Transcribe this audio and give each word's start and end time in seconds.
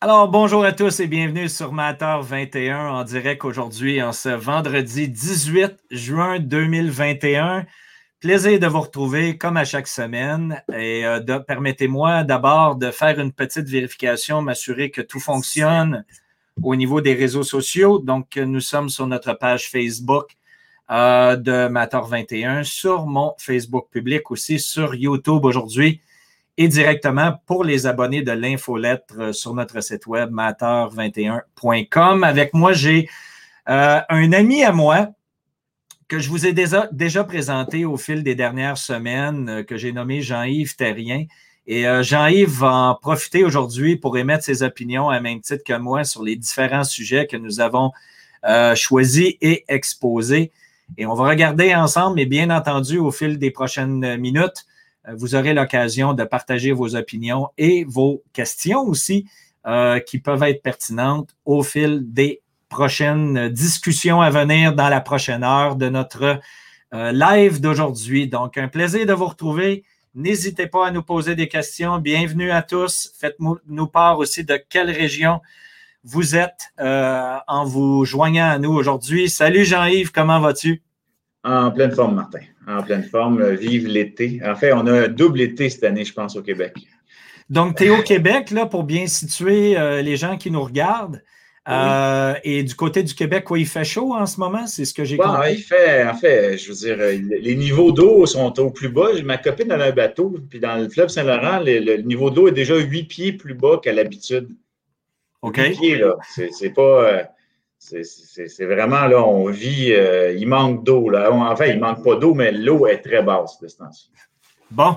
Alors, 0.00 0.28
bonjour 0.28 0.64
à 0.64 0.72
tous 0.72 1.00
et 1.00 1.06
bienvenue 1.06 1.48
sur 1.48 1.72
Matter 1.72 2.18
21 2.20 2.88
en 2.88 3.04
direct 3.04 3.44
aujourd'hui, 3.44 4.02
en 4.02 4.12
ce 4.12 4.28
vendredi 4.28 5.08
18 5.08 5.76
juin 5.90 6.40
2021. 6.40 7.64
Plaisir 8.20 8.58
de 8.58 8.66
vous 8.66 8.80
retrouver 8.80 9.38
comme 9.38 9.56
à 9.56 9.64
chaque 9.64 9.86
semaine 9.86 10.62
et 10.76 11.06
euh, 11.06 11.38
permettez-moi 11.38 12.24
d'abord 12.24 12.76
de 12.76 12.90
faire 12.90 13.18
une 13.18 13.32
petite 13.32 13.68
vérification, 13.68 14.42
m'assurer 14.42 14.90
que 14.90 15.00
tout 15.00 15.20
fonctionne 15.20 16.04
au 16.62 16.76
niveau 16.76 17.00
des 17.00 17.14
réseaux 17.14 17.44
sociaux. 17.44 17.98
Donc, 17.98 18.36
nous 18.36 18.60
sommes 18.60 18.90
sur 18.90 19.06
notre 19.06 19.32
page 19.32 19.70
Facebook 19.70 20.36
euh, 20.90 21.36
de 21.36 21.68
Matter 21.68 22.00
21, 22.06 22.64
sur 22.64 23.06
mon 23.06 23.34
Facebook 23.38 23.88
public 23.90 24.30
aussi, 24.30 24.58
sur 24.58 24.94
YouTube 24.94 25.44
aujourd'hui 25.44 26.02
et 26.56 26.68
directement 26.68 27.34
pour 27.46 27.64
les 27.64 27.86
abonnés 27.86 28.22
de 28.22 28.32
l'infolettre 28.32 29.14
euh, 29.18 29.32
sur 29.32 29.54
notre 29.54 29.80
site 29.80 30.06
web 30.06 30.30
matter21.com. 30.32 32.24
Avec 32.24 32.54
moi, 32.54 32.72
j'ai 32.72 33.08
euh, 33.68 34.00
un 34.08 34.32
ami 34.32 34.62
à 34.62 34.72
moi 34.72 35.08
que 36.06 36.18
je 36.18 36.28
vous 36.28 36.46
ai 36.46 36.52
déjà, 36.52 37.24
présenté 37.24 37.84
au 37.84 37.96
fil 37.96 38.22
des 38.22 38.34
dernières 38.34 38.78
semaines, 38.78 39.48
euh, 39.48 39.62
que 39.64 39.76
j'ai 39.76 39.92
nommé 39.92 40.20
Jean-Yves 40.20 40.76
Terrien. 40.76 41.24
Et 41.66 41.86
Jean-Yves 42.02 42.58
va 42.58 42.74
en 42.74 42.94
profiter 42.94 43.42
aujourd'hui 43.42 43.96
pour 43.96 44.18
émettre 44.18 44.44
ses 44.44 44.62
opinions 44.62 45.08
à 45.08 45.18
même 45.20 45.40
titre 45.40 45.64
que 45.64 45.72
moi 45.78 46.04
sur 46.04 46.22
les 46.22 46.36
différents 46.36 46.84
sujets 46.84 47.26
que 47.26 47.38
nous 47.38 47.58
avons 47.58 47.90
choisis 48.74 49.32
et 49.40 49.64
exposés. 49.68 50.52
Et 50.98 51.06
on 51.06 51.14
va 51.14 51.26
regarder 51.26 51.74
ensemble, 51.74 52.16
mais 52.16 52.26
bien 52.26 52.50
entendu, 52.50 52.98
au 52.98 53.10
fil 53.10 53.38
des 53.38 53.50
prochaines 53.50 54.18
minutes, 54.18 54.66
vous 55.12 55.34
aurez 55.34 55.52
l'occasion 55.52 56.14
de 56.14 56.24
partager 56.24 56.72
vos 56.72 56.96
opinions 56.96 57.48
et 57.58 57.84
vos 57.84 58.22
questions 58.32 58.80
aussi 58.80 59.26
euh, 59.66 60.00
qui 60.00 60.18
peuvent 60.18 60.42
être 60.42 60.62
pertinentes 60.62 61.36
au 61.44 61.62
fil 61.62 62.00
des 62.12 62.40
prochaines 62.68 63.48
discussions 63.48 64.20
à 64.20 64.30
venir 64.30 64.74
dans 64.74 64.88
la 64.88 65.00
prochaine 65.00 65.44
heure 65.44 65.76
de 65.76 65.88
notre 65.88 66.40
euh, 66.94 67.12
live 67.12 67.60
d'aujourd'hui. 67.60 68.28
Donc, 68.28 68.58
un 68.58 68.68
plaisir 68.68 69.06
de 69.06 69.12
vous 69.12 69.26
retrouver. 69.26 69.84
N'hésitez 70.14 70.66
pas 70.66 70.86
à 70.86 70.90
nous 70.90 71.02
poser 71.02 71.34
des 71.34 71.48
questions. 71.48 71.98
Bienvenue 71.98 72.50
à 72.50 72.62
tous. 72.62 73.12
Faites-nous 73.18 73.86
part 73.88 74.18
aussi 74.18 74.44
de 74.44 74.56
quelle 74.68 74.90
région 74.90 75.40
vous 76.04 76.36
êtes 76.36 76.72
en 76.78 77.64
vous 77.64 78.04
joignant 78.04 78.50
à 78.50 78.58
nous 78.58 78.72
aujourd'hui. 78.72 79.28
Salut 79.28 79.64
Jean-Yves, 79.64 80.12
comment 80.12 80.38
vas-tu? 80.38 80.82
En 81.44 81.70
pleine 81.70 81.92
forme, 81.92 82.14
Martin. 82.14 82.40
En 82.66 82.82
pleine 82.82 83.04
forme. 83.04 83.54
Vive 83.54 83.86
l'été. 83.86 84.40
En 84.44 84.54
fait, 84.54 84.72
on 84.72 84.86
a 84.86 85.04
un 85.04 85.08
double 85.08 85.42
été 85.42 85.68
cette 85.68 85.84
année, 85.84 86.04
je 86.04 86.12
pense, 86.12 86.36
au 86.36 86.42
Québec. 86.42 86.74
Donc, 87.50 87.76
tu 87.76 87.84
es 87.84 87.90
au 87.90 88.02
Québec, 88.02 88.50
là, 88.50 88.64
pour 88.64 88.84
bien 88.84 89.06
situer 89.06 89.76
euh, 89.76 90.00
les 90.00 90.16
gens 90.16 90.38
qui 90.38 90.50
nous 90.50 90.62
regardent. 90.62 91.22
Euh, 91.66 92.34
et 92.44 92.62
du 92.62 92.74
côté 92.74 93.02
du 93.02 93.14
Québec, 93.14 93.44
quoi, 93.44 93.58
il 93.58 93.66
fait 93.66 93.84
chaud 93.84 94.14
en 94.14 94.26
ce 94.26 94.38
moment? 94.38 94.66
C'est 94.66 94.84
ce 94.84 94.92
que 94.92 95.04
j'ai 95.04 95.16
compris. 95.16 95.54
Il 95.54 95.62
fait, 95.62 96.04
en 96.04 96.14
fait, 96.14 96.58
je 96.58 96.68
veux 96.68 96.74
dire, 96.74 96.96
les 96.98 97.54
niveaux 97.54 97.90
d'eau 97.90 98.26
sont 98.26 98.58
au 98.60 98.70
plus 98.70 98.90
bas. 98.90 99.08
Ma 99.24 99.38
copine 99.38 99.72
a 99.72 99.82
un 99.82 99.90
bateau, 99.90 100.34
puis 100.50 100.60
dans 100.60 100.76
le 100.76 100.88
fleuve 100.88 101.08
Saint-Laurent, 101.08 101.60
le, 101.64 102.02
niveau 102.02 102.30
d'eau 102.30 102.48
est 102.48 102.52
déjà 102.52 102.76
huit 102.76 103.04
pieds 103.04 103.32
plus 103.32 103.54
bas 103.54 103.80
qu'à 103.82 103.92
l'habitude. 103.92 104.48
OK. 105.40 105.56
Huit 105.56 105.78
pieds, 105.78 105.96
là. 105.96 106.16
C'est 106.50 106.70
pas. 106.70 107.04
Euh, 107.04 107.22
c'est 107.84 108.64
vraiment 108.64 109.06
là, 109.06 109.22
on 109.22 109.50
vit, 109.50 109.92
euh, 109.92 110.32
il 110.32 110.48
manque 110.48 110.84
d'eau. 110.84 111.14
En 111.14 111.56
fait, 111.56 111.70
il 111.74 111.80
manque 111.80 112.02
pas 112.02 112.16
d'eau, 112.16 112.34
mais 112.34 112.50
l'eau 112.50 112.86
est 112.86 112.98
très 112.98 113.22
basse 113.22 113.60
de 113.60 113.68
ce 113.68 113.76
temps-ci. 113.76 114.10
Bon. 114.70 114.96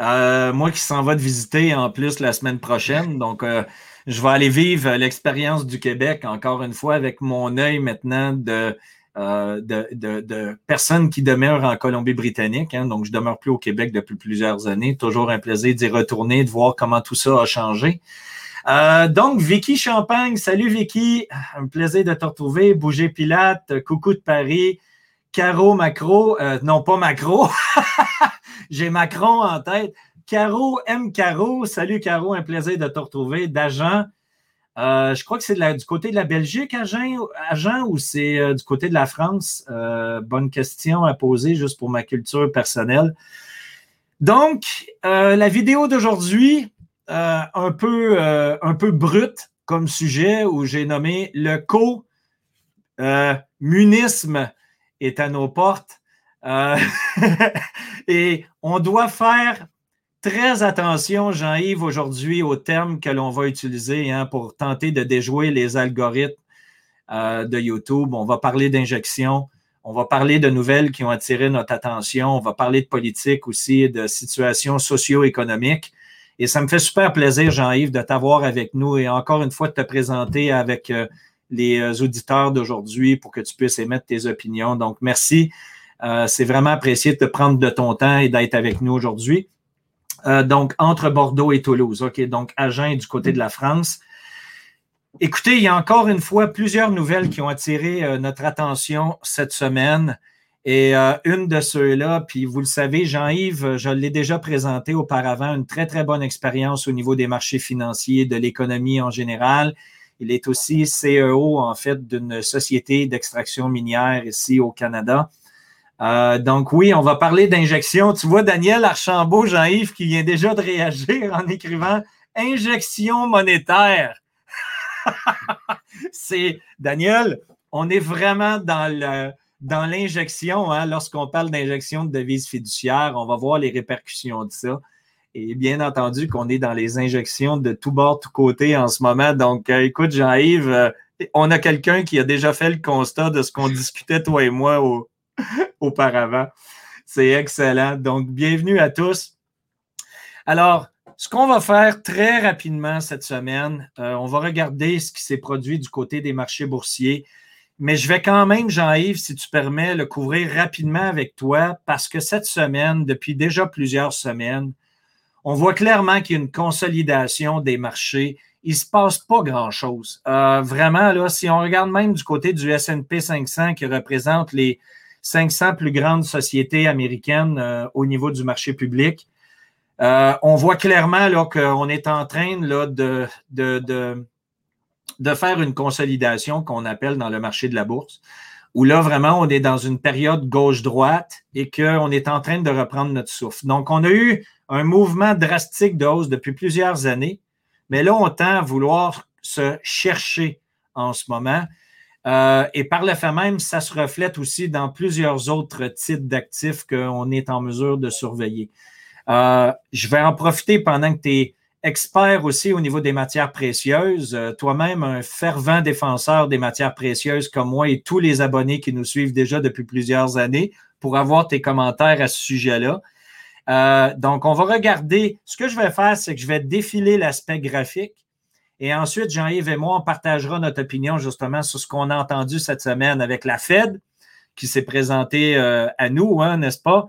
Euh, 0.00 0.52
moi 0.52 0.70
qui 0.70 0.78
s'en 0.78 1.02
va 1.02 1.16
de 1.16 1.20
visiter 1.20 1.74
en 1.74 1.90
plus 1.90 2.20
la 2.20 2.32
semaine 2.32 2.60
prochaine, 2.60 3.18
donc 3.18 3.42
euh, 3.42 3.64
je 4.06 4.22
vais 4.22 4.28
aller 4.28 4.48
vivre 4.48 4.92
l'expérience 4.92 5.66
du 5.66 5.80
Québec 5.80 6.24
encore 6.24 6.62
une 6.62 6.72
fois 6.72 6.94
avec 6.94 7.20
mon 7.20 7.58
œil 7.58 7.80
maintenant 7.80 8.32
de, 8.32 8.76
de, 9.16 10.56
personnes 10.68 11.10
qui 11.10 11.22
demeurent 11.22 11.64
en 11.64 11.76
Colombie-Britannique. 11.76 12.74
Hein. 12.74 12.86
donc, 12.86 13.06
je 13.06 13.12
demeure 13.12 13.40
plus 13.40 13.50
au 13.50 13.58
Québec 13.58 13.90
depuis 13.90 14.14
plusieurs 14.14 14.68
années. 14.68 14.96
Toujours 14.96 15.30
un 15.30 15.40
plaisir 15.40 15.74
d'y 15.74 15.88
retourner, 15.88 16.44
de 16.44 16.50
voir 16.50 16.76
comment 16.76 17.00
tout 17.00 17.16
ça 17.16 17.40
a 17.40 17.44
changé. 17.44 18.00
Euh, 18.68 19.08
donc, 19.08 19.40
Vicky 19.40 19.76
Champagne, 19.76 20.36
salut 20.36 20.68
Vicky, 20.68 21.26
un 21.56 21.66
plaisir 21.68 22.04
de 22.04 22.12
te 22.12 22.24
retrouver. 22.26 22.74
Bouger 22.74 23.08
Pilate, 23.08 23.82
coucou 23.82 24.12
de 24.12 24.18
Paris. 24.18 24.78
Caro 25.32 25.74
Macro, 25.74 26.38
euh, 26.40 26.58
non 26.62 26.82
pas 26.82 26.96
Macro, 26.96 27.48
j'ai 28.70 28.90
Macron 28.90 29.42
en 29.42 29.60
tête. 29.60 29.94
Caro 30.26 30.80
M. 30.86 31.12
Caro, 31.12 31.64
salut 31.64 32.00
Caro, 32.00 32.34
un 32.34 32.42
plaisir 32.42 32.76
de 32.76 32.88
te 32.88 32.98
retrouver. 32.98 33.46
D'Agent, 33.48 34.04
euh, 34.78 35.14
je 35.14 35.24
crois 35.24 35.38
que 35.38 35.44
c'est 35.44 35.54
du 35.54 35.84
côté 35.86 36.10
de 36.10 36.14
la 36.14 36.24
Belgique, 36.24 36.74
Agent, 36.74 37.86
ou 37.86 37.98
c'est 37.98 38.54
du 38.54 38.64
côté 38.64 38.88
de 38.90 38.94
la 38.94 39.06
France? 39.06 39.64
bonne 40.24 40.50
question 40.50 41.04
à 41.04 41.14
poser 41.14 41.54
juste 41.54 41.78
pour 41.78 41.88
ma 41.88 42.02
culture 42.02 42.50
personnelle. 42.52 43.14
Donc, 44.20 44.62
la 45.04 45.48
vidéo 45.48 45.88
d'aujourd'hui, 45.88 46.70
euh, 47.10 47.40
un, 47.54 47.72
peu, 47.72 48.16
euh, 48.20 48.58
brut 48.92 49.50
comme 49.64 49.88
sujet 49.88 50.44
où 50.44 50.66
j'ai 50.66 50.84
nommé 50.84 51.30
le 51.32 51.56
co-munisme 52.98 54.36
euh, 54.36 54.46
est 55.00 55.18
à 55.18 55.30
nos 55.30 55.48
portes. 55.48 56.02
et 58.08 58.44
on 58.62 58.78
doit 58.78 59.08
faire 59.08 59.66
très 60.20 60.62
attention, 60.62 61.32
Jean-Yves, 61.32 61.82
aujourd'hui 61.82 62.42
aux 62.42 62.56
termes 62.56 63.00
que 63.00 63.08
l'on 63.10 63.30
va 63.30 63.48
utiliser 63.48 64.10
hein, 64.10 64.26
pour 64.26 64.54
tenter 64.56 64.92
de 64.92 65.02
déjouer 65.02 65.50
les 65.50 65.78
algorithmes 65.78 66.34
de 67.10 67.58
YouTube. 67.58 68.14
On 68.14 68.24
va 68.26 68.38
parler 68.38 68.70
d'injection. 68.70 69.48
On 69.82 69.92
va 69.92 70.04
parler 70.04 70.38
de 70.38 70.50
nouvelles 70.50 70.92
qui 70.92 71.04
ont 71.04 71.10
attiré 71.10 71.48
notre 71.48 71.72
attention. 71.72 72.36
On 72.36 72.40
va 72.40 72.52
parler 72.52 72.82
de 72.82 72.86
politique 72.86 73.48
aussi, 73.48 73.88
de 73.88 74.06
situations 74.06 74.78
socio-économiques. 74.78 75.92
Et 76.38 76.46
ça 76.46 76.60
me 76.60 76.68
fait 76.68 76.78
super 76.78 77.12
plaisir, 77.12 77.50
Jean-Yves, 77.50 77.90
de 77.90 78.00
t'avoir 78.00 78.44
avec 78.44 78.72
nous 78.74 78.96
et 78.96 79.08
encore 79.08 79.42
une 79.42 79.50
fois 79.50 79.68
de 79.68 79.72
te 79.72 79.80
présenter 79.80 80.52
avec 80.52 80.90
euh, 80.90 81.06
les 81.50 81.80
euh, 81.80 82.04
auditeurs 82.04 82.52
d'aujourd'hui 82.52 83.16
pour 83.16 83.32
que 83.32 83.40
tu 83.40 83.56
puisses 83.56 83.80
émettre 83.80 84.06
tes 84.06 84.26
opinions. 84.26 84.76
Donc, 84.76 84.98
merci. 85.00 85.50
Euh, 86.04 86.28
c'est 86.28 86.44
vraiment 86.44 86.70
apprécié 86.70 87.14
de 87.14 87.18
te 87.18 87.24
prendre 87.24 87.58
de 87.58 87.70
ton 87.70 87.94
temps 87.94 88.18
et 88.18 88.28
d'être 88.28 88.54
avec 88.54 88.80
nous 88.80 88.92
aujourd'hui. 88.92 89.48
donc, 90.44 90.74
entre 90.78 91.10
Bordeaux 91.10 91.52
et 91.52 91.62
Toulouse. 91.62 92.02
OK, 92.02 92.20
donc 92.22 92.52
Agen 92.56 92.96
du 92.96 93.06
côté 93.06 93.32
de 93.32 93.38
la 93.38 93.48
France. 93.48 94.00
Écoutez, 95.20 95.56
il 95.56 95.62
y 95.62 95.68
a 95.68 95.76
encore 95.76 96.06
une 96.08 96.20
fois 96.20 96.48
plusieurs 96.48 96.90
nouvelles 96.90 97.30
qui 97.30 97.40
ont 97.40 97.48
attiré 97.48 98.18
notre 98.18 98.44
attention 98.44 99.18
cette 99.22 99.52
semaine. 99.52 100.18
Et 100.70 100.94
euh, 100.94 101.14
une 101.24 101.48
de 101.48 101.62
ceux-là, 101.62 102.26
puis 102.28 102.44
vous 102.44 102.58
le 102.60 102.66
savez, 102.66 103.06
Jean-Yves, 103.06 103.78
je 103.78 103.88
l'ai 103.88 104.10
déjà 104.10 104.38
présenté 104.38 104.92
auparavant, 104.92 105.54
une 105.54 105.64
très, 105.64 105.86
très 105.86 106.04
bonne 106.04 106.22
expérience 106.22 106.86
au 106.88 106.92
niveau 106.92 107.16
des 107.16 107.26
marchés 107.26 107.58
financiers, 107.58 108.26
de 108.26 108.36
l'économie 108.36 109.00
en 109.00 109.10
général. 109.10 109.74
Il 110.20 110.30
est 110.30 110.46
aussi 110.46 110.84
CEO, 110.84 111.58
en 111.58 111.74
fait, 111.74 112.06
d'une 112.06 112.42
société 112.42 113.06
d'extraction 113.06 113.70
minière 113.70 114.26
ici 114.26 114.60
au 114.60 114.70
Canada. 114.70 115.30
Euh, 116.02 116.38
donc 116.38 116.74
oui, 116.74 116.92
on 116.92 117.00
va 117.00 117.16
parler 117.16 117.48
d'injection. 117.48 118.12
Tu 118.12 118.26
vois 118.26 118.42
Daniel 118.42 118.84
Archambault, 118.84 119.46
Jean-Yves, 119.46 119.94
qui 119.94 120.04
vient 120.04 120.22
déjà 120.22 120.54
de 120.54 120.60
réagir 120.60 121.32
en 121.32 121.46
écrivant 121.48 122.02
injection 122.36 123.26
monétaire. 123.26 124.20
C'est 126.12 126.60
Daniel, 126.78 127.40
on 127.72 127.88
est 127.88 128.00
vraiment 128.00 128.58
dans 128.58 128.92
le 128.94 129.32
dans 129.60 129.86
l'injection, 129.86 130.70
hein, 130.70 130.86
lorsqu'on 130.86 131.26
parle 131.26 131.50
d'injection 131.50 132.04
de 132.04 132.12
devises 132.12 132.48
fiduciaires, 132.48 133.14
on 133.16 133.26
va 133.26 133.36
voir 133.36 133.58
les 133.58 133.70
répercussions 133.70 134.44
de 134.44 134.52
ça. 134.52 134.80
Et 135.34 135.54
bien 135.54 135.80
entendu 135.80 136.28
qu'on 136.28 136.48
est 136.48 136.58
dans 136.58 136.72
les 136.72 136.98
injections 136.98 137.56
de 137.56 137.72
tout 137.72 137.92
bord, 137.92 138.20
tout 138.20 138.30
côté 138.30 138.76
en 138.76 138.88
ce 138.88 139.02
moment. 139.02 139.34
Donc, 139.34 139.68
euh, 139.68 139.82
écoute, 139.82 140.12
Jean-Yves, 140.12 140.68
euh, 140.68 140.90
on 141.34 141.50
a 141.50 141.58
quelqu'un 141.58 142.02
qui 142.02 142.18
a 142.18 142.24
déjà 142.24 142.52
fait 142.52 142.70
le 142.70 142.78
constat 142.78 143.30
de 143.30 143.42
ce 143.42 143.52
qu'on 143.52 143.68
discutait, 143.68 144.22
toi 144.22 144.42
et 144.42 144.50
moi, 144.50 144.82
auparavant. 145.80 146.46
C'est 147.04 147.30
excellent. 147.30 147.96
Donc, 147.96 148.28
bienvenue 148.30 148.78
à 148.78 148.90
tous. 148.90 149.36
Alors, 150.46 150.88
ce 151.16 151.28
qu'on 151.28 151.46
va 151.46 151.60
faire 151.60 152.02
très 152.02 152.38
rapidement 152.40 153.00
cette 153.00 153.24
semaine, 153.24 153.90
euh, 153.98 154.14
on 154.14 154.26
va 154.26 154.38
regarder 154.38 155.00
ce 155.00 155.12
qui 155.12 155.22
s'est 155.22 155.38
produit 155.38 155.78
du 155.78 155.88
côté 155.88 156.20
des 156.20 156.32
marchés 156.32 156.66
boursiers. 156.66 157.26
Mais 157.80 157.96
je 157.96 158.08
vais 158.08 158.20
quand 158.20 158.44
même, 158.44 158.68
Jean-Yves, 158.68 159.18
si 159.18 159.34
tu 159.36 159.48
permets, 159.48 159.94
le 159.94 160.06
couvrir 160.06 160.52
rapidement 160.52 161.02
avec 161.02 161.36
toi 161.36 161.78
parce 161.86 162.08
que 162.08 162.18
cette 162.18 162.44
semaine, 162.44 163.04
depuis 163.04 163.36
déjà 163.36 163.66
plusieurs 163.66 164.12
semaines, 164.12 164.72
on 165.44 165.54
voit 165.54 165.74
clairement 165.74 166.20
qu'il 166.20 166.36
y 166.36 166.38
a 166.38 166.42
une 166.42 166.50
consolidation 166.50 167.60
des 167.60 167.78
marchés. 167.78 168.36
Il 168.64 168.72
ne 168.72 168.76
se 168.76 168.84
passe 168.84 169.18
pas 169.18 169.42
grand-chose. 169.42 170.20
Euh, 170.26 170.60
vraiment, 170.60 171.12
là, 171.12 171.28
si 171.28 171.48
on 171.48 171.60
regarde 171.60 171.90
même 171.90 172.14
du 172.14 172.24
côté 172.24 172.52
du 172.52 172.72
SP 172.74 173.20
500 173.20 173.74
qui 173.74 173.86
représente 173.86 174.52
les 174.52 174.80
500 175.22 175.76
plus 175.76 175.92
grandes 175.92 176.24
sociétés 176.24 176.88
américaines 176.88 177.58
euh, 177.58 177.86
au 177.94 178.06
niveau 178.06 178.32
du 178.32 178.42
marché 178.42 178.72
public, 178.72 179.28
on 180.00 180.54
voit 180.56 180.76
clairement 180.76 181.44
qu'on 181.46 181.88
est 181.88 182.06
en 182.06 182.24
train 182.26 182.56
de, 182.60 183.28
faire 185.34 185.60
une 185.60 185.74
consolidation 185.74 186.62
qu'on 186.62 186.84
appelle 186.84 187.16
dans 187.16 187.28
le 187.28 187.40
marché 187.40 187.68
de 187.68 187.74
la 187.74 187.84
bourse, 187.84 188.20
où 188.74 188.84
là, 188.84 189.00
vraiment, 189.00 189.40
on 189.40 189.48
est 189.48 189.60
dans 189.60 189.78
une 189.78 189.98
période 189.98 190.48
gauche-droite 190.48 191.42
et 191.54 191.70
qu'on 191.70 192.10
est 192.10 192.28
en 192.28 192.40
train 192.40 192.60
de 192.60 192.70
reprendre 192.70 193.12
notre 193.12 193.32
souffle. 193.32 193.66
Donc, 193.66 193.90
on 193.90 194.04
a 194.04 194.10
eu 194.10 194.44
un 194.68 194.84
mouvement 194.84 195.34
drastique 195.34 195.96
de 195.96 196.06
hausse 196.06 196.28
depuis 196.28 196.52
plusieurs 196.52 197.06
années, 197.06 197.40
mais 197.90 198.02
là, 198.02 198.14
on 198.14 198.28
tend 198.28 198.56
à 198.56 198.60
vouloir 198.60 199.26
se 199.42 199.78
chercher 199.82 200.60
en 200.94 201.12
ce 201.12 201.24
moment. 201.28 201.64
Euh, 202.26 202.66
et 202.74 202.84
par 202.84 203.04
le 203.04 203.14
fait 203.14 203.32
même, 203.32 203.58
ça 203.58 203.80
se 203.80 203.94
reflète 203.94 204.38
aussi 204.38 204.68
dans 204.68 204.90
plusieurs 204.90 205.48
autres 205.48 205.86
types 205.88 206.28
d'actifs 206.28 206.84
qu'on 206.84 207.30
est 207.30 207.48
en 207.48 207.60
mesure 207.60 207.96
de 207.96 208.10
surveiller. 208.10 208.70
Euh, 209.28 209.72
je 209.92 210.08
vais 210.08 210.20
en 210.20 210.34
profiter 210.34 210.78
pendant 210.78 211.14
que 211.14 211.20
tu 211.20 211.30
es 211.30 211.54
expert 211.82 212.44
aussi 212.44 212.72
au 212.72 212.80
niveau 212.80 213.00
des 213.00 213.12
matières 213.12 213.52
précieuses, 213.52 214.34
euh, 214.34 214.52
toi-même 214.52 215.02
un 215.02 215.22
fervent 215.22 215.80
défenseur 215.80 216.48
des 216.48 216.58
matières 216.58 216.94
précieuses 216.94 217.48
comme 217.48 217.70
moi 217.70 217.88
et 217.88 218.02
tous 218.02 218.18
les 218.18 218.40
abonnés 218.40 218.80
qui 218.80 218.92
nous 218.92 219.04
suivent 219.04 219.32
déjà 219.32 219.60
depuis 219.60 219.84
plusieurs 219.84 220.38
années 220.38 220.72
pour 221.00 221.16
avoir 221.16 221.46
tes 221.48 221.60
commentaires 221.60 222.20
à 222.20 222.28
ce 222.28 222.38
sujet-là. 222.38 223.00
donc, 224.16 224.44
on 224.44 224.54
va 224.54 224.64
regarder. 224.64 225.38
Ce 225.44 225.56
que 225.56 225.68
je 225.68 225.76
vais 225.76 225.90
faire, 225.90 226.16
c'est 226.16 226.34
que 226.34 226.40
je 226.40 226.46
vais 226.46 226.60
défiler 226.60 227.18
l'aspect 227.18 227.60
graphique 227.60 228.14
et 228.80 228.94
ensuite, 228.94 229.30
Jean-Yves 229.30 229.68
et 229.68 229.76
moi, 229.76 229.96
on 229.96 230.00
partagera 230.02 230.60
notre 230.60 230.82
opinion 230.82 231.18
justement 231.18 231.62
sur 231.62 231.80
ce 231.80 231.86
qu'on 231.86 232.10
a 232.10 232.16
entendu 232.16 232.58
cette 232.60 232.80
semaine 232.80 233.20
avec 233.20 233.44
la 233.44 233.58
Fed 233.58 234.00
qui 234.54 234.66
s'est 234.66 234.82
présentée 234.82 235.56
euh, 235.56 235.88
à 235.98 236.10
nous, 236.10 236.40
hein, 236.42 236.58
n'est-ce 236.58 236.80
pas? 236.80 237.06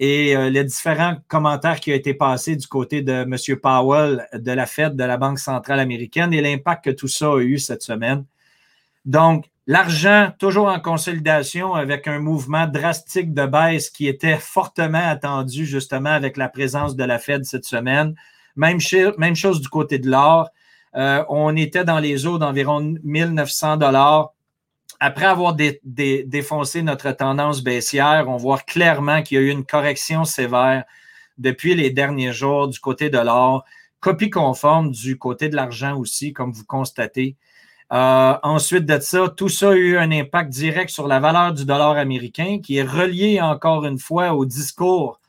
Et 0.00 0.36
euh, 0.36 0.48
les 0.48 0.62
différents 0.64 1.16
commentaires 1.26 1.80
qui 1.80 1.90
ont 1.90 1.96
été 1.96 2.14
passés 2.14 2.54
du 2.54 2.66
côté 2.66 3.02
de 3.02 3.12
M. 3.12 3.36
Powell 3.60 4.26
de 4.32 4.52
la 4.52 4.66
Fed, 4.66 4.94
de 4.94 5.04
la 5.04 5.16
Banque 5.16 5.40
centrale 5.40 5.80
américaine 5.80 6.32
et 6.32 6.40
l'impact 6.40 6.84
que 6.84 6.90
tout 6.90 7.08
ça 7.08 7.32
a 7.32 7.38
eu 7.40 7.58
cette 7.58 7.82
semaine. 7.82 8.24
Donc, 9.04 9.46
l'argent 9.66 10.32
toujours 10.38 10.68
en 10.68 10.78
consolidation 10.78 11.74
avec 11.74 12.06
un 12.06 12.20
mouvement 12.20 12.66
drastique 12.66 13.34
de 13.34 13.46
baisse 13.46 13.90
qui 13.90 14.06
était 14.06 14.36
fortement 14.36 15.08
attendu 15.08 15.66
justement 15.66 16.10
avec 16.10 16.36
la 16.36 16.48
présence 16.48 16.94
de 16.94 17.04
la 17.04 17.18
Fed 17.18 17.44
cette 17.44 17.64
semaine. 17.64 18.14
Même, 18.54 18.80
chose 18.80 19.60
du 19.60 19.68
côté 19.68 19.98
de 19.98 20.10
l'or. 20.10 20.50
Euh, 20.96 21.24
on 21.28 21.54
était 21.56 21.84
dans 21.84 21.98
les 21.98 22.26
eaux 22.26 22.38
d'environ 22.38 22.94
1900 23.02 23.76
dollars. 23.76 24.32
Après 25.00 25.26
avoir 25.26 25.54
défoncé 25.54 26.82
notre 26.82 27.12
tendance 27.12 27.62
baissière, 27.62 28.24
on 28.28 28.36
voit 28.36 28.58
clairement 28.58 29.22
qu'il 29.22 29.36
y 29.36 29.38
a 29.38 29.44
eu 29.44 29.50
une 29.50 29.64
correction 29.64 30.24
sévère 30.24 30.84
depuis 31.38 31.76
les 31.76 31.90
derniers 31.90 32.32
jours 32.32 32.66
du 32.66 32.80
côté 32.80 33.08
de 33.08 33.18
l'or. 33.18 33.64
Copie 34.00 34.30
conforme 34.30 34.90
du 34.90 35.16
côté 35.16 35.48
de 35.48 35.56
l'argent 35.56 35.96
aussi, 35.96 36.32
comme 36.32 36.52
vous 36.52 36.64
constatez. 36.64 37.36
Euh, 37.92 38.36
ensuite 38.42 38.86
de 38.86 38.98
ça, 39.00 39.32
tout 39.34 39.48
ça 39.48 39.70
a 39.70 39.74
eu 39.74 39.96
un 39.96 40.10
impact 40.10 40.50
direct 40.50 40.90
sur 40.90 41.06
la 41.06 41.20
valeur 41.20 41.54
du 41.54 41.64
dollar 41.64 41.96
américain 41.96 42.58
qui 42.62 42.76
est 42.76 42.82
relié 42.82 43.40
encore 43.40 43.86
une 43.86 43.98
fois 43.98 44.34
au 44.34 44.44
discours 44.44 45.20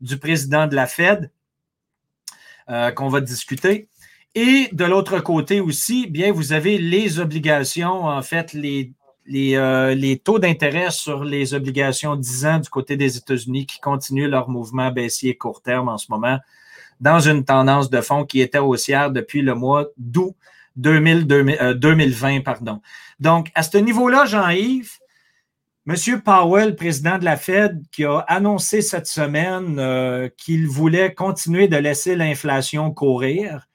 du 0.00 0.18
président 0.18 0.66
de 0.66 0.74
la 0.74 0.86
Fed 0.86 1.30
euh, 2.70 2.90
qu'on 2.90 3.08
va 3.08 3.20
discuter. 3.20 3.88
Et 4.34 4.68
de 4.72 4.84
l'autre 4.84 5.20
côté 5.20 5.60
aussi, 5.60 6.06
bien, 6.06 6.32
vous 6.32 6.52
avez 6.52 6.78
les 6.78 7.18
obligations, 7.18 8.04
en 8.04 8.22
fait, 8.22 8.52
les, 8.52 8.92
les, 9.30 9.54
euh, 9.54 9.94
les 9.94 10.18
taux 10.18 10.40
d'intérêt 10.40 10.90
sur 10.90 11.22
les 11.22 11.54
obligations 11.54 12.16
10 12.16 12.46
ans 12.46 12.58
du 12.58 12.68
côté 12.68 12.96
des 12.96 13.16
États-Unis 13.16 13.64
qui 13.64 13.78
continuent 13.78 14.28
leur 14.28 14.48
mouvement 14.48 14.90
baissier 14.90 15.36
court 15.36 15.62
terme 15.62 15.88
en 15.88 15.98
ce 15.98 16.06
moment 16.10 16.38
dans 17.00 17.20
une 17.20 17.44
tendance 17.44 17.88
de 17.90 18.00
fond 18.00 18.24
qui 18.24 18.40
était 18.40 18.58
haussière 18.58 19.10
depuis 19.10 19.40
le 19.40 19.54
mois 19.54 19.86
d'août 19.96 20.34
2020. 20.76 22.48
Euh. 22.48 22.74
Donc, 23.20 23.50
à 23.54 23.62
ce 23.62 23.78
niveau-là, 23.78 24.26
Jean-Yves, 24.26 24.98
M. 25.86 25.94
Powell, 26.22 26.76
président 26.76 27.18
de 27.18 27.24
la 27.24 27.36
Fed, 27.36 27.82
qui 27.90 28.04
a 28.04 28.18
annoncé 28.18 28.82
cette 28.82 29.06
semaine 29.06 29.78
euh, 29.78 30.28
qu'il 30.36 30.66
voulait 30.66 31.14
continuer 31.14 31.68
de 31.68 31.76
laisser 31.76 32.16
l'inflation 32.16 32.90
courir, 32.92 33.66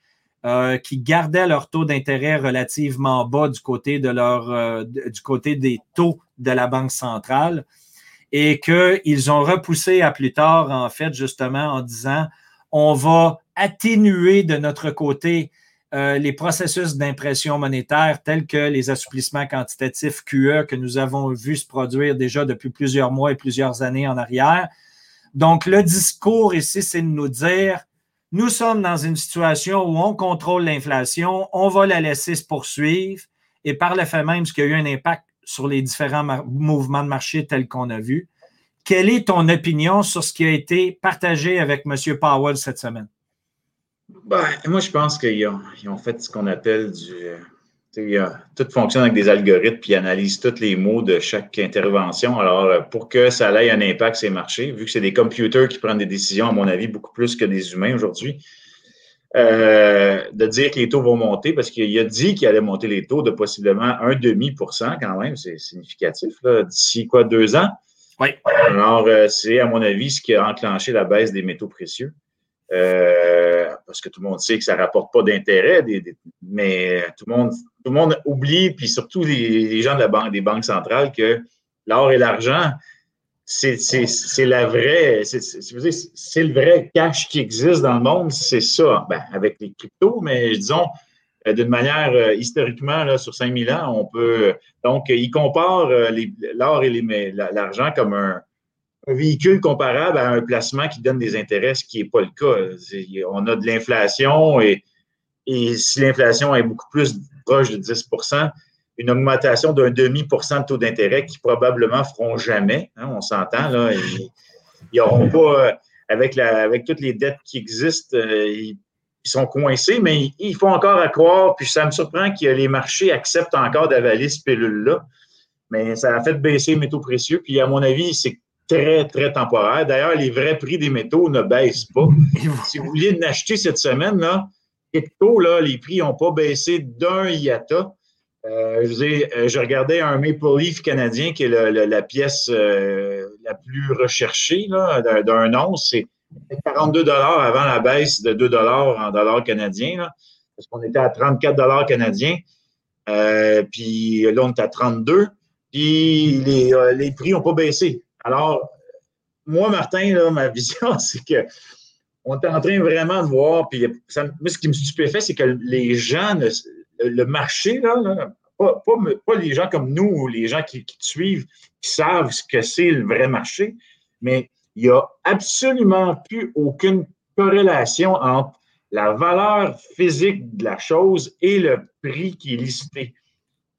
euh, 0.45 0.77
qui 0.77 0.99
gardaient 0.99 1.47
leur 1.47 1.71
taux 1.71 1.85
d'intérêt 1.85 2.37
relativement 2.37 3.25
bas 3.25 3.49
du 3.49 3.59
côté, 3.59 3.97
de 3.97 4.09
leur, 4.09 4.51
euh, 4.51 4.83
côté 5.23 5.55
des 5.55 5.79
taux 5.95 6.19
de 6.37 6.51
la 6.51 6.67
Banque 6.67 6.91
centrale 6.91 7.65
et 8.31 8.59
qu'ils 8.59 9.31
ont 9.31 9.41
repoussé 9.41 10.01
à 10.01 10.11
plus 10.11 10.33
tard, 10.33 10.69
en 10.69 10.89
fait, 10.89 11.15
justement 11.15 11.73
en 11.73 11.81
disant 11.81 12.27
on 12.71 12.93
va 12.93 13.39
atténuer 13.55 14.43
de 14.43 14.57
notre 14.57 14.91
côté 14.91 15.51
euh, 15.95 16.19
les 16.19 16.33
processus 16.33 16.95
d'impression 16.95 17.57
monétaire 17.57 18.21
tels 18.21 18.45
que 18.45 18.69
les 18.69 18.89
assouplissements 18.89 19.47
quantitatifs 19.47 20.23
QE 20.25 20.65
que 20.67 20.75
nous 20.75 20.99
avons 20.99 21.29
vu 21.29 21.55
se 21.55 21.65
produire 21.65 22.15
déjà 22.15 22.45
depuis 22.45 22.69
plusieurs 22.69 23.11
mois 23.11 23.31
et 23.31 23.35
plusieurs 23.35 23.81
années 23.81 24.07
en 24.07 24.17
arrière. 24.17 24.67
Donc, 25.33 25.65
le 25.65 25.81
discours 25.81 26.53
ici, 26.53 26.83
c'est 26.83 27.01
de 27.01 27.07
nous 27.07 27.29
dire 27.29 27.85
nous 28.35 28.49
sommes 28.49 28.81
dans 28.81 28.97
une 28.97 29.15
situation 29.15 29.85
où 29.85 29.97
on 29.97 30.13
contrôle 30.13 30.65
l'inflation, 30.65 31.47
on 31.53 31.69
va 31.69 31.85
la 31.85 32.01
laisser 32.01 32.35
se 32.35 32.43
poursuivre 32.43 33.23
et 33.63 33.73
par 33.73 33.95
le 33.95 34.03
fait 34.03 34.25
même, 34.25 34.45
ce 34.45 34.51
qui 34.51 34.61
a 34.61 34.65
eu 34.65 34.73
un 34.73 34.85
impact 34.85 35.23
sur 35.45 35.69
les 35.69 35.81
différents 35.81 36.43
mouvements 36.45 37.03
de 37.03 37.07
marché 37.07 37.47
tels 37.47 37.69
qu'on 37.69 37.89
a 37.89 38.01
vu. 38.01 38.27
Quelle 38.83 39.09
est 39.09 39.27
ton 39.27 39.47
opinion 39.47 40.03
sur 40.03 40.21
ce 40.21 40.33
qui 40.33 40.45
a 40.45 40.51
été 40.51 40.91
partagé 41.01 41.59
avec 41.59 41.83
M. 41.85 41.95
Powell 42.19 42.57
cette 42.57 42.77
semaine? 42.77 43.07
Ben, 44.25 44.43
moi, 44.65 44.81
je 44.81 44.91
pense 44.91 45.17
qu'ils 45.17 45.47
ont, 45.47 45.97
fait 45.97 46.21
ce 46.21 46.29
qu'on 46.29 46.47
appelle 46.47 46.91
du, 46.91 47.13
tout 48.55 48.67
fonctionne 48.71 49.03
avec 49.03 49.13
des 49.13 49.29
algorithmes, 49.29 49.79
puis 49.79 49.93
ils 49.93 49.95
analysent 49.95 50.39
tous 50.39 50.59
les 50.59 50.75
mots 50.75 51.01
de 51.01 51.19
chaque 51.19 51.57
intervention. 51.59 52.39
Alors, 52.39 52.65
euh, 52.65 52.81
pour 52.81 53.07
que 53.09 53.29
ça 53.29 53.51
ait 53.63 53.69
un 53.69 53.81
impact 53.81 54.17
sur 54.17 54.27
les 54.27 54.33
marchés, 54.33 54.71
vu 54.71 54.85
que 54.85 54.91
c'est 54.91 55.01
des 55.01 55.13
computers 55.13 55.67
qui 55.67 55.79
prennent 55.79 55.97
des 55.97 56.05
décisions, 56.05 56.49
à 56.49 56.51
mon 56.51 56.67
avis, 56.67 56.87
beaucoup 56.87 57.13
plus 57.13 57.35
que 57.35 57.45
des 57.45 57.73
humains 57.73 57.95
aujourd'hui, 57.95 58.43
euh, 59.35 60.23
de 60.31 60.47
dire 60.47 60.71
que 60.71 60.79
les 60.79 60.89
taux 60.89 61.01
vont 61.01 61.15
monter, 61.15 61.53
parce 61.53 61.69
qu'il 61.69 61.97
a 61.99 62.03
dit 62.03 62.35
qu'il 62.35 62.47
allait 62.47 62.61
monter 62.61 62.87
les 62.87 63.05
taux 63.05 63.21
de 63.21 63.31
possiblement 63.31 63.97
un 64.01 64.15
demi 64.15 64.51
pour 64.51 64.73
cent 64.73 64.95
quand 65.01 65.17
même, 65.17 65.35
c'est 65.35 65.57
significatif, 65.57 66.33
d'ici 66.69 67.07
quoi, 67.07 67.23
deux 67.23 67.55
ans? 67.55 67.69
Oui. 68.19 68.29
Alors, 68.67 69.05
euh, 69.07 69.27
c'est, 69.27 69.59
à 69.59 69.65
mon 69.65 69.81
avis, 69.81 70.11
ce 70.11 70.21
qui 70.21 70.35
a 70.35 70.47
enclenché 70.47 70.91
la 70.91 71.03
baisse 71.03 71.31
des 71.31 71.41
métaux 71.41 71.67
précieux. 71.67 72.13
Euh, 72.71 73.69
parce 73.85 74.01
que 74.01 74.09
tout 74.09 74.21
le 74.21 74.29
monde 74.29 74.39
sait 74.39 74.57
que 74.57 74.63
ça 74.63 74.75
ne 74.75 74.81
rapporte 74.81 75.13
pas 75.13 75.21
d'intérêt, 75.21 75.85
mais 76.41 77.05
tout 77.17 77.25
le 77.27 77.35
monde, 77.35 77.51
tout 77.51 77.91
le 77.91 77.91
monde 77.91 78.19
oublie, 78.25 78.71
puis 78.71 78.87
surtout 78.87 79.23
les, 79.23 79.81
gens 79.81 79.95
de 79.95 79.99
la 79.99 80.07
banque, 80.07 80.31
des 80.31 80.41
banques 80.41 80.65
centrales, 80.65 81.11
que 81.11 81.41
l'or 81.85 82.11
et 82.11 82.17
l'argent, 82.17 82.71
c'est 83.45 83.77
la 84.39 84.65
vraie, 84.65 85.21
c'est 85.25 86.43
le 86.43 86.53
vrai 86.53 86.89
cash 86.95 87.29
qui 87.29 87.39
existe 87.39 87.83
dans 87.83 87.93
le 87.93 87.99
monde, 87.99 88.31
c'est 88.31 88.61
ça, 88.61 89.05
ben, 89.09 89.21
avec 89.31 89.57
les 89.59 89.71
cryptos, 89.77 90.19
mais 90.21 90.49
disons, 90.55 90.87
euh, 91.47 91.53
d'une 91.53 91.69
manière 91.69 92.11
euh, 92.13 92.33
historiquement, 92.33 93.03
là, 93.03 93.19
sur 93.19 93.35
5000 93.35 93.71
ans, 93.71 93.93
on 93.95 94.05
peut. 94.05 94.55
Donc, 94.83 95.05
il 95.09 95.29
compare 95.29 95.89
l'or 96.55 96.83
et 96.83 97.31
l'argent 97.31 97.91
comme 97.95 98.15
un, 98.15 98.41
un 99.07 99.13
véhicule 99.13 99.59
comparable 99.61 100.17
à 100.17 100.29
un 100.29 100.41
placement 100.41 100.87
qui 100.87 101.01
donne 101.01 101.19
des 101.19 101.35
intérêts, 101.35 101.75
ce 101.75 101.85
qui 101.85 101.99
n'est 101.99 102.09
pas 102.09 102.21
le 102.21 102.27
cas. 102.27 102.75
On 103.31 103.45
a 103.47 103.55
de 103.55 103.65
l'inflation 103.65 104.59
et, 104.61 104.83
si 105.47 106.01
l'inflation 106.01 106.55
est 106.55 106.63
beaucoup 106.63 106.89
plus 106.89 107.15
proche 107.45 107.69
de 107.69 107.77
10% 107.77 108.51
une 108.97 109.11
augmentation 109.11 109.73
d'un 109.73 109.91
demi-pour-cent 109.91 110.61
de 110.61 110.65
taux 110.65 110.77
d'intérêt 110.77 111.25
qui 111.25 111.37
probablement 111.39 112.03
feront 112.03 112.37
jamais, 112.37 112.91
hein, 112.95 113.09
on 113.15 113.21
s'entend, 113.21 113.69
là, 113.69 113.91
ils 113.93 114.97
n'auront 114.97 115.29
pas, 115.29 115.67
euh, 115.67 115.71
avec, 116.07 116.35
la, 116.35 116.63
avec 116.63 116.85
toutes 116.85 117.01
les 117.01 117.13
dettes 117.13 117.39
qui 117.43 117.57
existent, 117.57 118.17
euh, 118.17 118.47
ils, 118.47 118.77
sont 119.25 119.47
coincés, 119.47 119.99
mais 119.99 120.29
il 120.37 120.55
faut 120.55 120.67
encore 120.67 120.99
à 120.99 121.11
puis 121.57 121.65
ça 121.65 121.83
me 121.83 121.89
surprend 121.89 122.31
que 122.31 122.45
les 122.45 122.67
marchés 122.67 123.11
acceptent 123.11 123.55
encore 123.55 123.87
d'avaler 123.87 124.29
ce 124.29 124.39
pilule-là. 124.43 125.03
Mais 125.71 125.95
ça 125.95 126.15
a 126.15 126.23
fait 126.23 126.35
baisser 126.35 126.73
les 126.73 126.77
métaux 126.77 126.99
précieux, 126.99 127.41
puis 127.43 127.59
à 127.59 127.65
mon 127.65 127.81
avis, 127.81 128.13
c'est 128.13 128.39
très, 128.67 129.07
très 129.07 129.31
temporaire. 129.31 129.85
D'ailleurs, 129.85 130.15
les 130.15 130.29
vrais 130.29 130.57
prix 130.57 130.77
des 130.77 130.89
métaux 130.89 131.29
ne 131.29 131.41
baissent 131.41 131.85
pas. 131.85 132.07
si 132.65 132.77
vous 132.77 132.85
vouliez 132.85 133.13
l'acheter 133.13 133.57
cette 133.57 133.77
semaine, 133.77 134.19
là, 134.19 134.47
là, 135.39 135.61
les 135.61 135.77
prix 135.77 135.97
n'ont 135.97 136.13
pas 136.13 136.31
baissé 136.31 136.79
d'un 136.79 137.29
IATA. 137.29 137.93
Euh, 138.45 138.85
je, 138.85 139.37
euh, 139.37 139.47
je, 139.47 139.59
regardais 139.59 140.01
un 140.01 140.17
Maple 140.17 140.59
Leaf 140.59 140.81
canadien 140.83 141.33
qui 141.33 141.43
est 141.43 141.49
la 141.49 142.01
pièce 142.03 142.47
euh, 142.49 143.25
la 143.43 143.55
plus 143.55 143.91
recherchée 143.93 144.67
d'un 144.67 145.53
once. 145.55 145.89
C'est 145.89 146.05
42 146.63 147.09
avant 147.09 147.63
la 147.63 147.79
baisse 147.79 148.21
de 148.21 148.33
2 148.33 148.45
en 148.55 149.11
dollars 149.11 149.43
canadiens. 149.43 150.07
parce 150.55 150.67
qu'on 150.69 150.83
était 150.83 150.99
à 150.99 151.09
34 151.09 151.85
canadiens. 151.87 152.37
puis 153.71 154.21
là, 154.31 154.41
on 154.43 154.49
est 154.49 154.59
à 154.59 154.67
32. 154.67 155.27
Puis 155.71 156.41
les, 156.45 156.71
les 156.93 157.11
prix 157.11 157.31
n'ont 157.31 157.41
pas 157.41 157.53
baissé. 157.53 158.03
Alors, 158.25 158.69
moi, 159.45 159.69
Martin, 159.69 160.31
ma 160.31 160.49
vision, 160.49 160.99
c'est 160.99 161.23
que 161.23 161.47
on 162.25 162.39
est 162.39 162.47
en 162.47 162.59
train 162.59 162.79
vraiment 162.79 163.21
de 163.21 163.27
voir, 163.27 163.69
puis 163.69 163.85
ce 164.07 164.57
qui 164.57 164.67
me 164.67 164.73
stupéfait, 164.73 165.21
c'est 165.21 165.35
que 165.35 165.43
les 165.43 165.93
gens, 165.93 166.37
le 166.99 167.23
marché, 167.23 167.79
là, 167.79 168.33
pas, 168.57 169.35
les 169.37 169.53
gens 169.53 169.69
comme 169.69 169.93
nous 169.93 170.09
ou 170.09 170.27
les 170.27 170.47
gens 170.47 170.63
qui, 170.63 170.83
qui 170.83 170.97
te 170.97 171.05
suivent, 171.05 171.45
qui 171.81 171.91
savent 171.91 172.31
ce 172.31 172.41
que 172.43 172.61
c'est 172.61 172.89
le 172.89 173.05
vrai 173.05 173.27
marché, 173.27 173.75
mais 174.21 174.49
il 174.75 174.85
n'y 174.85 174.89
a 174.89 175.03
absolument 175.23 176.15
plus 176.15 176.51
aucune 176.55 177.05
corrélation 177.37 178.15
entre 178.15 178.59
la 178.91 179.11
valeur 179.13 179.79
physique 179.95 180.57
de 180.57 180.63
la 180.63 180.79
chose 180.79 181.35
et 181.41 181.59
le 181.59 181.87
prix 182.01 182.35
qui 182.35 182.55
est 182.55 182.57
listé. 182.57 183.13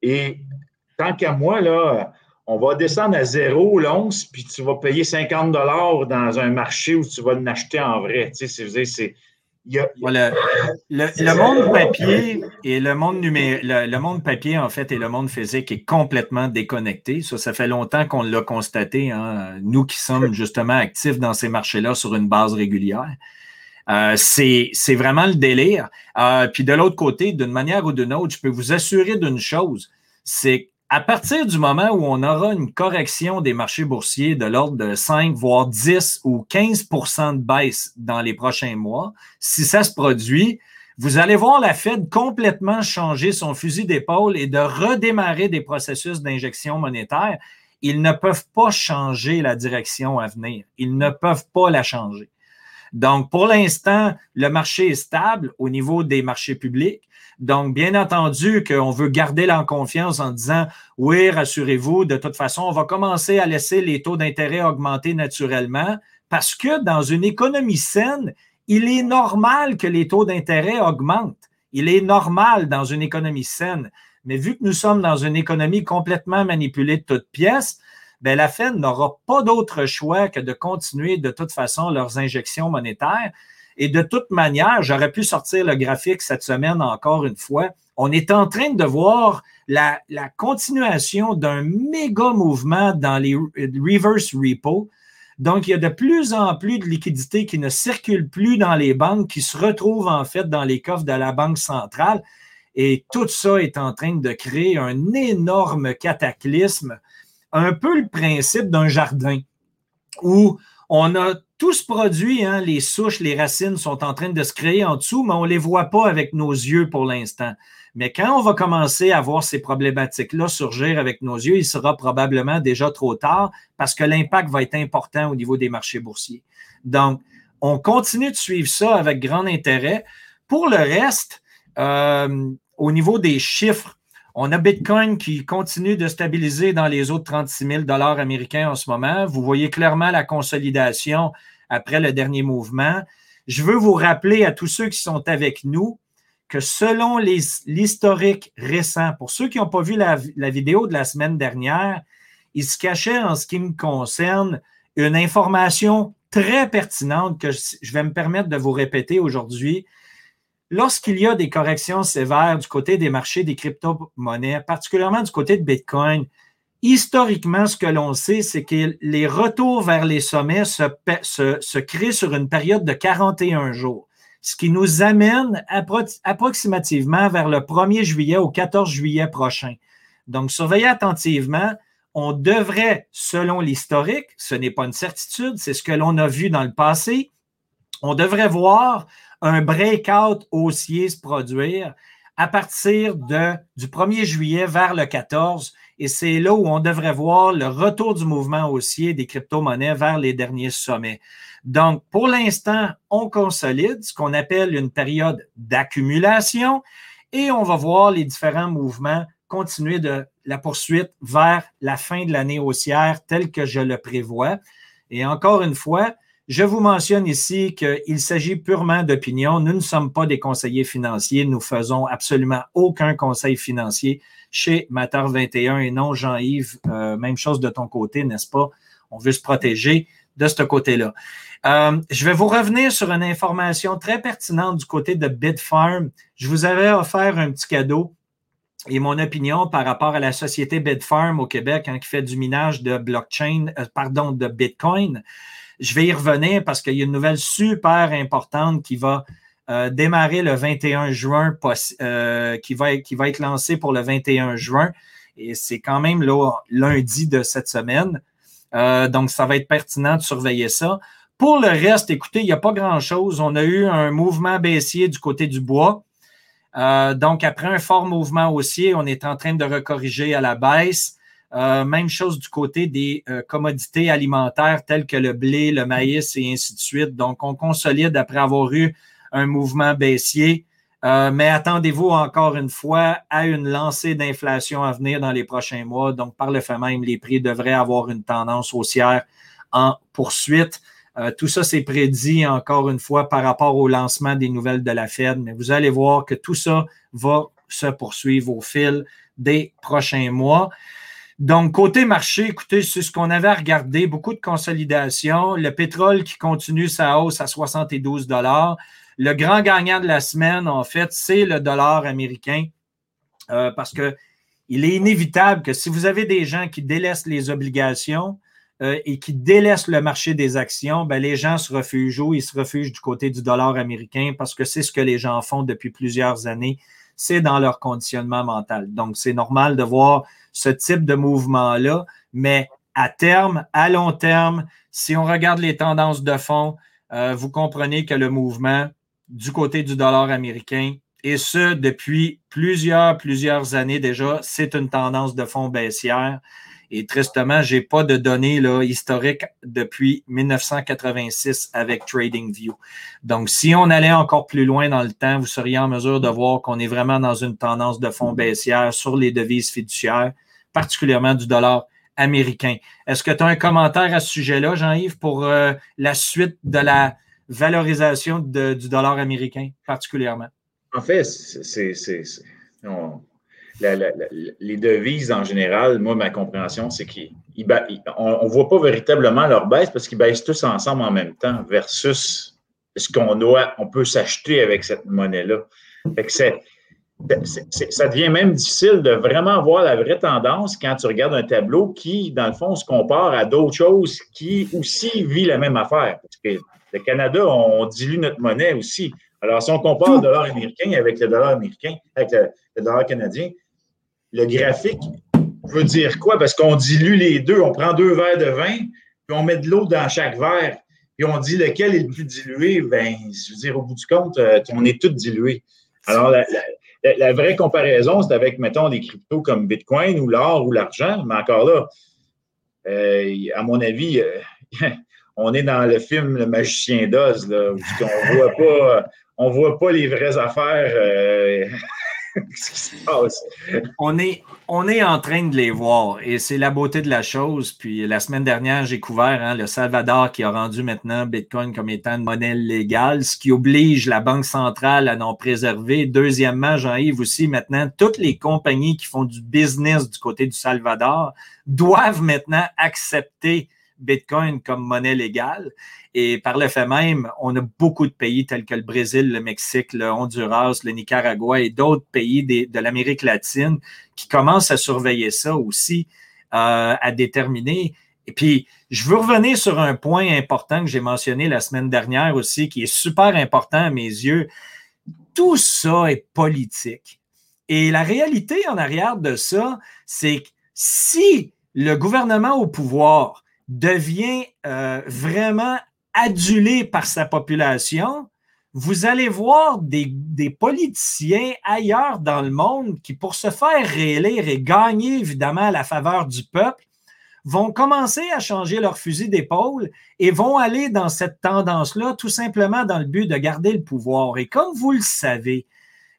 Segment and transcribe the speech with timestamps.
[0.01, 0.39] Et
[0.97, 2.13] tant qu'à moi, là,
[2.47, 6.95] on va descendre à zéro l'once, puis tu vas payer 50 dollars dans un marché
[6.95, 8.31] où tu vas l'acheter en vrai.
[8.35, 9.15] Tu sais, c'est,
[9.69, 15.29] le, monde papier et le monde numérique, le, monde papier, en fait, et le monde
[15.29, 17.21] physique est complètement déconnecté.
[17.21, 19.57] Ça, ça fait longtemps qu'on l'a constaté, hein.
[19.61, 23.11] nous qui sommes justement actifs dans ces marchés-là sur une base régulière.
[23.89, 25.89] Euh, c'est vraiment le délire.
[26.17, 29.39] Euh, puis de l'autre côté, d'une manière ou d'une autre, je peux vous assurer d'une
[29.39, 29.89] chose,
[30.23, 34.77] c'est à partir du moment où on aura une correction des marchés boursiers de l'ordre
[34.77, 39.93] de 5, voire 10 ou 15% de baisse dans les prochains mois, si ça se
[39.93, 40.59] produit,
[40.97, 46.21] vous allez voir la Fed complètement changer son fusil d'épaule et de redémarrer des processus
[46.21, 47.37] d'injection monétaire.
[47.81, 50.63] Ils ne peuvent pas changer la direction à venir.
[50.77, 52.29] Ils ne peuvent pas la changer.
[52.93, 57.06] Donc, pour l'instant, le marché est stable au niveau des marchés publics.
[57.39, 60.67] Donc, bien entendu qu'on veut garder la confiance en disant,
[60.97, 65.97] oui, rassurez-vous, de toute façon, on va commencer à laisser les taux d'intérêt augmenter naturellement
[66.29, 68.33] parce que dans une économie saine,
[68.67, 71.37] il est normal que les taux d'intérêt augmentent.
[71.73, 73.91] Il est normal dans une économie saine.
[74.25, 77.79] Mais vu que nous sommes dans une économie complètement manipulée de toutes pièces,
[78.19, 82.69] ben la Fed n'aura pas d'autre choix que de continuer de toute façon leurs injections
[82.69, 83.31] monétaires.
[83.77, 87.69] Et de toute manière, j'aurais pu sortir le graphique cette semaine encore une fois.
[87.95, 89.99] On est en train de voir la,
[90.35, 94.89] continuation d'un méga mouvement dans les reverse repo.
[95.39, 98.75] Donc, il y a de plus en plus de liquidités qui ne circulent plus dans
[98.75, 102.23] les banques, qui se retrouvent en fait dans les coffres de la Banque centrale.
[102.75, 106.99] Et tout ça est en train de créer un énorme cataclysme,
[107.51, 109.39] un peu le principe d'un jardin
[110.21, 110.57] où
[110.89, 114.53] on a tout ce produit, hein, les souches, les racines sont en train de se
[114.53, 117.53] créer en dessous, mais on ne les voit pas avec nos yeux pour l'instant.
[117.95, 121.97] Mais quand on va commencer à voir ces problématiques-là surgir avec nos yeux, il sera
[121.97, 126.43] probablement déjà trop tard parce que l'impact va être important au niveau des marchés boursiers.
[126.85, 127.21] Donc,
[127.59, 130.05] on continue de suivre ça avec grand intérêt.
[130.47, 131.41] Pour le reste,
[131.79, 133.96] euh, au niveau des chiffres,
[134.39, 138.75] on a Bitcoin qui continue de stabiliser dans les autres 36 000 dollars américains en
[138.75, 139.25] ce moment.
[139.25, 141.31] Vous voyez clairement la consolidation
[141.69, 143.01] après le dernier mouvement.
[143.47, 145.99] Je veux vous rappeler à tous ceux qui sont avec nous
[146.49, 151.03] que selon l'historique récent, pour ceux qui n'ont pas vu la, la, vidéo de la
[151.03, 152.03] semaine dernière,
[152.53, 154.61] il se cachait en ce qui me concerne
[154.95, 159.87] une information très pertinente que je vais me permettre de vous répéter aujourd'hui
[160.69, 165.57] lorsqu'il y a des corrections sévères du côté des marchés des crypto-monnaies, particulièrement du côté
[165.57, 166.25] de Bitcoin,
[166.81, 172.33] historiquement, ce que l'on sait, c'est que les retours vers les sommets se, créent sur
[172.33, 174.07] une période de 41 jours,
[174.41, 175.65] ce qui nous amène
[176.23, 179.75] approximativement vers le 1er juillet au 14 juillet prochain.
[180.27, 181.73] Donc, surveillez attentivement.
[182.13, 186.49] On devrait, selon l'historique, ce n'est pas une certitude, c'est ce que l'on a vu
[186.49, 187.31] dans le passé,
[188.01, 189.07] on devrait voir
[189.41, 191.93] un breakout haussier se produire
[192.37, 195.73] à partir du 1er juillet vers le 14.
[195.99, 200.19] Et c'est là où on devrait voir le retour du mouvement haussier des crypto-monnaies vers
[200.19, 201.19] les derniers sommets.
[201.63, 206.83] Donc, pour l'instant, on consolide ce qu'on appelle une période d'accumulation
[207.31, 212.31] et on va voir les différents mouvements continuer de la poursuite vers la fin de
[212.31, 214.59] l'année haussière telle que je le prévois.
[215.09, 216.13] Et encore une fois,
[216.47, 219.59] je vous mentionne ici qu'il s'agit purement d'opinion.
[219.59, 221.43] Nous ne sommes pas des conseillers financiers.
[221.43, 226.79] Nous faisons absolument aucun conseil financier chez Mater 21 et non Jean-Yves.
[226.87, 228.69] Euh, même chose de ton côté, n'est-ce pas?
[229.11, 231.13] On veut se protéger de ce côté-là.
[231.65, 236.11] Euh, je vais vous revenir sur une information très pertinente du côté de Bitfarm.
[236.35, 238.15] Je vous avais offert un petit cadeau
[238.87, 242.37] et mon opinion par rapport à la société Bitfarm au Québec hein, qui fait du
[242.37, 245.23] minage de blockchain, euh, pardon, de Bitcoin.
[245.79, 249.25] Je vais y revenir parce qu'il y a une nouvelle super importante qui va
[249.69, 251.53] euh, démarrer le 21 juin,
[252.01, 254.91] euh, qui, va, qui va être lancée pour le 21 juin.
[255.35, 258.21] Et c'est quand même là, lundi de cette semaine.
[258.73, 260.99] Euh, donc, ça va être pertinent de surveiller ça.
[261.37, 263.41] Pour le reste, écoutez, il n'y a pas grand-chose.
[263.41, 266.03] On a eu un mouvement baissier du côté du bois.
[266.73, 271.16] donc, après un fort mouvement haussier, on est en train de recorriger à la baisse.
[271.53, 276.35] Euh, même chose du côté des euh, commodités alimentaires telles que le blé, le maïs
[276.35, 277.15] et ainsi de suite.
[277.15, 278.93] Donc, on consolide après avoir eu
[279.31, 280.65] un mouvement baissier.
[281.05, 285.85] Euh, mais attendez-vous encore une fois à une lancée d'inflation à venir dans les prochains
[285.85, 286.11] mois.
[286.11, 289.23] Donc, par le fait même, les prix devraient avoir une tendance haussière
[289.71, 290.81] en poursuite.
[291.37, 295.07] tout ça, c'est prédit encore une fois par rapport au lancement des nouvelles de la
[295.07, 295.39] Fed.
[295.39, 299.05] Mais vous allez voir que tout ça va se poursuivre au fil
[299.37, 300.69] des prochains mois.
[301.39, 305.55] Donc, côté marché, écoutez, c'est ce qu'on avait à regarder, beaucoup de consolidation.
[305.55, 308.27] Le pétrole qui continue sa hausse à 72
[309.17, 312.65] Le grand gagnant de la semaine, en fait, c'est le dollar américain
[313.51, 314.15] euh, parce que
[314.69, 318.39] il est inévitable que si vous avez des gens qui délaissent les obligations
[318.81, 322.33] euh, et qui délaissent le marché des actions, ben, les gens se refugent où?
[322.33, 325.41] Ils se refugent du côté du dollar américain parce que c'est ce que les gens
[325.41, 326.79] font depuis plusieurs années.
[327.17, 328.93] C'est dans leur conditionnement mental.
[328.93, 334.65] Donc, c'est normal de voir ce type de mouvement-là, mais à terme, à long terme,
[334.91, 336.77] si on regarde les tendances de fond,
[337.11, 338.87] euh, vous comprenez que le mouvement
[339.27, 340.93] du côté du dollar américain,
[341.23, 346.39] et ce depuis plusieurs, plusieurs années déjà, c'est une tendance de fond baissière.
[346.89, 352.73] Et tristement, je n'ai pas de données là, historiques depuis 1986 avec TradingView.
[353.23, 356.29] Donc, si on allait encore plus loin dans le temps, vous seriez en mesure de
[356.29, 360.33] voir qu'on est vraiment dans une tendance de fond baissière sur les devises fiduciaires
[360.77, 362.75] particulièrement du dollar américain.
[363.07, 366.77] Est-ce que tu as un commentaire à ce sujet-là, Jean-Yves, pour euh, la suite de
[366.77, 367.17] la
[367.49, 370.49] valorisation du dollar américain, particulièrement?
[370.93, 371.93] En fait, c'est,
[373.79, 379.89] les devises en général, moi, ma compréhension, c'est qu'on ne voit pas véritablement leur baisse
[379.89, 382.57] parce qu'ils baissent tous ensemble en même temps versus
[382.95, 385.59] ce qu'on doit, on peut s'acheter avec cette monnaie-là.
[387.79, 391.89] Ça devient même difficile de vraiment voir la vraie tendance quand tu regardes un tableau
[391.89, 396.19] qui, dans le fond, se compare à d'autres choses qui aussi vivent la même affaire.
[396.21, 396.61] Parce que
[396.93, 399.13] le Canada, on dilue notre monnaie aussi.
[399.41, 403.49] Alors, si on compare le dollar américain avec le dollar américain, avec le, dollar canadien,
[404.31, 405.01] le graphique
[405.63, 406.37] veut dire quoi?
[406.37, 407.61] Parce qu'on dilue les deux.
[407.61, 408.77] On prend deux verres de vin,
[409.27, 410.77] puis on met de l'eau dans chaque verre,
[411.17, 412.81] puis on dit lequel est le plus dilué?
[412.81, 415.63] Ben, je veux dire, au bout du compte, euh, on est tous dilués.
[416.05, 416.31] Alors,
[417.03, 421.35] la, vraie comparaison, c'est avec, mettons, des cryptos comme Bitcoin ou l'or ou l'argent, mais
[421.35, 421.87] encore là,
[422.87, 424.89] euh, à mon avis, euh,
[425.35, 430.07] on est dans le film Le Magicien d'Oz, où on voit pas, voit pas les
[430.07, 430.93] vraies affaires.
[433.97, 437.21] On est, on est en train de les voir et c'est la beauté de la
[437.21, 437.73] chose.
[437.73, 441.89] Puis la semaine dernière, j'ai couvert hein, le Salvador qui a rendu maintenant Bitcoin comme
[441.89, 446.05] étant une monnaie légale, ce qui oblige la Banque centrale à non préserver.
[446.05, 451.33] Deuxièmement, Jean-Yves aussi, maintenant, toutes les compagnies qui font du business du côté du Salvador
[451.65, 455.71] doivent maintenant accepter Bitcoin comme monnaie légale.
[456.13, 459.39] Et par le fait même, on a beaucoup de pays tels que le Brésil, le
[459.39, 463.79] Mexique, le Honduras, le Nicaragua et d'autres pays de l'Amérique latine
[464.15, 466.07] qui commencent à surveiller ça aussi,
[466.53, 467.93] euh, à déterminer.
[468.25, 472.35] Et puis, je veux revenir sur un point important que j'ai mentionné la semaine dernière
[472.35, 474.47] aussi, qui est super important à mes yeux.
[475.33, 477.19] Tout ça est politique.
[477.69, 484.45] Et la réalité en arrière de ça, c'est que si le gouvernement au pouvoir devient
[484.65, 485.77] euh, vraiment
[486.13, 488.29] adulé par sa population,
[488.73, 490.13] vous allez voir des,
[490.59, 496.27] politiciens ailleurs dans le monde qui, pour se faire réélire et gagner évidemment la faveur
[496.27, 496.85] du peuple,
[497.43, 502.83] vont commencer à changer leur fusil d'épaule et vont aller dans cette tendance-là tout simplement
[502.83, 504.37] dans le but de garder le pouvoir.
[504.37, 505.65] Et comme vous le savez,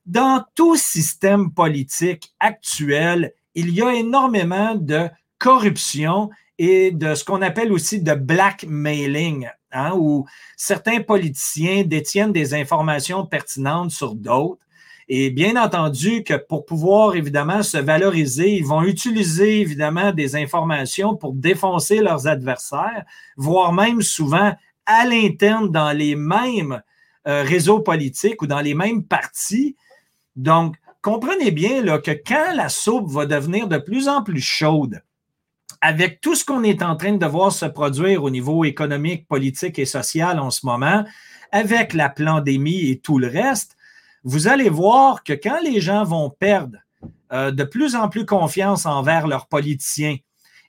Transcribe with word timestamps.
dans 0.06 0.42
tout 0.54 0.76
système 0.76 1.52
politique 1.52 2.34
actuel, 2.40 3.34
il 3.54 3.70
y 3.70 3.82
a 3.82 3.92
énormément 3.92 4.74
de 4.74 5.08
corruption 5.38 6.30
et 6.58 6.90
de 6.90 7.14
ce 7.14 7.24
qu'on 7.24 7.40
appelle 7.42 7.72
aussi 7.72 8.02
de 8.02 8.14
blackmailing, 8.14 9.48
hein, 9.72 9.92
où 9.94 10.26
certains 10.56 11.00
politiciens 11.00 11.84
détiennent 11.84 12.32
des 12.32 12.54
informations 12.54 13.24
pertinentes 13.24 13.92
sur 13.92 14.14
d'autres. 14.14 14.64
Et 15.10 15.30
bien 15.30 15.56
entendu 15.56 16.22
que 16.22 16.34
pour 16.34 16.66
pouvoir 16.66 17.14
évidemment 17.14 17.62
se 17.62 17.78
valoriser, 17.78 18.56
ils 18.56 18.66
vont 18.66 18.82
utiliser 18.82 19.60
évidemment 19.60 20.12
des 20.12 20.36
informations 20.36 21.16
pour 21.16 21.32
défoncer 21.32 22.00
leurs 22.00 22.26
adversaires, 22.26 23.04
voire 23.36 23.72
même 23.72 24.02
souvent 24.02 24.54
à 24.84 25.06
l'interne 25.06 25.70
dans 25.70 25.92
les 25.92 26.14
mêmes 26.14 26.82
euh, 27.26 27.42
réseaux 27.42 27.80
politiques 27.80 28.42
ou 28.42 28.46
dans 28.46 28.60
les 28.60 28.74
mêmes 28.74 29.02
partis. 29.04 29.76
Donc, 30.36 30.76
comprenez 31.00 31.52
bien 31.52 31.82
là, 31.82 31.98
que 31.98 32.10
quand 32.10 32.54
la 32.54 32.68
soupe 32.68 33.10
va 33.10 33.24
devenir 33.24 33.66
de 33.66 33.78
plus 33.78 34.08
en 34.08 34.22
plus 34.22 34.42
chaude, 34.42 35.02
avec 35.80 36.20
tout 36.20 36.34
ce 36.34 36.44
qu'on 36.44 36.64
est 36.64 36.82
en 36.82 36.96
train 36.96 37.12
de 37.12 37.26
voir 37.26 37.52
se 37.52 37.66
produire 37.66 38.24
au 38.24 38.30
niveau 38.30 38.64
économique, 38.64 39.26
politique 39.28 39.78
et 39.78 39.84
social 39.84 40.38
en 40.40 40.50
ce 40.50 40.66
moment, 40.66 41.04
avec 41.52 41.94
la 41.94 42.08
pandémie 42.08 42.90
et 42.90 42.98
tout 42.98 43.18
le 43.18 43.28
reste, 43.28 43.76
vous 44.24 44.48
allez 44.48 44.68
voir 44.68 45.22
que 45.22 45.32
quand 45.32 45.60
les 45.62 45.80
gens 45.80 46.04
vont 46.04 46.30
perdre 46.30 46.78
euh, 47.32 47.50
de 47.50 47.64
plus 47.64 47.94
en 47.94 48.08
plus 48.08 48.26
confiance 48.26 48.86
envers 48.86 49.26
leurs 49.26 49.46
politiciens 49.46 50.16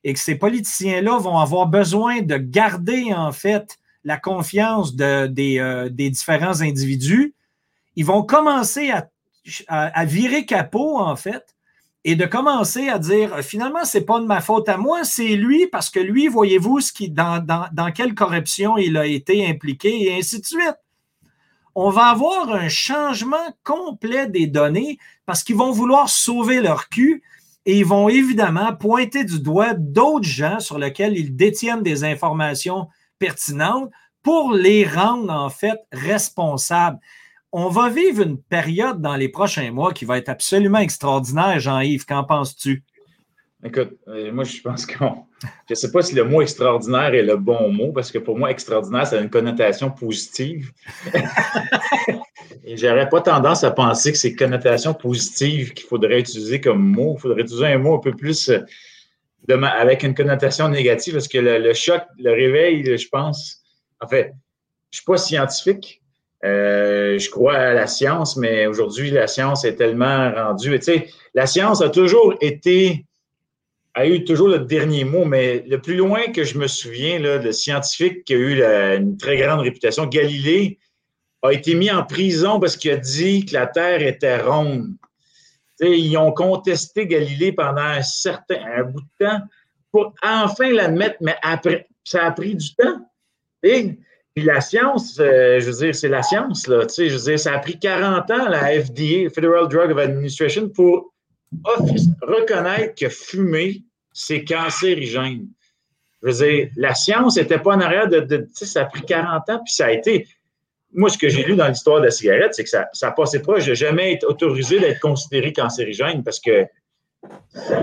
et 0.03 0.13
que 0.13 0.19
ces 0.19 0.35
politiciens-là 0.35 1.17
vont 1.17 1.37
avoir 1.37 1.67
besoin 1.67 2.21
de 2.21 2.37
garder 2.37 3.13
en 3.13 3.31
fait 3.31 3.77
la 4.03 4.17
confiance 4.17 4.93
euh, 5.01 5.27
des, 5.27 6.09
différents 6.09 6.61
individus, 6.61 7.33
ils 7.95 8.05
vont 8.05 8.23
commencer 8.23 8.91
à 9.67 10.05
virer 10.05 10.45
capot 10.45 10.99
en 10.99 11.15
fait 11.15 11.55
et 12.05 12.15
de 12.15 12.25
commencer 12.25 12.89
à 12.89 12.97
dire 12.97 13.39
finalement, 13.39 13.83
ce 13.83 13.97
n'est 13.97 14.05
pas 14.05 14.19
de 14.19 14.25
ma 14.25 14.41
faute 14.41 14.69
à 14.69 14.77
moi, 14.77 15.03
c'est 15.03 15.35
lui, 15.35 15.67
parce 15.67 15.89
que 15.89 15.99
lui, 15.99 16.27
voyez-vous 16.27 16.79
ce 16.79 16.93
qui, 16.93 17.09
dans, 17.09 17.43
dans, 17.45 17.91
quelle 17.91 18.15
corruption 18.15 18.77
il 18.77 18.97
a 18.97 19.05
été 19.05 19.45
impliqué, 19.47 20.03
et 20.03 20.17
ainsi 20.17 20.39
de 20.39 20.45
suite. 20.45 20.77
On 21.75 21.89
va 21.91 22.07
avoir 22.07 22.49
un 22.49 22.67
changement 22.67 23.37
complet 23.63 24.27
des 24.27 24.47
données 24.47 24.97
parce 25.25 25.43
qu'ils 25.43 25.55
vont 25.55 25.71
vouloir 25.71 26.09
sauver 26.09 26.61
leur 26.61 26.89
cul 26.89 27.21
et 27.65 27.77
ils 27.77 27.85
vont 27.85 28.09
évidemment 28.09 28.75
pointer 28.75 29.23
du 29.23 29.39
doigt 29.39 29.75
d'autres 29.75 30.27
gens 30.27 30.59
sur 30.59 30.79
lesquels 30.79 31.15
ils 31.17 31.35
détiennent 31.35 31.83
des 31.83 32.03
informations 32.03 32.87
pertinentes 33.19 33.91
pour 34.23 34.51
les 34.51 34.85
rendre 34.85 35.31
en 35.31 35.49
fait 35.49 35.79
responsables 35.91 36.99
on 37.51 37.69
va 37.69 37.89
vivre 37.89 38.21
une 38.23 38.37
période 38.41 39.01
dans 39.01 39.15
les 39.15 39.29
prochains 39.29 39.71
mois 39.71 39.93
qui 39.93 40.05
va 40.05 40.17
être 40.17 40.29
absolument 40.29 40.79
extraordinaire, 40.79 41.59
Jean-Yves. 41.59 42.05
Qu'en 42.05 42.23
penses-tu? 42.23 42.83
Écoute, 43.63 43.97
euh, 44.07 44.31
moi, 44.31 44.45
je 44.45 44.61
pense 44.61 44.85
qu'on. 44.85 45.25
Je 45.41 45.47
ne 45.71 45.75
sais 45.75 45.91
pas 45.91 46.01
si 46.01 46.15
le 46.15 46.23
mot 46.23 46.41
extraordinaire 46.41 47.13
est 47.13 47.23
le 47.23 47.35
bon 47.35 47.71
mot, 47.71 47.91
parce 47.91 48.11
que 48.11 48.17
pour 48.17 48.37
moi, 48.37 48.51
extraordinaire, 48.51 49.07
ça 49.07 49.17
a 49.17 49.21
une 49.21 49.29
connotation 49.29 49.91
positive. 49.91 50.71
Et 52.63 52.77
j'aurais 52.77 53.09
pas 53.09 53.21
tendance 53.21 53.63
à 53.63 53.71
penser 53.71 54.11
que 54.11 54.17
c'est 54.17 54.35
connotation 54.35 54.93
positive 54.93 55.73
qu'il 55.73 55.87
faudrait 55.87 56.19
utiliser 56.19 56.61
comme 56.61 56.81
mot. 56.81 57.15
Il 57.17 57.21
faudrait 57.21 57.41
utiliser 57.41 57.67
un 57.67 57.79
mot 57.79 57.95
un 57.95 57.99
peu 57.99 58.13
plus 58.13 58.49
euh, 58.49 58.59
avec 59.49 60.03
une 60.03 60.13
connotation 60.13 60.69
négative, 60.69 61.13
parce 61.13 61.27
que 61.27 61.39
le, 61.39 61.73
choc, 61.73 62.03
le 62.17 62.31
réveil, 62.31 62.97
je 62.97 63.07
pense. 63.09 63.61
En 63.99 64.07
fait, 64.07 64.33
je 64.91 64.97
ne 64.97 65.01
suis 65.01 65.05
pas 65.05 65.17
scientifique, 65.17 66.01
euh, 66.45 67.17
je 67.19 67.29
crois 67.29 67.55
à 67.55 67.73
la 67.73 67.87
science, 67.87 68.37
mais 68.37 68.65
aujourd'hui, 68.65 69.11
la 69.11 69.27
science 69.27 69.65
est 69.65 69.75
tellement 69.75 70.31
rendue. 70.31 70.77
Tu 70.79 70.85
sais, 70.85 71.07
la 71.33 71.45
science 71.45 71.81
a 71.81 71.89
toujours 71.89 72.35
été, 72.41 73.05
a 73.93 74.07
eu 74.07 74.23
toujours 74.23 74.47
le 74.47 74.59
dernier 74.59 75.03
mot, 75.03 75.25
mais 75.25 75.63
le 75.67 75.79
plus 75.79 75.95
loin 75.95 76.27
que 76.31 76.43
je 76.43 76.57
me 76.57 76.67
souviens, 76.67 77.19
le 77.19 77.51
scientifique 77.51 78.23
qui 78.23 78.33
a 78.33 78.37
eu 78.37 78.63
une 78.97 79.17
très 79.17 79.37
grande 79.37 79.61
réputation, 79.61 80.05
Galilée, 80.05 80.79
a 81.41 81.53
été 81.53 81.75
mis 81.75 81.91
en 81.91 82.03
prison 82.03 82.59
parce 82.59 82.75
qu'il 82.75 82.91
a 82.91 82.97
dit 82.97 83.45
que 83.45 83.53
la 83.53 83.67
Terre 83.67 84.01
était 84.01 84.41
ronde. 84.41 84.87
Ils 85.81 86.17
ont 86.17 86.33
contesté 86.33 87.07
Galilée 87.07 87.53
pendant 87.53 87.81
un 87.81 88.01
certain 88.01 88.57
un 88.75 88.83
bout 88.83 89.01
de 89.01 89.25
temps 89.25 89.39
pour 89.91 90.13
enfin 90.21 90.71
l'admettre, 90.71 91.17
mais 91.21 91.35
après, 91.41 91.87
ça 92.03 92.25
a 92.25 92.31
pris 92.31 92.55
du 92.55 92.75
temps. 92.75 93.09
Puis 94.35 94.45
la 94.45 94.61
science, 94.61 95.19
euh, 95.19 95.59
je 95.59 95.69
veux 95.69 95.85
dire, 95.85 95.95
c'est 95.95 96.07
la 96.07 96.23
science, 96.23 96.67
là. 96.67 96.85
Tu 96.85 96.93
sais, 96.93 97.09
je 97.09 97.15
veux 97.17 97.23
dire, 97.23 97.39
ça 97.39 97.53
a 97.53 97.59
pris 97.59 97.79
40 97.79 98.29
ans, 98.31 98.49
la 98.49 98.81
FDA, 98.81 99.29
Federal 99.33 99.67
Drug 99.67 99.99
Administration, 99.99 100.69
pour 100.69 101.13
reconnaître 102.21 102.95
que 102.95 103.09
fumer, 103.09 103.81
c'est 104.13 104.43
cancérigène. 104.43 105.47
Je 106.21 106.27
veux 106.27 106.45
dire, 106.45 106.69
la 106.75 106.93
science 106.93 107.37
n'était 107.37 107.59
pas 107.59 107.75
en 107.75 107.81
arrière 107.81 108.07
de, 108.07 108.19
tu 108.21 108.47
sais, 108.53 108.65
ça 108.65 108.81
a 108.81 108.85
pris 108.85 109.01
40 109.01 109.49
ans, 109.49 109.61
puis 109.63 109.73
ça 109.73 109.87
a 109.87 109.91
été. 109.91 110.27
Moi, 110.91 111.09
ce 111.09 111.17
que 111.17 111.29
j'ai 111.29 111.43
lu 111.43 111.55
dans 111.55 111.67
l'histoire 111.67 111.99
de 111.99 112.05
la 112.05 112.11
cigarette, 112.11 112.53
c'est 112.53 112.63
que 112.63 112.69
ça, 112.69 112.87
ça 112.93 113.11
passait 113.11 113.41
pas. 113.41 113.59
Je 113.59 113.69
n'ai 113.69 113.75
jamais 113.75 114.13
été 114.13 114.25
autorisé 114.25 114.79
d'être 114.79 114.99
considéré 114.99 115.53
cancérigène 115.53 116.23
parce 116.23 116.39
que 116.39 116.65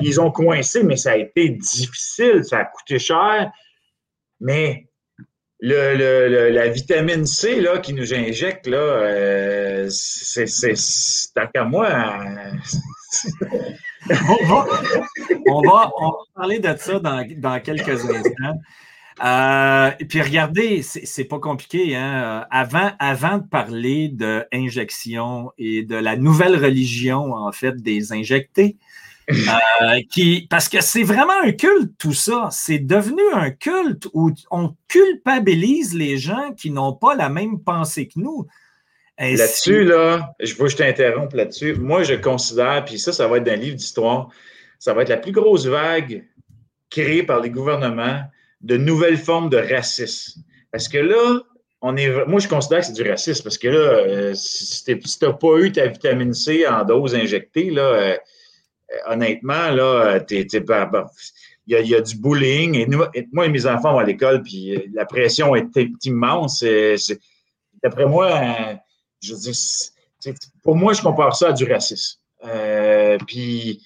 ils 0.03 0.21
ont 0.21 0.31
coincé, 0.31 0.83
mais 0.83 0.97
ça 0.97 1.13
a 1.13 1.17
été 1.17 1.51
difficile, 1.51 2.45
ça 2.45 2.59
a 2.59 2.65
coûté 2.65 2.99
cher. 2.99 3.51
Mais 4.41 4.89
le, 5.61 6.51
la 6.51 6.69
vitamine 6.69 7.27
C 7.27 7.61
là, 7.61 7.79
qui 7.79 7.93
nous 7.95 8.13
injecte, 8.13 8.67
là, 8.67 8.79
euh, 8.79 9.87
c'est, 9.91 10.47
qu'à 11.53 11.65
moi. 11.65 11.89
on, 15.47 15.63
va, 15.63 15.91
parler 16.35 16.59
de 16.59 16.77
ça 16.77 16.99
dans, 16.99 17.61
quelques 17.61 18.05
instants. 18.05 18.61
Euh, 19.25 19.91
et 19.99 20.05
puis 20.05 20.21
regardez, 20.21 20.83
c'est, 20.83 21.25
pas 21.25 21.39
compliqué. 21.39 21.97
Hein? 21.97 22.47
Avant, 22.51 22.93
avant 22.99 23.39
de 23.39 23.47
parler 23.47 24.09
d'injection 24.09 25.53
et 25.57 25.83
de 25.83 25.97
la 25.97 26.17
nouvelle 26.17 26.63
religion, 26.63 27.33
en 27.33 27.51
fait, 27.53 27.77
des 27.77 28.13
injectés, 28.13 28.77
euh, 29.31 30.01
qui, 30.11 30.47
parce 30.49 30.69
que 30.69 30.81
c'est 30.81 31.03
vraiment 31.03 31.41
un 31.43 31.53
culte, 31.53 31.93
tout 31.99 32.13
ça. 32.13 32.49
C'est 32.53 32.79
devenu 32.79 33.23
un 33.33 33.51
culte 33.51 34.09
où 34.13 34.31
on 34.51 34.75
culpabilise 34.89 35.95
les 35.95 36.17
gens 36.17 36.53
qui 36.57 36.71
n'ont 36.71 36.93
pas 36.93 37.15
la 37.15 37.29
même 37.29 37.61
pensée 37.61 38.07
que 38.07 38.21
nous. 38.21 38.47
Là-dessus, 39.19 39.85
là, 39.85 40.35
je 40.41 40.55
veux 40.55 40.65
que 40.65 40.73
je 40.73 40.77
t'interrompe 40.77 41.33
là-dessus. 41.33 41.75
Moi, 41.75 42.03
je 42.03 42.15
considère, 42.15 42.85
puis 42.85 42.99
ça, 42.99 43.13
ça 43.13 43.27
va 43.27 43.39
être 43.39 43.45
dans 43.45 43.53
un 43.53 43.57
livre 43.57 43.77
d'histoire, 43.77 44.29
ça 44.79 44.93
va 44.93 45.03
être 45.03 45.09
la 45.09 45.17
plus 45.17 45.33
grosse 45.33 45.67
vague 45.67 46.25
créée 46.91 47.23
par 47.23 47.41
les 47.41 47.51
gouvernements 47.51 48.21
de 48.61 48.77
nouvelles 48.77 49.17
formes 49.17 49.49
de 49.49 49.57
racisme. 49.57 50.43
Parce 50.71 50.89
que 50.89 50.99
là, 50.99 51.41
on 51.81 51.97
est, 51.97 52.27
moi, 52.27 52.41
je 52.41 52.49
considère 52.49 52.81
que 52.81 52.87
c'est 52.87 52.93
du 52.93 53.09
racisme 53.09 53.43
parce 53.43 53.59
que 53.59 53.69
là, 53.69 53.79
euh, 53.79 54.35
si 54.35 54.85
tu 54.85 55.01
n'as 55.23 55.33
pas 55.33 55.59
eu 55.59 55.73
ta 55.73 55.87
vitamine 55.87 56.35
C 56.35 56.67
en 56.67 56.85
dose 56.85 57.15
injectée, 57.15 57.71
là, 57.71 57.83
euh, 57.83 58.17
honnêtement, 59.07 59.71
là, 59.71 60.21
t'es, 60.21 60.47
il 61.67 61.89
y, 61.89 61.95
a, 61.95 62.01
du 62.01 62.17
bullying. 62.17 62.77
Et, 62.77 62.87
moi 63.33 63.47
et 63.47 63.49
mes 63.49 63.67
enfants 63.67 63.93
vont 63.93 63.99
à 63.99 64.05
l'école, 64.05 64.43
puis 64.43 64.77
euh, 64.77 64.81
la 64.95 65.05
pression 65.05 65.55
est, 65.57 65.69
immense. 66.05 66.65
d'après 67.83 68.07
moi, 68.07 68.79
je 69.21 69.35
dis, 69.35 69.91
pour 70.63 70.77
moi, 70.77 70.93
je 70.93 71.03
compare 71.03 71.35
ça 71.37 71.49
à 71.49 71.53
du 71.53 71.65
racisme. 71.65 72.19
Euh, 72.45 73.19
puis 73.27 73.83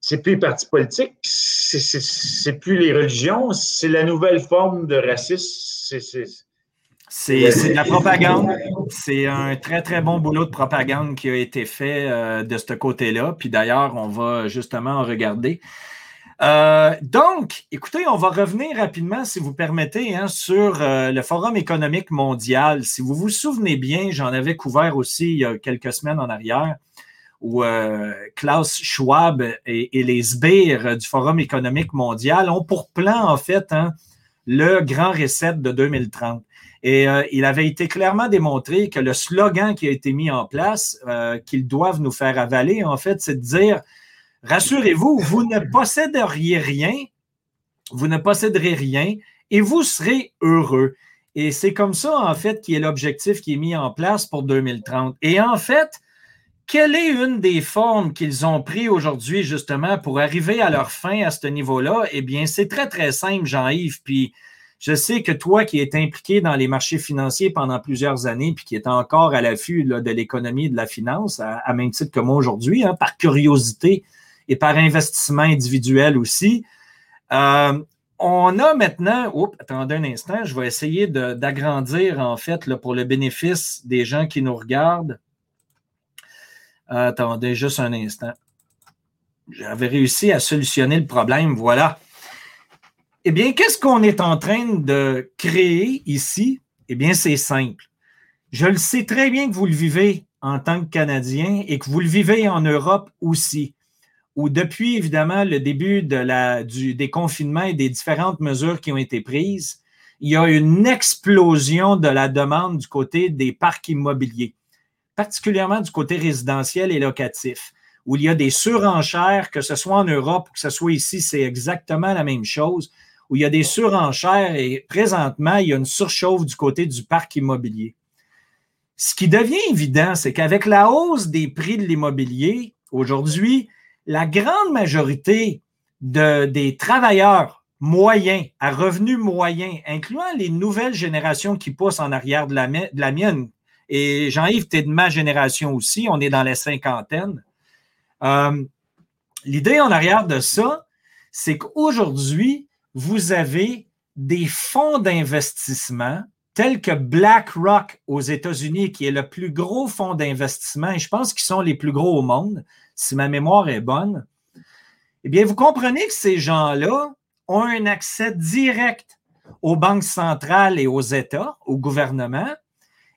c'est 0.00 0.22
plus 0.22 0.32
les 0.32 0.38
partis 0.38 0.66
politiques, 0.66 1.16
c'est, 1.22 2.60
plus 2.60 2.78
les 2.78 2.92
religions, 2.92 3.52
c'est 3.52 3.88
la 3.88 4.04
nouvelle 4.04 4.40
forme 4.40 4.86
de 4.86 4.96
racisme. 4.96 5.98
C'est 6.00 6.24
de 7.28 7.74
la 7.74 7.84
propagande. 7.84 8.50
C'est 8.90 9.26
un 9.26 9.56
très, 9.56 9.82
très 9.82 10.02
bon 10.02 10.18
boulot 10.18 10.44
de 10.44 10.50
propagande 10.50 11.14
qui 11.14 11.30
a 11.30 11.36
été 11.36 11.64
fait 11.64 12.10
euh, 12.10 12.42
de 12.42 12.58
ce 12.58 12.74
côté-là. 12.74 13.34
Puis 13.38 13.48
d'ailleurs, 13.48 13.94
on 13.96 14.08
va 14.08 14.48
justement 14.48 14.92
en 14.92 15.04
regarder. 15.04 15.60
Euh, 16.42 16.94
donc, 17.02 17.64
écoutez, 17.70 18.06
on 18.08 18.16
va 18.16 18.28
revenir 18.28 18.76
rapidement, 18.76 19.24
si 19.24 19.38
vous 19.38 19.54
permettez, 19.54 20.16
hein, 20.16 20.28
sur 20.28 20.82
euh, 20.82 21.12
le 21.12 21.22
Forum 21.22 21.56
économique 21.56 22.10
mondial. 22.10 22.84
Si 22.84 23.00
vous 23.00 23.14
vous 23.14 23.30
souvenez 23.30 23.76
bien, 23.76 24.08
j'en 24.10 24.26
avais 24.26 24.56
couvert 24.56 24.96
aussi 24.96 25.32
il 25.32 25.38
y 25.38 25.44
a 25.44 25.56
quelques 25.56 25.92
semaines 25.92 26.18
en 26.18 26.28
arrière, 26.28 26.76
où 27.40 27.62
Klaus 28.36 28.80
Schwab 28.82 29.44
et, 29.66 29.90
les 29.92 30.22
sbires 30.22 30.96
du 30.96 31.06
Forum 31.06 31.38
économique 31.38 31.92
mondial 31.92 32.48
ont 32.48 32.64
pour 32.64 32.88
plan, 32.88 33.28
en 33.28 33.36
fait, 33.36 33.70
hein, 33.70 33.92
le 34.46 34.80
grand 34.80 35.12
reset 35.12 35.54
de 35.54 35.72
2030. 35.72 36.44
Et 36.82 37.08
euh, 37.08 37.24
il 37.32 37.46
avait 37.46 37.66
été 37.66 37.88
clairement 37.88 38.28
démontré 38.28 38.90
que 38.90 39.00
le 39.00 39.14
slogan 39.14 39.74
qui 39.74 39.88
a 39.88 39.90
été 39.90 40.12
mis 40.12 40.30
en 40.30 40.44
place, 40.44 40.98
euh, 41.08 41.38
qu'ils 41.38 41.66
doivent 41.66 42.00
nous 42.00 42.12
faire 42.12 42.38
avaler, 42.38 42.84
en 42.84 42.98
fait, 42.98 43.22
c'est 43.22 43.36
de 43.36 43.40
dire, 43.40 43.80
rassurez-vous, 44.42 45.18
vous 45.18 45.48
ne 45.48 45.60
posséderiez 45.70 46.58
rien, 46.58 46.92
vous 47.90 48.06
ne 48.06 48.18
posséderez 48.18 48.74
rien 48.74 49.14
et 49.50 49.60
vous 49.62 49.82
serez 49.82 50.34
heureux. 50.42 50.94
Et 51.34 51.52
c'est 51.52 51.72
comme 51.72 51.94
ça, 51.94 52.18
en 52.18 52.34
fait, 52.34 52.60
qui 52.60 52.74
est 52.74 52.80
l'objectif 52.80 53.40
qui 53.40 53.54
est 53.54 53.56
mis 53.56 53.74
en 53.74 53.90
place 53.90 54.26
pour 54.26 54.42
2030. 54.42 55.16
Et 55.22 55.40
en 55.40 55.56
fait, 55.56 56.00
quelle 56.66 56.94
est 56.94 57.10
une 57.10 57.40
des 57.40 57.60
formes 57.60 58.12
qu'ils 58.12 58.46
ont 58.46 58.62
pris 58.62 58.88
aujourd'hui, 58.88 59.42
justement, 59.42 59.98
pour 59.98 60.20
arriver 60.20 60.60
à 60.60 60.70
leur 60.70 60.90
fin 60.90 61.22
à 61.22 61.30
ce 61.30 61.46
niveau-là? 61.46 62.04
Eh 62.12 62.22
bien, 62.22 62.46
c'est 62.46 62.68
très, 62.68 62.88
très 62.88 63.12
simple, 63.12 63.44
Jean-Yves. 63.44 64.02
Puis, 64.02 64.32
je 64.78 64.94
sais 64.94 65.22
que 65.22 65.32
toi 65.32 65.64
qui 65.64 65.80
es 65.80 65.94
impliqué 65.94 66.40
dans 66.40 66.56
les 66.56 66.68
marchés 66.68 66.98
financiers 66.98 67.50
pendant 67.50 67.80
plusieurs 67.80 68.26
années, 68.26 68.52
puis 68.54 68.64
qui 68.64 68.76
est 68.76 68.86
encore 68.86 69.34
à 69.34 69.40
l'affût 69.40 69.84
de 69.84 70.10
l'économie 70.10 70.66
et 70.66 70.68
de 70.68 70.76
la 70.76 70.86
finance, 70.86 71.40
à, 71.40 71.72
même 71.72 71.90
titre 71.90 72.10
que 72.10 72.20
moi 72.20 72.36
aujourd'hui, 72.36 72.84
hein, 72.84 72.94
par 72.94 73.16
curiosité 73.16 74.04
et 74.48 74.56
par 74.56 74.76
investissement 74.76 75.42
individuel 75.42 76.18
aussi, 76.18 76.64
euh, 77.32 77.82
on 78.18 78.58
a 78.58 78.74
maintenant, 78.74 79.30
oups, 79.34 79.56
attendez 79.58 79.96
un 79.96 80.04
instant, 80.04 80.44
je 80.44 80.58
vais 80.58 80.66
essayer 80.66 81.06
d'agrandir 81.06 82.20
en 82.20 82.36
fait 82.36 82.72
pour 82.76 82.94
le 82.94 83.04
bénéfice 83.04 83.86
des 83.86 84.04
gens 84.04 84.26
qui 84.26 84.42
nous 84.42 84.54
regardent. 84.54 85.18
Attendez 86.94 87.54
juste 87.54 87.80
un 87.80 87.92
instant. 87.92 88.32
J'avais 89.50 89.88
réussi 89.88 90.32
à 90.32 90.40
solutionner 90.40 91.00
le 91.00 91.06
problème, 91.06 91.54
voilà. 91.54 91.98
Eh 93.24 93.32
bien, 93.32 93.52
qu'est-ce 93.52 93.78
qu'on 93.78 94.02
est 94.02 94.20
en 94.20 94.36
train 94.36 94.66
de 94.66 95.32
créer 95.36 96.02
ici? 96.06 96.60
Eh 96.88 96.94
bien, 96.94 97.14
c'est 97.14 97.36
simple. 97.36 97.84
Je 98.52 98.66
le 98.66 98.76
sais 98.76 99.04
très 99.04 99.30
bien 99.30 99.48
que 99.48 99.54
vous 99.54 99.66
le 99.66 99.74
vivez 99.74 100.24
en 100.40 100.58
tant 100.58 100.80
que 100.80 100.90
Canadien 100.90 101.64
et 101.66 101.78
que 101.78 101.90
vous 101.90 102.00
le 102.00 102.06
vivez 102.06 102.48
en 102.48 102.60
Europe 102.60 103.10
aussi, 103.20 103.74
où 104.36 104.50
depuis 104.50 104.96
évidemment 104.96 105.44
le 105.44 105.58
début 105.58 106.02
des 106.02 107.10
confinements 107.10 107.62
et 107.62 107.74
des 107.74 107.88
différentes 107.88 108.40
mesures 108.40 108.80
qui 108.80 108.92
ont 108.92 108.98
été 108.98 109.20
prises, 109.22 109.80
il 110.20 110.30
y 110.30 110.36
a 110.36 110.46
une 110.46 110.86
explosion 110.86 111.96
de 111.96 112.08
la 112.08 112.28
demande 112.28 112.78
du 112.78 112.86
côté 112.86 113.30
des 113.30 113.52
parcs 113.52 113.88
immobiliers, 113.88 114.54
particulièrement 115.16 115.80
du 115.80 115.90
côté 115.90 116.16
résidentiel 116.16 116.92
et 116.92 116.98
locatif 116.98 117.72
où 118.06 118.16
il 118.16 118.22
y 118.22 118.28
a 118.28 118.34
des 118.34 118.50
surenchères, 118.50 119.50
que 119.50 119.60
ce 119.60 119.74
soit 119.74 119.96
en 119.96 120.04
Europe 120.04 120.48
ou 120.50 120.52
que 120.52 120.60
ce 120.60 120.70
soit 120.70 120.92
ici, 120.92 121.20
c'est 121.20 121.42
exactement 121.42 122.12
la 122.12 122.24
même 122.24 122.44
chose, 122.44 122.90
où 123.30 123.36
il 123.36 123.42
y 123.42 123.44
a 123.44 123.50
des 123.50 123.62
surenchères 123.62 124.54
et 124.56 124.84
présentement, 124.88 125.56
il 125.56 125.68
y 125.68 125.72
a 125.72 125.76
une 125.76 125.86
surchauffe 125.86 126.44
du 126.44 126.56
côté 126.56 126.86
du 126.86 127.02
parc 127.02 127.36
immobilier. 127.36 127.94
Ce 128.96 129.14
qui 129.14 129.28
devient 129.28 129.56
évident, 129.70 130.14
c'est 130.14 130.32
qu'avec 130.32 130.66
la 130.66 130.90
hausse 130.90 131.28
des 131.28 131.48
prix 131.48 131.78
de 131.78 131.84
l'immobilier, 131.84 132.74
aujourd'hui, 132.92 133.68
la 134.06 134.26
grande 134.26 134.72
majorité 134.72 135.62
de, 136.00 136.44
des 136.44 136.76
travailleurs 136.76 137.64
moyens, 137.80 138.46
à 138.60 138.70
revenus 138.70 139.18
moyens, 139.18 139.80
incluant 139.86 140.22
les 140.36 140.50
nouvelles 140.50 140.94
générations 140.94 141.56
qui 141.56 141.70
poussent 141.70 142.00
en 142.00 142.12
arrière 142.12 142.46
de 142.46 142.54
la 142.54 143.12
mienne, 143.12 143.48
et 143.88 144.30
Jean-Yves, 144.30 144.68
tu 144.68 144.78
es 144.78 144.82
de 144.82 144.88
ma 144.88 145.10
génération 145.10 145.74
aussi, 145.74 146.06
on 146.10 146.20
est 146.20 146.30
dans 146.30 146.42
les 146.42 146.54
cinquantaines. 146.54 147.42
Euh, 148.22 148.64
l'idée 149.44 149.80
en 149.80 149.90
arrière 149.90 150.26
de 150.26 150.40
ça, 150.40 150.86
c'est 151.32 151.58
qu'aujourd'hui, 151.58 152.68
vous 152.94 153.32
avez 153.32 153.88
des 154.16 154.46
fonds 154.46 154.98
d'investissement 154.98 156.22
tels 156.54 156.80
que 156.80 156.92
BlackRock 156.92 158.00
aux 158.06 158.20
États-Unis, 158.20 158.92
qui 158.92 159.06
est 159.06 159.10
le 159.10 159.28
plus 159.28 159.50
gros 159.50 159.88
fonds 159.88 160.14
d'investissement, 160.14 160.92
et 160.92 161.00
je 161.00 161.08
pense 161.08 161.34
qu'ils 161.34 161.44
sont 161.44 161.60
les 161.60 161.74
plus 161.74 161.90
gros 161.90 162.16
au 162.18 162.22
monde, 162.22 162.64
si 162.94 163.16
ma 163.16 163.28
mémoire 163.28 163.68
est 163.68 163.80
bonne. 163.80 164.24
Eh 165.24 165.28
bien, 165.28 165.44
vous 165.44 165.56
comprenez 165.56 166.06
que 166.06 166.12
ces 166.12 166.38
gens-là 166.38 167.12
ont 167.48 167.62
un 167.62 167.86
accès 167.86 168.32
direct 168.32 169.18
aux 169.62 169.76
banques 169.76 170.04
centrales 170.04 170.78
et 170.78 170.86
aux 170.86 171.00
États, 171.00 171.58
au 171.66 171.76
gouvernement, 171.76 172.48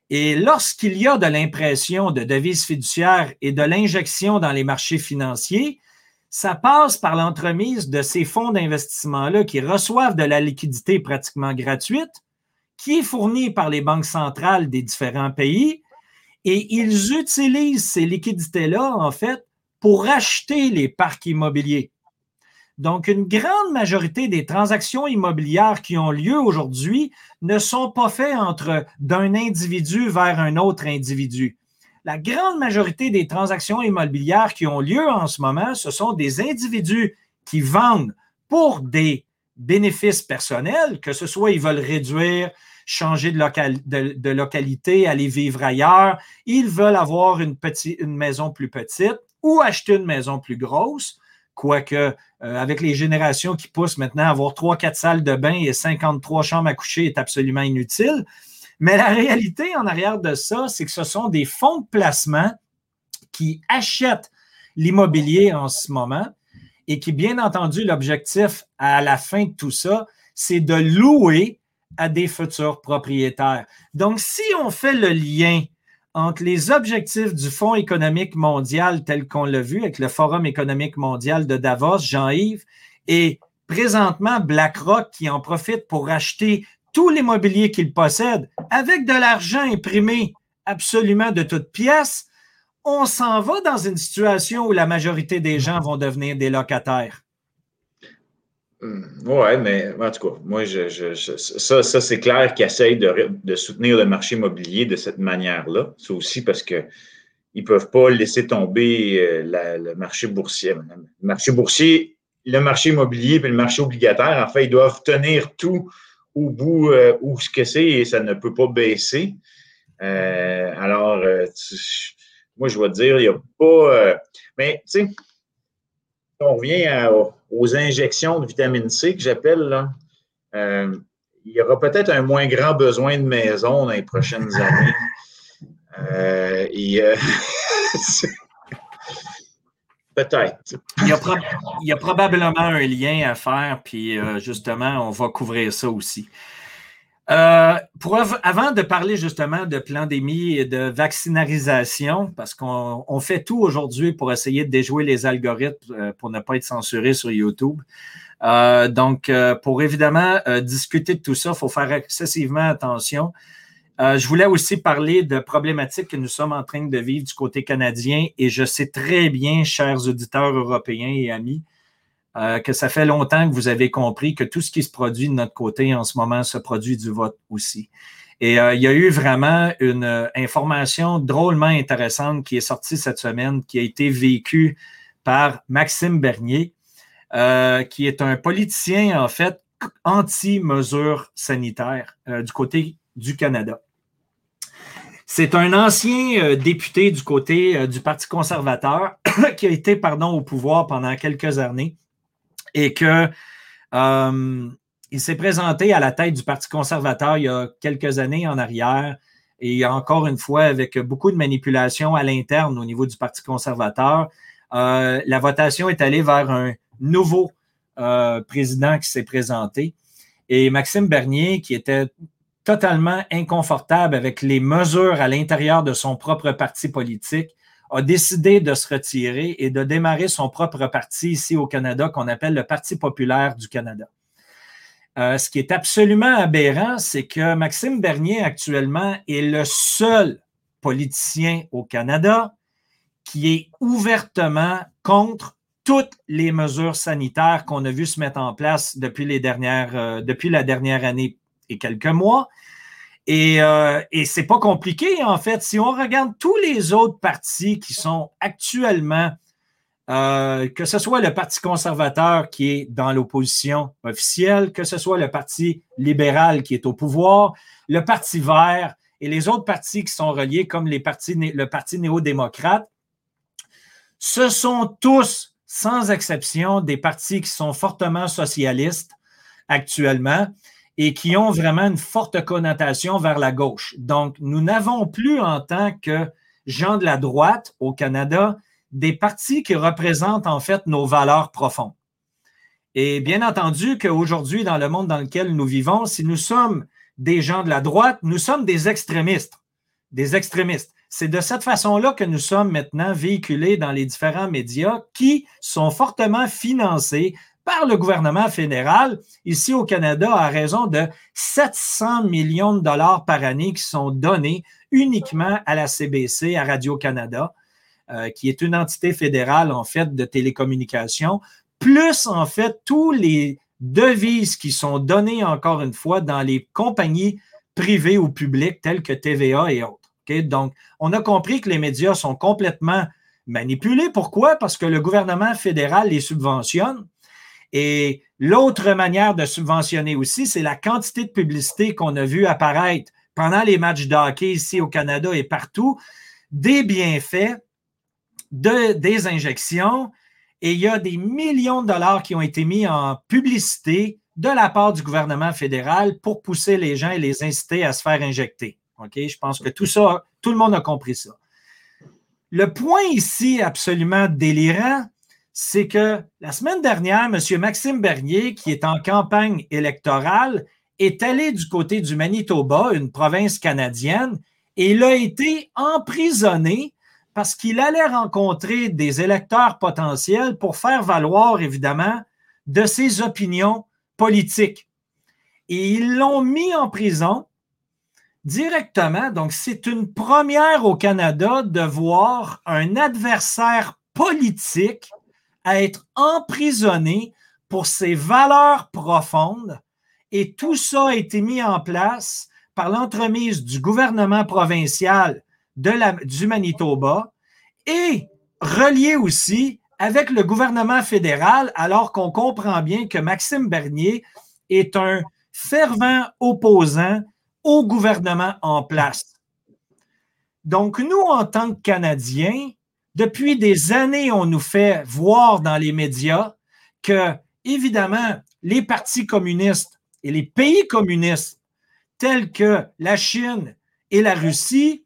et 0.10 0.36
lorsqu'il 0.36 0.98
y 0.98 1.08
a 1.08 1.18
de 1.18 1.26
l'impression 1.26 2.12
de 2.12 2.24
devises 2.24 2.66
fiduciaires 2.66 3.34
et 3.42 3.52
de 3.52 3.62
l'injection 3.62 4.40
dans 4.40 4.52
les 4.52 4.64
marchés 4.64 4.98
financiers, 4.98 5.80
ça 6.30 6.56
passe 6.56 6.98
par 6.98 7.16
l'entremise 7.16 7.90
de 7.90 8.02
ces 8.02 8.24
fonds 8.24 8.52
d'investissement-là 8.52 9.44
qui 9.44 9.60
reçoivent 9.60 10.16
de 10.16 10.24
la 10.24 10.40
liquidité 10.40 11.00
pratiquement 11.00 11.54
gratuite, 11.54 12.12
qui 12.78 13.00
est 13.00 13.04
fournie 13.04 13.50
par 13.50 13.70
les 13.70 13.82
banques 13.82 14.06
centrales 14.06 14.70
des 14.70 14.82
différents 14.82 15.32
pays, 15.32 15.84
et 16.46 16.74
ils 16.74 17.14
utilisent 17.14 17.90
ces 17.90 18.06
liquidités-là, 18.06 18.96
en 18.96 19.12
fait, 19.12 19.46
pour 19.80 20.08
acheter 20.08 20.70
les 20.70 20.88
parcs 20.88 21.26
immobiliers. 21.26 21.92
Donc, 22.78 23.08
une 23.08 23.24
grande 23.24 23.74
majorité 23.74 24.28
des 24.28 24.46
transactions 24.46 25.08
immobilières 25.08 25.82
qui 25.82 25.98
ont 25.98 26.12
lieu 26.12 26.40
aujourd'hui 26.40 27.12
ne 27.42 27.58
sont 27.58 27.92
pas 27.92 28.10
faites 28.10 28.36
entre 28.36 28.86
d'un 29.00 29.34
individu 29.34 30.10
vers 30.10 30.40
un 30.40 30.58
autre 30.58 30.86
individu. 30.86 31.58
La 32.06 32.18
grande 32.18 32.60
majorité 32.60 33.10
des 33.10 33.28
transactions 33.28 33.82
immobilières 33.82 34.54
qui 34.54 34.68
ont 34.68 34.80
lieu 34.80 35.10
en 35.10 35.28
ce 35.28 35.42
moment, 35.42 35.74
ce 35.74 35.92
sont 35.92 36.14
des 36.14 36.40
individus 36.40 37.18
qui 37.46 37.62
vendent 37.62 38.16
pour 38.48 38.82
des 38.82 39.26
bénéfices 39.56 40.22
personnels, 40.22 41.02
que 41.02 41.14
ce 41.14 41.26
soit 41.26 41.52
ils 41.52 41.60
veulent 41.60 41.80
réduire, 41.80 42.52
changer 42.86 43.32
de, 43.32 44.30
localité, 44.30 45.08
aller 45.08 45.28
vivre 45.28 45.64
ailleurs, 45.64 46.18
ils 46.46 46.70
veulent 46.70 46.96
avoir 46.96 47.42
une, 47.42 47.58
maison 48.06 48.52
plus 48.52 48.70
petite 48.70 49.18
ou 49.44 49.60
acheter 49.62 49.96
une 49.96 50.06
maison 50.06 50.40
plus 50.40 50.58
grosse 50.58 51.20
quoique 51.58 51.96
euh, 51.96 52.14
avec 52.40 52.82
les 52.82 52.94
générations 52.94 53.56
qui 53.56 53.68
poussent 53.68 53.98
maintenant, 53.98 54.28
avoir 54.30 54.54
trois, 54.54 54.78
quatre 54.78 54.96
salles 54.96 55.24
de 55.24 55.36
bain 55.36 55.56
et 55.56 55.74
53 55.74 56.44
chambres 56.44 56.70
à 56.70 56.76
coucher 56.76 57.08
est 57.08 57.18
absolument 57.18 57.64
inutile. 57.64 58.26
Mais 58.80 58.96
la 58.96 59.08
réalité 59.08 59.76
en 59.76 59.88
arrière 59.88 60.20
de 60.20 60.36
ça, 60.36 60.68
c'est 60.68 60.86
que 60.86 60.92
ce 60.92 61.04
sont 61.04 61.30
des 61.30 61.46
fonds 61.46 61.82
de 61.82 61.88
placement 61.88 62.52
qui 63.32 63.62
achètent 63.70 64.32
l'immobilier 64.76 65.52
en 65.52 65.68
ce 65.68 65.92
moment 65.92 66.28
et 66.88 67.00
qui, 67.00 67.12
bien 67.12 67.40
entendu, 67.40 67.84
l'objectif 67.84 68.64
à 68.78 69.02
la 69.02 69.18
fin 69.18 69.46
de 69.46 69.54
tout 69.54 69.72
ça, 69.72 70.06
c'est 70.36 70.60
de 70.60 70.76
louer 70.76 71.60
à 71.98 72.08
des 72.08 72.28
futurs 72.28 72.82
propriétaires. 72.82 73.66
Donc, 73.96 74.20
si 74.20 74.44
on 74.64 74.70
fait 74.70 74.94
le 74.94 75.10
lien 75.10 75.64
entre 76.18 76.44
les 76.44 76.72
objectifs 76.72 77.36
du 77.36 77.52
Fonds 77.52 77.76
économique 77.76 78.36
mondial 78.36 79.04
tel 79.04 79.28
qu'on 79.28 79.46
l'a 79.46 79.62
vu 79.62 79.82
avec 79.82 80.00
le 80.00 80.08
Forum 80.08 80.48
économique 80.48 80.98
mondial 80.98 81.46
de 81.46 81.58
Davos, 81.58 82.00
Jean-Yves, 82.00 82.66
et 83.08 83.40
présentement 83.68 84.40
BlackRock 84.40 85.12
qui 85.12 85.30
en 85.30 85.40
profite 85.40 85.88
pour 85.88 86.10
acheter 86.10 86.66
tout 86.92 87.10
l'immobilier 87.10 87.70
qu'il 87.70 87.94
possède 87.94 88.50
avec 88.72 89.06
de 89.06 89.14
l'argent 89.14 89.62
imprimé 89.62 90.34
absolument 90.66 91.32
de 91.32 91.44
toutes 91.44 91.72
pièces, 91.72 92.26
on 92.84 93.06
s'en 93.06 93.40
va 93.42 93.62
dans 93.62 93.78
une 93.78 93.98
situation 93.98 94.66
où 94.66 94.72
la 94.72 94.88
majorité 94.88 95.40
des 95.40 95.60
gens 95.60 95.80
vont 95.82 95.98
devenir 95.98 96.36
des 96.36 96.50
locataires. 96.50 97.27
Hmm. 98.80 99.06
Oui, 99.26 99.58
mais 99.60 99.92
en 100.00 100.12
tout 100.12 100.30
cas, 100.30 100.36
moi, 100.44 100.64
je, 100.64 101.14
ça, 101.16 101.82
ça 101.82 102.02
c'est 102.02 102.20
clair 102.20 102.54
qu'ils 102.54 102.68
essayent 102.68 102.98
de, 102.98 103.56
soutenir 103.56 103.98
le 103.98 104.06
marché 104.06 104.36
immobilier 104.36 104.86
de 104.86 104.96
cette 104.96 105.18
manière-là. 105.18 105.96
C'est 105.98 106.14
aussi 106.14 106.44
parce 106.44 106.62
qu'ils 106.62 106.86
ne 107.56 107.62
peuvent 107.64 107.90
pas 107.90 108.12
laisser 108.12 108.46
tomber 108.46 109.20
euh, 109.20 109.78
le 109.80 109.96
marché 109.96 110.28
boursier. 110.28 110.76
Le 110.76 111.28
marché 111.28 111.52
boursier, 111.52 112.18
le 112.46 112.60
marché 112.60 112.90
immobilier 112.90 113.38
et 113.38 113.40
le 113.40 113.56
marché 113.56 113.82
obligataire, 113.82 114.46
en 114.48 114.52
fait, 114.52 114.66
ils 114.66 114.70
doivent 114.70 115.02
tenir 115.04 115.56
tout 115.56 115.90
au 116.36 116.52
bout 116.52 116.92
euh, 116.92 117.18
où 117.22 117.40
ce 117.40 117.50
que 117.50 117.64
c'est 117.64 117.84
et 117.84 118.06
ça 118.06 118.20
ne 118.20 118.36
peut 118.36 118.54
pas 118.54 118.68
baisser. 118.68 119.34
Euh, 120.04 120.72
alors, 120.78 121.18
moi, 122.58 122.68
je 122.68 122.80
vais 122.80 122.90
te 122.90 122.94
dire, 122.94 123.18
il 123.20 123.24
n'y 123.24 123.28
a 123.28 123.42
pas. 123.58 124.22
mais, 124.56 124.84
tu 124.86 125.00
sais, 125.00 125.08
on 126.40 126.56
revient 126.56 127.10
aux 127.52 127.76
injections 127.76 128.40
de 128.40 128.46
vitamine 128.46 128.90
C 128.90 129.16
que 129.16 129.22
j'appelle, 129.22 129.90
euh, 130.56 130.96
il 131.46 131.54
y 131.54 131.62
aura 131.62 131.80
peut-être 131.80 132.10
un 132.10 132.22
moins 132.22 132.48
grand 132.48 132.74
besoin 132.74 133.18
de 133.18 133.24
maison 133.24 133.86
dans 133.86 133.92
les 133.92 134.04
prochaines 134.04 134.54
années. 134.56 134.94
Euh, 136.12 136.68
euh, 136.76 137.16
peut-être. 140.16 140.58
Il, 141.02 141.08
y 141.84 141.92
a 141.92 141.98
probablement 141.98 142.54
un 142.58 142.80
lien 142.80 143.30
à 143.30 143.36
faire, 143.36 143.82
puis 143.84 144.20
justement, 144.40 145.08
on 145.08 145.12
va 145.12 145.30
couvrir 145.30 145.72
ça 145.74 145.90
aussi. 145.90 146.30
Euh, 147.30 147.76
pour, 148.00 148.18
avant 148.44 148.72
de 148.72 148.82
parler 148.82 149.18
justement 149.18 149.66
de 149.66 149.80
pandémie 149.80 150.58
et 150.58 150.66
de 150.66 150.90
vaccinarisation, 150.90 152.32
parce 152.36 152.54
qu'on 152.54 153.20
fait 153.20 153.44
tout 153.44 153.60
aujourd'hui 153.60 154.14
pour 154.14 154.32
essayer 154.32 154.64
de 154.64 154.70
déjouer 154.70 155.04
les 155.04 155.26
algorithmes 155.26 155.94
euh, 155.94 156.14
pour 156.18 156.30
ne 156.30 156.40
pas 156.40 156.56
être 156.56 156.64
censuré 156.64 157.14
sur 157.14 157.30
YouTube. 157.30 157.82
Euh, 158.44 158.88
donc, 158.88 159.32
pour 159.64 159.82
évidemment 159.82 160.40
discuter 160.62 161.16
de 161.16 161.22
tout 161.22 161.36
ça, 161.36 161.50
il 161.50 161.56
faut 161.56 161.70
faire 161.70 161.92
excessivement 161.92 162.70
attention. 162.70 163.34
je 164.00 164.28
voulais 164.28 164.46
aussi 164.46 164.78
parler 164.78 165.24
de 165.24 165.40
problématiques 165.40 166.08
que 166.10 166.18
nous 166.18 166.28
sommes 166.28 166.54
en 166.54 166.64
train 166.64 166.86
de 166.86 166.98
vivre 167.00 167.26
du 167.26 167.34
côté 167.34 167.64
canadien 167.64 168.28
et 168.38 168.50
je 168.50 168.64
sais 168.64 168.88
très 168.88 169.30
bien, 169.30 169.64
chers 169.64 170.08
auditeurs 170.08 170.56
européens 170.56 171.14
et 171.14 171.32
amis, 171.32 171.64
euh, 172.38 172.60
que 172.60 172.72
ça 172.72 172.88
fait 172.88 173.06
longtemps 173.06 173.50
que 173.50 173.56
vous 173.56 173.68
avez 173.68 173.90
compris 173.90 174.36
que 174.36 174.44
tout 174.44 174.62
ce 174.62 174.70
qui 174.70 174.84
se 174.84 174.92
produit 174.92 175.28
de 175.28 175.34
notre 175.34 175.56
côté 175.56 175.96
en 175.96 176.04
ce 176.04 176.20
moment 176.20 176.44
se 176.44 176.60
produit 176.60 176.96
du 176.96 177.10
vote 177.10 177.36
aussi. 177.50 177.90
Et 178.40 178.60
euh, 178.60 178.76
il 178.76 178.82
y 178.82 178.86
a 178.86 178.94
eu 178.94 179.10
vraiment 179.10 179.74
une 179.80 180.04
euh, 180.04 180.28
information 180.36 181.18
drôlement 181.18 181.66
intéressante 181.66 182.46
qui 182.46 182.58
est 182.58 182.62
sortie 182.62 182.96
cette 182.96 183.18
semaine, 183.18 183.64
qui 183.64 183.80
a 183.80 183.82
été 183.82 184.12
vécue 184.12 184.78
par 185.24 185.64
Maxime 185.68 186.20
Bernier, 186.20 186.74
qui 187.90 188.08
est 188.08 188.22
un 188.22 188.38
politicien, 188.38 189.22
en 189.22 189.28
fait, 189.28 189.62
anti-mesures 190.06 191.32
sanitaires 191.36 192.18
du 192.28 192.52
côté 192.54 192.96
du 193.18 193.36
Canada. 193.36 193.82
C'est 195.26 195.54
un 195.54 195.74
ancien 195.74 196.56
député 196.56 197.12
du 197.12 197.22
côté 197.24 197.86
du 197.88 198.00
Parti 198.00 198.28
conservateur 198.30 199.16
qui 199.58 199.68
a 199.68 199.70
été, 199.70 199.98
pardon, 199.98 200.28
au 200.28 200.40
pouvoir 200.40 200.88
pendant 200.88 201.14
quelques 201.18 201.60
années 201.60 201.98
et 202.74 202.94
que 202.94 203.28
euh, 203.94 204.70
il 205.12 205.22
s'est 205.22 205.36
présenté 205.36 205.94
à 205.94 206.00
la 206.00 206.12
tête 206.12 206.34
du 206.34 206.44
Parti 206.44 206.68
conservateur 206.70 207.38
il 207.38 207.44
y 207.44 207.48
a 207.48 207.70
quelques 207.80 208.20
années 208.20 208.48
en 208.48 208.58
arrière 208.58 209.18
et 209.60 209.86
encore 209.86 210.28
une 210.28 210.38
fois 210.38 210.64
avec 210.64 210.98
beaucoup 211.00 211.32
de 211.32 211.38
manipulations 211.38 212.16
à 212.16 212.24
l'interne 212.24 212.78
au 212.78 212.86
niveau 212.86 213.06
du 213.06 213.18
Parti 213.18 213.42
conservateur. 213.42 214.30
Euh, 214.74 215.22
la 215.26 215.40
votation 215.40 215.90
est 215.90 216.02
allée 216.02 216.22
vers 216.22 216.52
un 216.52 216.74
nouveau 217.00 217.52
euh, 218.00 218.42
président 218.42 219.00
qui 219.00 219.10
s'est 219.10 219.24
présenté 219.24 219.94
et 220.50 220.70
Maxime 220.70 221.08
Bernier 221.08 221.62
qui 221.62 221.74
était 221.74 222.08
totalement 222.64 223.24
inconfortable 223.32 224.14
avec 224.14 224.42
les 224.42 224.60
mesures 224.60 225.22
à 225.22 225.30
l'intérieur 225.30 225.84
de 225.84 225.94
son 225.94 226.18
propre 226.18 226.52
parti 226.52 226.90
politique 226.90 227.57
a 227.90 228.02
décidé 228.02 228.60
de 228.60 228.74
se 228.74 228.94
retirer 228.94 229.56
et 229.60 229.70
de 229.70 229.84
démarrer 229.84 230.28
son 230.28 230.50
propre 230.50 230.88
parti 230.88 231.32
ici 231.32 231.56
au 231.56 231.68
Canada 231.68 232.10
qu'on 232.10 232.28
appelle 232.28 232.54
le 232.54 232.64
Parti 232.64 232.98
populaire 232.98 233.56
du 233.56 233.68
Canada. 233.68 234.06
Euh, 235.18 235.38
ce 235.38 235.50
qui 235.50 235.60
est 235.60 235.72
absolument 235.72 236.38
aberrant, 236.38 237.00
c'est 237.00 237.26
que 237.26 237.56
Maxime 237.56 238.02
Bernier 238.02 238.42
actuellement 238.44 239.16
est 239.28 239.42
le 239.42 239.64
seul 239.66 240.40
politicien 240.82 241.64
au 241.72 241.84
Canada 241.84 242.54
qui 243.24 243.54
est 243.54 243.70
ouvertement 243.80 244.80
contre 245.04 245.58
toutes 245.84 246.14
les 246.28 246.52
mesures 246.52 246.96
sanitaires 246.96 247.66
qu'on 247.66 247.84
a 247.86 247.92
vu 247.92 248.06
se 248.06 248.20
mettre 248.20 248.40
en 248.40 248.54
place 248.54 248.98
euh, 249.02 250.22
depuis 250.22 250.50
la 250.50 250.64
dernière 250.64 251.04
année 251.04 251.38
et 251.70 251.78
quelques 251.78 252.06
mois. 252.06 252.50
Et, 253.28 253.62
euh, 253.62 254.02
et 254.12 254.24
c'est 254.24 254.46
pas 254.46 254.58
compliqué, 254.58 255.22
en 255.24 255.38
fait. 255.38 255.62
Si 255.62 255.80
on 255.80 255.92
regarde 255.92 256.34
tous 256.40 256.56
les 256.58 256.94
autres 256.94 257.20
partis 257.20 257.80
qui 257.80 257.94
sont 257.94 258.32
actuellement, 258.40 259.32
euh, 260.10 260.70
que 260.70 260.86
ce 260.86 260.98
soit 260.98 261.20
le 261.20 261.34
Parti 261.34 261.60
conservateur 261.60 262.50
qui 262.50 262.72
est 262.72 262.86
dans 262.90 263.12
l'opposition 263.12 263.94
officielle, 264.04 264.72
que 264.72 264.86
ce 264.86 264.98
soit 264.98 265.18
le 265.18 265.30
Parti 265.30 265.84
libéral 265.98 266.64
qui 266.64 266.74
est 266.74 266.86
au 266.86 266.94
pouvoir, 266.94 267.54
le 267.90 268.06
Parti 268.06 268.40
vert 268.40 268.96
et 269.20 269.28
les 269.28 269.50
autres 269.50 269.66
partis 269.66 270.04
qui 270.04 270.14
sont 270.14 270.32
reliés, 270.32 270.68
comme 270.68 270.88
les 270.88 271.00
partis, 271.00 271.34
le 271.34 271.70
Parti 271.70 272.00
néo-démocrate, 272.00 272.88
ce 274.20 274.50
sont 274.50 274.96
tous, 275.02 275.56
sans 275.66 276.12
exception, 276.12 276.82
des 276.82 276.98
partis 276.98 277.42
qui 277.42 277.50
sont 277.50 277.74
fortement 277.74 278.28
socialistes 278.28 279.12
actuellement 279.68 280.48
et 280.98 281.14
qui 281.14 281.38
ont 281.38 281.52
vraiment 281.52 281.84
une 281.88 281.98
forte 281.98 282.44
connotation 282.44 283.18
vers 283.18 283.38
la 283.38 283.52
gauche. 283.52 283.96
Donc, 283.98 284.36
nous 284.40 284.62
n'avons 284.62 285.08
plus 285.08 285.40
en 285.40 285.62
tant 285.62 285.92
que 285.92 286.28
gens 286.66 286.98
de 286.98 287.06
la 287.06 287.18
droite 287.18 287.76
au 287.80 287.94
Canada 287.94 288.58
des 288.92 289.14
partis 289.14 289.64
qui 289.64 289.76
représentent 289.76 290.48
en 290.48 290.60
fait 290.60 290.88
nos 290.88 291.06
valeurs 291.06 291.52
profondes. 291.52 291.94
Et 292.96 293.20
bien 293.20 293.48
entendu 293.48 293.98
qu'aujourd'hui, 293.98 294.64
dans 294.64 294.78
le 294.78 294.90
monde 294.90 295.08
dans 295.08 295.20
lequel 295.20 295.56
nous 295.56 295.66
vivons, 295.66 296.06
si 296.06 296.24
nous 296.26 296.38
sommes 296.38 296.86
des 297.18 297.42
gens 297.42 297.64
de 297.64 297.70
la 297.70 297.82
droite, 297.82 298.20
nous 298.24 298.40
sommes 298.40 298.66
des 298.66 298.90
extrémistes. 298.90 299.60
Des 300.12 300.36
extrémistes. 300.36 300.94
C'est 301.10 301.28
de 301.28 301.40
cette 301.40 301.64
façon-là 301.64 302.14
que 302.14 302.24
nous 302.24 302.40
sommes 302.40 302.72
maintenant 302.72 303.14
véhiculés 303.14 303.78
dans 303.78 303.92
les 303.92 304.06
différents 304.06 304.50
médias 304.50 305.02
qui 305.14 305.48
sont 305.62 305.92
fortement 305.92 306.48
financés 306.48 307.36
par 307.68 307.86
le 307.86 307.98
gouvernement 307.98 308.48
fédéral 308.48 309.20
ici 309.44 309.74
au 309.74 309.84
Canada 309.84 310.34
à 310.34 310.48
raison 310.48 310.88
de 310.88 311.06
700 311.34 312.24
millions 312.24 312.74
de 312.74 312.80
dollars 312.80 313.26
par 313.26 313.44
année 313.44 313.74
qui 313.74 313.84
sont 313.84 314.10
donnés 314.10 314.64
uniquement 314.90 315.60
à 315.66 315.76
la 315.76 315.88
CBC, 315.88 316.56
à 316.56 316.64
Radio-Canada, 316.64 317.54
euh, 318.10 318.30
qui 318.30 318.48
est 318.48 318.62
une 318.62 318.74
entité 318.74 319.12
fédérale 319.12 319.74
en 319.74 319.84
fait 319.84 320.16
de 320.16 320.24
télécommunications, 320.24 321.42
plus 321.78 322.26
en 322.26 322.46
fait 322.46 322.80
tous 322.86 323.12
les 323.12 323.60
devises 323.82 324.56
qui 324.56 324.72
sont 324.72 324.98
données 324.98 325.44
encore 325.44 325.82
une 325.82 325.94
fois 325.94 326.22
dans 326.22 326.44
les 326.44 326.70
compagnies 326.72 327.42
privées 327.76 328.18
ou 328.18 328.30
publiques 328.30 328.80
telles 328.80 329.04
que 329.04 329.12
TVA 329.12 329.74
et 329.74 329.84
autres. 329.84 330.10
Donc, 330.44 330.74
on 331.02 331.12
a 331.12 331.22
compris 331.22 331.60
que 331.60 331.70
les 331.70 331.80
médias 331.80 332.14
sont 332.14 332.36
complètement 332.36 333.08
manipulés. 333.46 334.10
Pourquoi? 334.10 334.56
Parce 334.56 334.78
que 334.78 334.86
le 334.86 335.02
gouvernement 335.02 335.54
fédéral 335.54 336.10
les 336.10 336.22
subventionne 336.22 337.06
et 337.74 338.24
l'autre 338.40 338.94
manière 338.94 339.36
de 339.36 339.46
subventionner 339.46 340.16
aussi, 340.16 340.48
c'est 340.48 340.62
la 340.62 340.76
quantité 340.76 341.26
de 341.26 341.30
publicité 341.30 341.96
qu'on 341.96 342.16
a 342.16 342.26
vu 342.26 342.46
apparaître 342.46 343.12
pendant 343.36 343.62
les 343.64 343.78
matchs 343.78 344.08
de 344.08 344.16
hockey 344.16 344.54
ici 344.54 344.82
au 344.82 344.88
Canada 344.88 345.32
et 345.34 345.44
partout, 345.44 346.00
des 346.52 346.84
bienfaits, 346.84 347.58
de, 348.52 348.94
des 348.94 349.28
injections, 349.28 350.12
et 350.62 350.72
il 350.72 350.80
y 350.80 350.88
a 350.88 350.98
des 350.98 351.18
millions 351.18 351.84
de 351.84 351.88
dollars 351.88 352.24
qui 352.24 352.34
ont 352.34 352.42
été 352.42 352.66
mis 352.66 352.88
en 352.88 353.18
publicité 353.28 354.20
de 354.36 354.50
la 354.50 354.70
part 354.70 354.94
du 354.94 355.04
gouvernement 355.04 355.54
fédéral 355.54 356.20
pour 356.20 356.42
pousser 356.42 356.78
les 356.78 356.96
gens 356.96 357.12
et 357.12 357.20
les 357.20 357.44
inciter 357.44 357.84
à 357.84 357.94
se 357.94 358.02
faire 358.02 358.22
injecter. 358.22 358.78
OK? 358.98 359.14
Je 359.16 359.38
pense 359.38 359.60
que 359.60 359.70
tout 359.70 359.86
ça, 359.86 360.26
tout 360.42 360.52
le 360.52 360.58
monde 360.58 360.74
a 360.74 360.82
compris 360.82 361.16
ça. 361.16 361.38
Le 362.50 362.72
point 362.74 363.04
ici 363.12 363.62
absolument 363.62 364.28
délirant, 364.30 365.06
c'est 365.60 365.88
que 365.88 366.22
la 366.40 366.52
semaine 366.52 366.84
dernière, 366.84 367.32
M. 367.34 367.40
Maxime 367.60 368.00
Bernier, 368.00 368.54
qui 368.54 368.72
est 368.72 368.84
en 368.84 369.02
campagne 369.02 369.66
électorale, 369.72 370.68
est 371.00 371.24
allé 371.24 371.52
du 371.52 371.68
côté 371.68 372.00
du 372.00 372.16
Manitoba, 372.16 372.92
une 372.94 373.12
province 373.12 373.58
canadienne, 373.58 374.40
et 374.76 374.92
il 374.92 375.04
a 375.04 375.16
été 375.16 375.72
emprisonné 375.74 376.94
parce 377.34 377.56
qu'il 377.56 377.80
allait 377.80 378.06
rencontrer 378.06 378.90
des 378.90 379.20
électeurs 379.20 379.80
potentiels 379.80 380.60
pour 380.60 380.78
faire 380.78 381.02
valoir, 381.02 381.60
évidemment, 381.60 382.22
de 382.68 382.86
ses 382.86 383.24
opinions 383.24 383.86
politiques. 384.16 384.88
Et 385.70 385.90
ils 385.90 386.18
l'ont 386.18 386.44
mis 386.44 386.76
en 386.76 386.88
prison 386.88 387.48
directement. 388.46 389.32
Donc, 389.32 389.54
c'est 389.54 389.88
une 389.88 390.14
première 390.14 390.86
au 390.86 390.96
Canada 390.96 391.64
de 391.64 391.82
voir 391.82 392.62
un 392.68 392.96
adversaire 392.96 393.98
politique 394.14 395.10
à 395.68 395.84
être 395.84 396.08
emprisonné 396.16 397.34
pour 397.68 397.88
ses 397.88 398.16
valeurs 398.16 398.90
profondes. 398.90 399.82
Et 400.32 400.54
tout 400.54 400.78
ça 400.78 401.10
a 401.10 401.16
été 401.16 401.42
mis 401.42 401.62
en 401.62 401.82
place 401.82 402.48
par 402.74 402.88
l'entremise 402.88 403.66
du 403.66 403.82
gouvernement 403.82 404.46
provincial 404.46 405.44
de 405.76 406.24
du 406.24 406.48
Manitoba 406.48 407.34
et 407.86 408.30
relié 408.62 409.18
aussi 409.18 409.82
avec 410.00 410.30
le 410.30 410.44
gouvernement 410.44 411.04
fédéral, 411.04 411.74
alors 411.76 412.14
qu'on 412.14 412.32
comprend 412.32 412.82
bien 412.82 413.06
que 413.08 413.18
Maxime 413.18 413.68
Bernier 413.68 414.24
est 414.70 414.96
un 414.96 415.22
fervent 415.52 416.28
opposant 416.40 417.24
au 417.66 417.86
gouvernement 417.86 418.54
en 418.62 418.84
place. 418.84 419.34
Donc, 420.64 421.00
nous, 421.00 421.26
en 421.28 421.44
tant 421.44 421.74
que 421.74 421.82
Canadiens, 421.82 422.70
depuis 423.18 423.58
des 423.58 423.94
années, 423.94 424.32
on 424.32 424.46
nous 424.46 424.60
fait 424.60 425.02
voir 425.04 425.62
dans 425.62 425.78
les 425.78 425.92
médias 425.92 426.54
que, 427.02 427.34
évidemment, 427.66 428.36
les 428.62 428.84
partis 428.84 429.26
communistes 429.26 430.00
et 430.22 430.32
les 430.32 430.44
pays 430.44 430.88
communistes, 430.88 431.60
tels 432.20 432.52
que 432.52 432.86
la 433.00 433.18
Chine 433.18 433.76
et 434.12 434.22
la 434.22 434.36
Russie, 434.36 435.04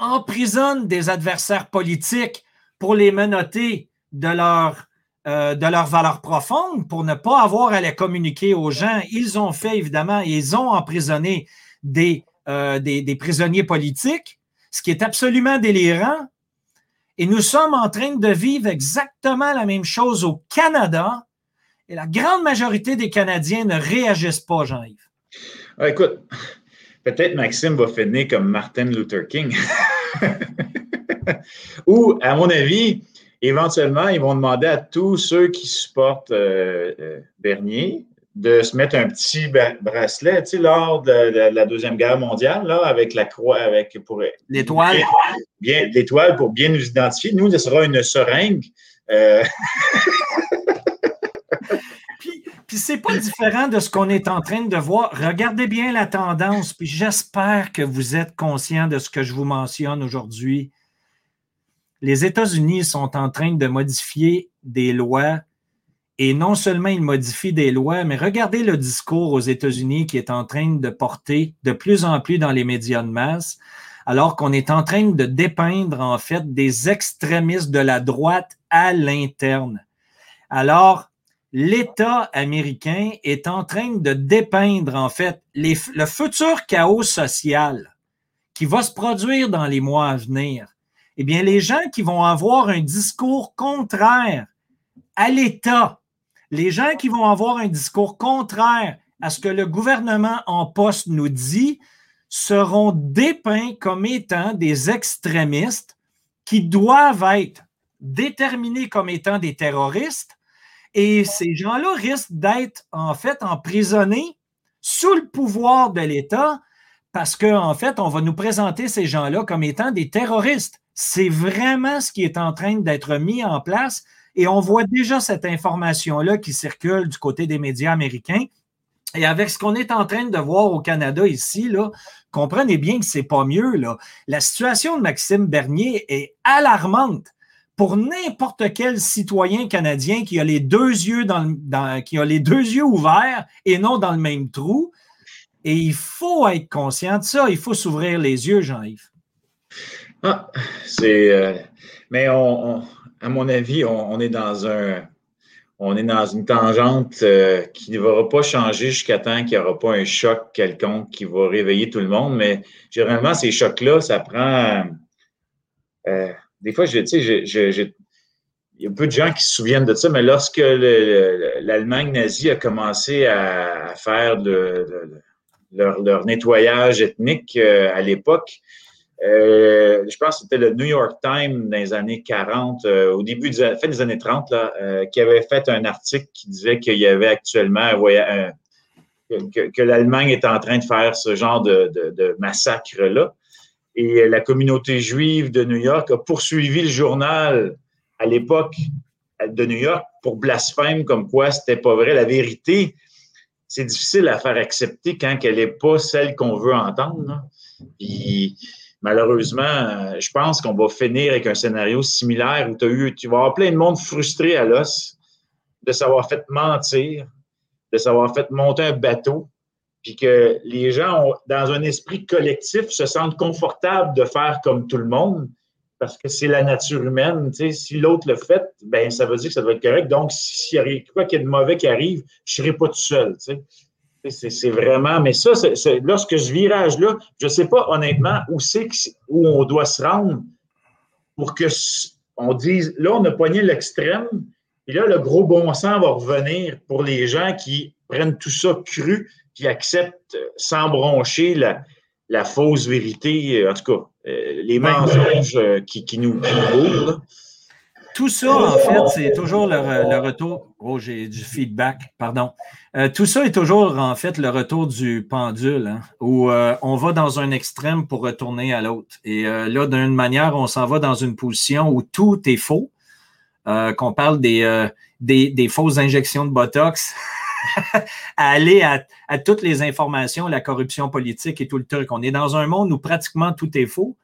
emprisonnent 0.00 0.88
des 0.88 1.08
adversaires 1.08 1.70
politiques 1.70 2.44
pour 2.80 2.96
les 2.96 3.12
menotter 3.12 3.90
de 4.10 4.28
leur, 4.28 4.86
euh, 5.28 5.54
de 5.54 5.66
leurs 5.66 5.86
valeurs 5.86 6.22
profondes, 6.22 6.88
pour 6.88 7.04
ne 7.04 7.14
pas 7.14 7.42
avoir 7.42 7.72
à 7.72 7.80
les 7.80 7.94
communiquer 7.94 8.54
aux 8.54 8.72
gens. 8.72 9.02
Ils 9.12 9.38
ont 9.38 9.52
fait, 9.52 9.78
évidemment, 9.78 10.18
ils 10.18 10.56
ont 10.56 10.70
emprisonné 10.70 11.46
des, 11.84 12.24
euh, 12.48 12.80
prisonniers 13.20 13.62
politiques, 13.62 14.40
ce 14.72 14.82
qui 14.82 14.90
est 14.90 15.02
absolument 15.04 15.58
délirant 15.58 16.26
et 17.18 17.26
nous 17.26 17.40
sommes 17.40 17.74
en 17.74 17.88
train 17.90 18.16
de 18.16 18.28
vivre 18.28 18.68
exactement 18.68 19.52
la 19.52 19.66
même 19.66 19.84
chose 19.84 20.24
au 20.24 20.42
Canada. 20.54 21.26
Et 21.88 21.94
la 21.94 22.06
grande 22.06 22.42
majorité 22.42 22.96
des 22.96 23.10
Canadiens 23.10 23.64
ne 23.64 23.74
réagissent 23.74 24.40
pas, 24.40 24.64
Jean-Yves. 24.64 25.08
Ah, 25.78 25.88
écoute, 25.88 26.20
peut-être 27.04 27.34
Maxime 27.34 27.74
va 27.74 27.88
finir 27.88 28.28
comme 28.28 28.48
Martin 28.48 28.84
Luther 28.84 29.26
King. 29.28 29.54
Ou, 31.86 32.18
à 32.22 32.34
mon 32.36 32.48
avis, 32.48 33.02
éventuellement, 33.42 34.08
ils 34.08 34.20
vont 34.20 34.34
demander 34.34 34.66
à 34.66 34.78
tous 34.78 35.16
ceux 35.16 35.48
qui 35.48 35.66
supportent 35.66 36.30
euh, 36.30 36.94
euh, 37.00 37.20
Bernier 37.38 38.06
de 38.36 38.62
se 38.62 38.76
mettre 38.76 38.96
un 38.96 39.08
petit 39.08 39.48
bracelet, 39.80 40.42
tu 40.42 40.50
sais, 40.50 40.58
lors 40.58 41.02
de, 41.02 41.52
la 41.52 41.66
Deuxième 41.66 41.96
Guerre 41.96 42.18
mondiale, 42.18 42.66
là, 42.66 42.78
avec 42.84 43.14
la 43.14 43.24
croix, 43.24 43.60
avec 43.60 43.98
pour 44.04 44.22
l'étoile. 44.48 44.98
Bien, 45.60 45.88
l'étoile 45.92 46.36
pour 46.36 46.50
bien 46.50 46.68
nous 46.68 46.86
identifier. 46.86 47.32
Nous, 47.32 47.50
ce 47.50 47.58
sera 47.58 47.84
une 47.84 48.02
seringue. 48.02 48.64
Euh... 49.10 49.42
puis, 52.20 52.44
puis 52.66 52.76
c'est 52.78 52.98
pas 52.98 53.16
différent 53.16 53.66
de 53.66 53.80
ce 53.80 53.90
qu'on 53.90 54.08
est 54.08 54.28
en 54.28 54.40
train 54.40 54.62
de 54.62 54.76
voir. 54.76 55.10
Regardez 55.12 55.66
bien 55.66 55.92
la 55.92 56.06
tendance, 56.06 56.72
puis 56.72 56.86
j'espère 56.86 57.72
que 57.72 57.82
vous 57.82 58.14
êtes 58.14 58.36
conscient 58.36 58.86
de 58.86 58.98
ce 59.00 59.10
que 59.10 59.24
je 59.24 59.34
vous 59.34 59.44
mentionne 59.44 60.04
aujourd'hui. 60.04 60.70
Les 62.00 62.24
États-Unis 62.24 62.84
sont 62.84 63.16
en 63.16 63.28
train 63.28 63.54
de 63.54 63.66
modifier 63.66 64.50
des 64.62 64.92
lois 64.92 65.40
et 66.22 66.34
non 66.34 66.54
seulement 66.54 66.90
il 66.90 67.00
modifie 67.00 67.54
des 67.54 67.70
lois, 67.70 68.04
mais 68.04 68.18
regardez 68.18 68.62
le 68.62 68.76
discours 68.76 69.32
aux 69.32 69.40
États-Unis 69.40 70.04
qui 70.04 70.18
est 70.18 70.28
en 70.28 70.44
train 70.44 70.74
de 70.74 70.90
porter 70.90 71.54
de 71.62 71.72
plus 71.72 72.04
en 72.04 72.20
plus 72.20 72.36
dans 72.36 72.52
les 72.52 72.62
médias 72.62 73.02
de 73.02 73.08
masse, 73.08 73.58
alors 74.04 74.36
qu'on 74.36 74.52
est 74.52 74.68
en 74.68 74.82
train 74.82 75.12
de 75.12 75.24
dépeindre 75.24 76.00
en 76.00 76.18
fait 76.18 76.52
des 76.52 76.90
extrémistes 76.90 77.70
de 77.70 77.78
la 77.78 78.00
droite 78.00 78.58
à 78.68 78.92
l'interne. 78.92 79.82
Alors, 80.50 81.10
l'État 81.54 82.28
américain 82.34 83.12
est 83.24 83.46
en 83.46 83.64
train 83.64 83.96
de 83.96 84.12
dépeindre 84.12 84.96
en 84.96 85.08
fait 85.08 85.42
le 85.54 86.04
futur 86.04 86.66
chaos 86.66 87.02
social 87.02 87.96
qui 88.52 88.66
va 88.66 88.82
se 88.82 88.92
produire 88.92 89.48
dans 89.48 89.64
les 89.64 89.80
mois 89.80 90.10
à 90.10 90.16
venir. 90.16 90.68
Eh 91.16 91.24
bien, 91.24 91.42
les 91.42 91.60
gens 91.60 91.88
qui 91.90 92.02
vont 92.02 92.24
avoir 92.24 92.68
un 92.68 92.80
discours 92.80 93.54
contraire 93.54 94.48
à 95.16 95.30
l'État, 95.30 95.99
les 96.50 96.70
gens 96.70 96.96
qui 96.96 97.08
vont 97.08 97.24
avoir 97.24 97.58
un 97.58 97.68
discours 97.68 98.18
contraire 98.18 98.98
à 99.20 99.30
ce 99.30 99.40
que 99.40 99.48
le 99.48 99.66
gouvernement 99.66 100.42
en 100.46 100.66
poste 100.66 101.06
nous 101.06 101.28
dit 101.28 101.78
seront 102.28 102.92
dépeints 102.94 103.74
comme 103.80 104.06
étant 104.06 104.54
des 104.54 104.90
extrémistes 104.90 105.96
qui 106.44 106.62
doivent 106.62 107.24
être 107.34 107.62
déterminés 108.00 108.88
comme 108.88 109.08
étant 109.08 109.38
des 109.38 109.54
terroristes 109.54 110.36
et 110.94 111.24
ces 111.24 111.54
gens-là 111.54 111.92
risquent 111.94 112.32
d'être 112.32 112.84
en 112.92 113.14
fait 113.14 113.42
emprisonnés 113.42 114.36
sous 114.80 115.14
le 115.14 115.28
pouvoir 115.28 115.90
de 115.90 116.00
l'État 116.00 116.60
parce 117.12 117.36
qu'en 117.36 117.68
en 117.68 117.74
fait, 117.74 117.98
on 117.98 118.08
va 118.08 118.20
nous 118.20 118.34
présenter 118.34 118.88
ces 118.88 119.06
gens-là 119.06 119.44
comme 119.44 119.64
étant 119.64 119.90
des 119.90 120.10
terroristes. 120.10 120.80
C'est 120.94 121.28
vraiment 121.28 122.00
ce 122.00 122.12
qui 122.12 122.24
est 122.24 122.38
en 122.38 122.52
train 122.52 122.76
d'être 122.76 123.16
mis 123.18 123.44
en 123.44 123.60
place 123.60 124.04
et 124.34 124.46
on 124.46 124.60
voit 124.60 124.84
déjà 124.84 125.20
cette 125.20 125.44
information-là 125.44 126.38
qui 126.38 126.52
circule 126.52 127.08
du 127.08 127.18
côté 127.18 127.46
des 127.46 127.58
médias 127.58 127.92
américains. 127.92 128.44
Et 129.14 129.26
avec 129.26 129.50
ce 129.50 129.58
qu'on 129.58 129.74
est 129.74 129.90
en 129.90 130.06
train 130.06 130.26
de 130.26 130.38
voir 130.38 130.66
au 130.66 130.80
Canada 130.80 131.26
ici, 131.26 131.68
là, 131.68 131.90
comprenez 132.30 132.78
bien 132.78 133.00
que 133.00 133.04
c'est 133.04 133.24
pas 133.24 133.44
mieux. 133.44 133.76
Là. 133.76 133.98
La 134.28 134.40
situation 134.40 134.96
de 134.96 135.02
Maxime 135.02 135.46
Bernier 135.46 136.04
est 136.08 136.34
alarmante 136.44 137.26
pour 137.74 137.96
n'importe 137.96 138.72
quel 138.72 139.00
citoyen 139.00 139.66
canadien 139.66 140.22
qui 140.24 140.38
a 140.38 140.44
les 140.44 140.60
deux 140.60 140.90
yeux 140.90 141.24
dans, 141.24 142.02
qui 142.04 142.18
a 142.18 142.24
les 142.24 142.38
deux 142.38 142.60
yeux 142.60 142.84
ouverts 142.84 143.46
et 143.64 143.78
non 143.78 143.98
dans 143.98 144.12
le 144.12 144.18
même 144.18 144.50
trou. 144.50 144.92
Et 145.64 145.74
il 145.74 145.94
faut 145.94 146.46
être 146.46 146.68
conscient 146.68 147.18
de 147.18 147.24
ça. 147.24 147.46
Il 147.48 147.56
faut 147.56 147.74
s'ouvrir 147.74 148.18
les 148.18 148.48
yeux, 148.48 148.60
Jean-Yves. 148.60 149.10
Ah, 150.22 150.50
c'est. 150.86 151.30
Euh, 151.30 151.54
mais 152.10 152.28
on, 152.28 152.82
à 153.20 153.28
mon 153.28 153.48
avis, 153.48 153.84
on, 153.84 154.18
est 154.18 154.28
dans 154.28 154.66
un. 154.66 155.06
On 155.78 155.96
est 155.96 156.02
dans 156.02 156.26
une 156.26 156.44
tangente 156.44 157.22
euh, 157.22 157.62
qui 157.72 157.90
ne 157.90 157.98
va 157.98 158.24
pas 158.24 158.42
changer 158.42 158.88
jusqu'à 158.88 159.18
temps 159.18 159.44
qu'il 159.44 159.58
n'y 159.58 159.64
aura 159.64 159.78
pas 159.78 159.92
un 159.92 160.04
choc 160.04 160.48
quelconque 160.52 161.10
qui 161.10 161.24
va 161.24 161.48
réveiller 161.48 161.88
tout 161.88 162.00
le 162.00 162.08
monde. 162.08 162.36
Mais 162.36 162.62
généralement, 162.90 163.34
ces 163.34 163.50
chocs-là, 163.50 164.00
ça 164.00 164.20
prend. 164.20 164.84
Euh, 166.06 166.32
des 166.60 166.72
fois, 166.72 166.84
je, 166.84 167.04
sais, 167.04 167.20
il 167.20 167.92
y 168.84 168.86
a 168.86 168.90
peu 168.90 169.06
de 169.06 169.12
gens 169.12 169.32
qui 169.32 169.42
se 169.42 169.54
souviennent 169.54 169.84
de 169.84 169.94
ça, 169.94 170.08
mais 170.08 170.22
lorsque 170.22 170.58
l'Allemagne 170.58 172.12
nazie 172.12 172.50
a 172.50 172.56
commencé 172.56 173.26
à, 173.26 173.94
faire 173.96 174.36
leur, 175.72 176.24
nettoyage 176.26 177.02
ethnique 177.02 177.56
euh, 177.56 177.90
à 177.94 178.00
l'époque, 178.00 178.60
euh, 179.24 180.04
je 180.08 180.16
pense 180.16 180.36
que 180.36 180.42
c'était 180.42 180.58
le 180.58 180.72
New 180.74 180.86
York 180.86 181.18
Times 181.22 181.68
dans 181.68 181.76
les 181.76 181.92
années 181.92 182.22
40, 182.22 182.84
euh, 182.84 183.12
au 183.12 183.22
début 183.22 183.50
des, 183.50 183.74
fin 183.80 183.88
des 183.88 184.00
années 184.00 184.18
30, 184.18 184.50
là, 184.50 185.06
qui 185.06 185.20
avait 185.20 185.42
fait 185.42 185.68
un 185.68 185.84
article 185.84 186.26
qui 186.32 186.48
disait 186.48 186.78
qu'il 186.80 186.98
y 186.98 187.06
avait 187.06 187.26
actuellement 187.26 187.90
que, 189.28 189.82
l'Allemagne 189.82 190.30
est 190.30 190.44
en 190.44 190.58
train 190.58 190.78
de 190.78 190.84
faire 190.84 191.14
ce 191.14 191.36
genre 191.36 191.60
de, 191.62 191.90
de 191.94 192.36
massacre-là. 192.38 193.34
Et 193.94 194.28
la 194.28 194.40
communauté 194.40 195.00
juive 195.00 195.50
de 195.50 195.64
New 195.64 195.76
York 195.76 196.10
a 196.10 196.18
poursuivi 196.18 196.82
le 196.82 196.88
journal 196.88 197.76
à 198.18 198.26
l'époque 198.26 198.76
de 199.46 199.64
New 199.66 199.76
York 199.76 200.04
pour 200.22 200.36
blasphème, 200.36 201.04
comme 201.04 201.28
quoi 201.28 201.50
c'était 201.50 201.76
pas 201.76 201.94
vrai. 201.94 202.14
La 202.14 202.24
vérité, 202.24 202.94
c'est 203.66 203.84
difficile 203.84 204.28
à 204.28 204.38
faire 204.38 204.56
accepter 204.56 205.16
quand 205.16 205.38
elle 205.42 205.56
n'est 205.56 205.66
pas 205.66 205.98
celle 205.98 206.36
qu'on 206.36 206.56
veut 206.56 206.74
entendre. 206.74 207.42
Puis, 207.98 208.58
malheureusement, 209.02 210.18
je 210.18 210.30
pense 210.32 210.60
qu'on 210.60 210.74
va 210.74 210.88
finir 210.88 211.32
avec 211.32 211.46
un 211.46 211.54
scénario 211.54 212.02
similaire 212.02 212.70
où 212.70 212.84
as 212.84 212.88
eu, 212.88 213.14
tu 213.14 213.28
vas 213.28 213.38
avoir 213.38 213.54
plein 213.54 213.70
de 213.70 213.76
monde 213.76 213.98
frustré 213.98 214.56
à 214.56 214.64
l'os 214.64 215.16
de 215.82 215.92
savoir 215.92 216.28
fait 216.28 216.44
mentir, 216.48 217.26
de 217.92 217.98
savoir 217.98 218.34
fait 218.34 218.50
monter 218.50 218.82
un 218.82 218.92
bateau, 218.92 219.48
puis 220.02 220.16
que 220.16 220.58
les 220.64 220.92
gens, 220.92 221.32
dans 221.46 221.70
un 221.72 221.82
esprit 221.82 222.26
collectif, 222.26 222.90
se 222.90 223.06
sentent 223.06 223.36
confortables 223.36 224.14
de 224.14 224.24
faire 224.24 224.60
comme 224.62 224.86
tout 224.86 224.96
le 224.96 225.06
monde, 225.06 225.48
parce 225.98 226.16
que 226.16 226.28
c'est 226.28 226.46
la 226.46 226.62
nature 226.62 227.02
humaine. 227.02 227.52
Si 227.52 227.98
l'autre 227.98 228.26
le 228.26 228.36
fait, 228.36 228.62
ben 228.82 229.10
ça 229.10 229.26
veut 229.26 229.36
dire 229.36 229.48
que 229.48 229.54
ça 229.54 229.62
doit 229.62 229.72
être 229.72 229.82
correct. 229.82 230.08
Donc, 230.08 230.32
s'il 230.32 230.76
y 230.76 230.78
a 230.78 231.12
quoi 231.12 231.26
qu'il 231.26 231.42
de 231.42 231.48
mauvais 231.48 231.76
qui 231.76 231.86
arrive, 231.86 232.22
je 232.46 232.62
ne 232.62 232.66
serai 232.66 232.76
pas 232.76 232.88
tout 232.88 232.94
seul. 232.94 233.36
C'est 234.28 234.70
vraiment. 234.70 235.20
Mais 235.20 235.32
ça, 235.32 235.52
lorsque 236.02 236.38
ce 236.38 236.52
virage-là, 236.52 237.16
je 237.40 237.46
ne 237.46 237.50
sais 237.50 237.68
pas 237.68 237.86
honnêtement 237.88 238.40
où 238.50 238.60
c'est 238.60 238.88
où 239.28 239.46
on 239.46 239.64
doit 239.64 239.86
se 239.86 240.02
rendre 240.02 240.42
pour 241.36 241.54
que 241.54 241.64
on 242.36 242.54
dise 242.54 242.94
là, 242.98 243.12
on 243.12 243.24
a 243.24 243.30
poigné 243.30 243.62
l'extrême, 243.62 244.28
et 244.86 244.92
là, 244.92 245.06
le 245.06 245.18
gros 245.18 245.44
bon 245.44 245.72
sens 245.72 246.00
va 246.00 246.08
revenir 246.08 246.78
pour 246.88 247.02
les 247.02 247.26
gens 247.26 247.54
qui 247.54 247.94
prennent 248.08 248.36
tout 248.38 248.50
ça 248.50 248.78
cru 248.84 249.30
qui 249.54 249.66
acceptent 249.66 250.36
sans 250.56 250.88
broncher 250.88 251.54
la, 251.54 252.44
fausse 252.44 252.86
vérité, 252.86 253.66
en 253.68 253.74
tout 253.74 253.84
cas, 253.84 254.06
euh, 254.26 254.62
les 254.62 254.78
mensonges 254.78 255.56
euh, 255.56 255.80
qui, 255.80 256.18
nous, 256.18 256.40
qui 256.40 256.48
Tout 258.14 258.28
ça, 258.28 258.52
en 258.52 258.78
fait, 258.78 259.08
c'est 259.14 259.32
toujours 259.32 259.66
le, 259.66 260.18
retour. 260.18 260.68
Oh, 260.78 260.98
j'ai 260.98 261.28
du 261.28 261.40
feedback, 261.40 262.14
pardon. 262.18 262.52
Euh, 262.96 263.08
tout 263.08 263.26
ça 263.26 263.44
est 263.44 263.52
toujours, 263.52 263.98
en 263.98 264.14
fait, 264.16 264.36
le 264.38 264.50
retour 264.50 264.86
du 264.86 265.26
pendule, 265.28 265.86
hein, 265.86 266.00
où 266.20 266.50
on 266.50 266.96
va 266.96 267.12
dans 267.12 267.38
un 267.40 267.50
extrême 267.50 268.06
pour 268.06 268.20
retourner 268.22 268.74
à 268.74 268.80
l'autre. 268.80 269.16
Et 269.24 269.44
là, 269.44 269.86
d'une 269.86 270.14
manière, 270.14 270.56
on 270.56 270.66
s'en 270.66 270.86
va 270.86 270.98
dans 270.98 271.14
une 271.14 271.36
position 271.36 271.88
où 271.88 272.02
tout 272.02 272.40
est 272.46 272.56
faux, 272.56 272.90
qu'on 273.64 274.12
parle 274.12 274.40
des, 274.40 274.88
des, 275.20 275.50
des, 275.50 275.68
fausses 275.68 275.98
injections 275.98 276.44
de 276.44 276.50
Botox. 276.50 277.14
à 278.36 278.50
aller 278.50 278.82
à, 278.82 279.38
toutes 279.38 279.62
les 279.62 279.82
informations, 279.82 280.48
la 280.48 280.60
corruption 280.60 281.08
politique 281.08 281.60
et 281.60 281.68
tout 281.68 281.78
le 281.78 281.84
truc. 281.84 282.10
On 282.12 282.22
est 282.22 282.30
dans 282.30 282.56
un 282.56 282.66
monde 282.66 282.92
où 282.92 282.98
pratiquement 282.98 283.52
tout 283.52 283.76
est 283.76 283.86
faux. 283.86 284.16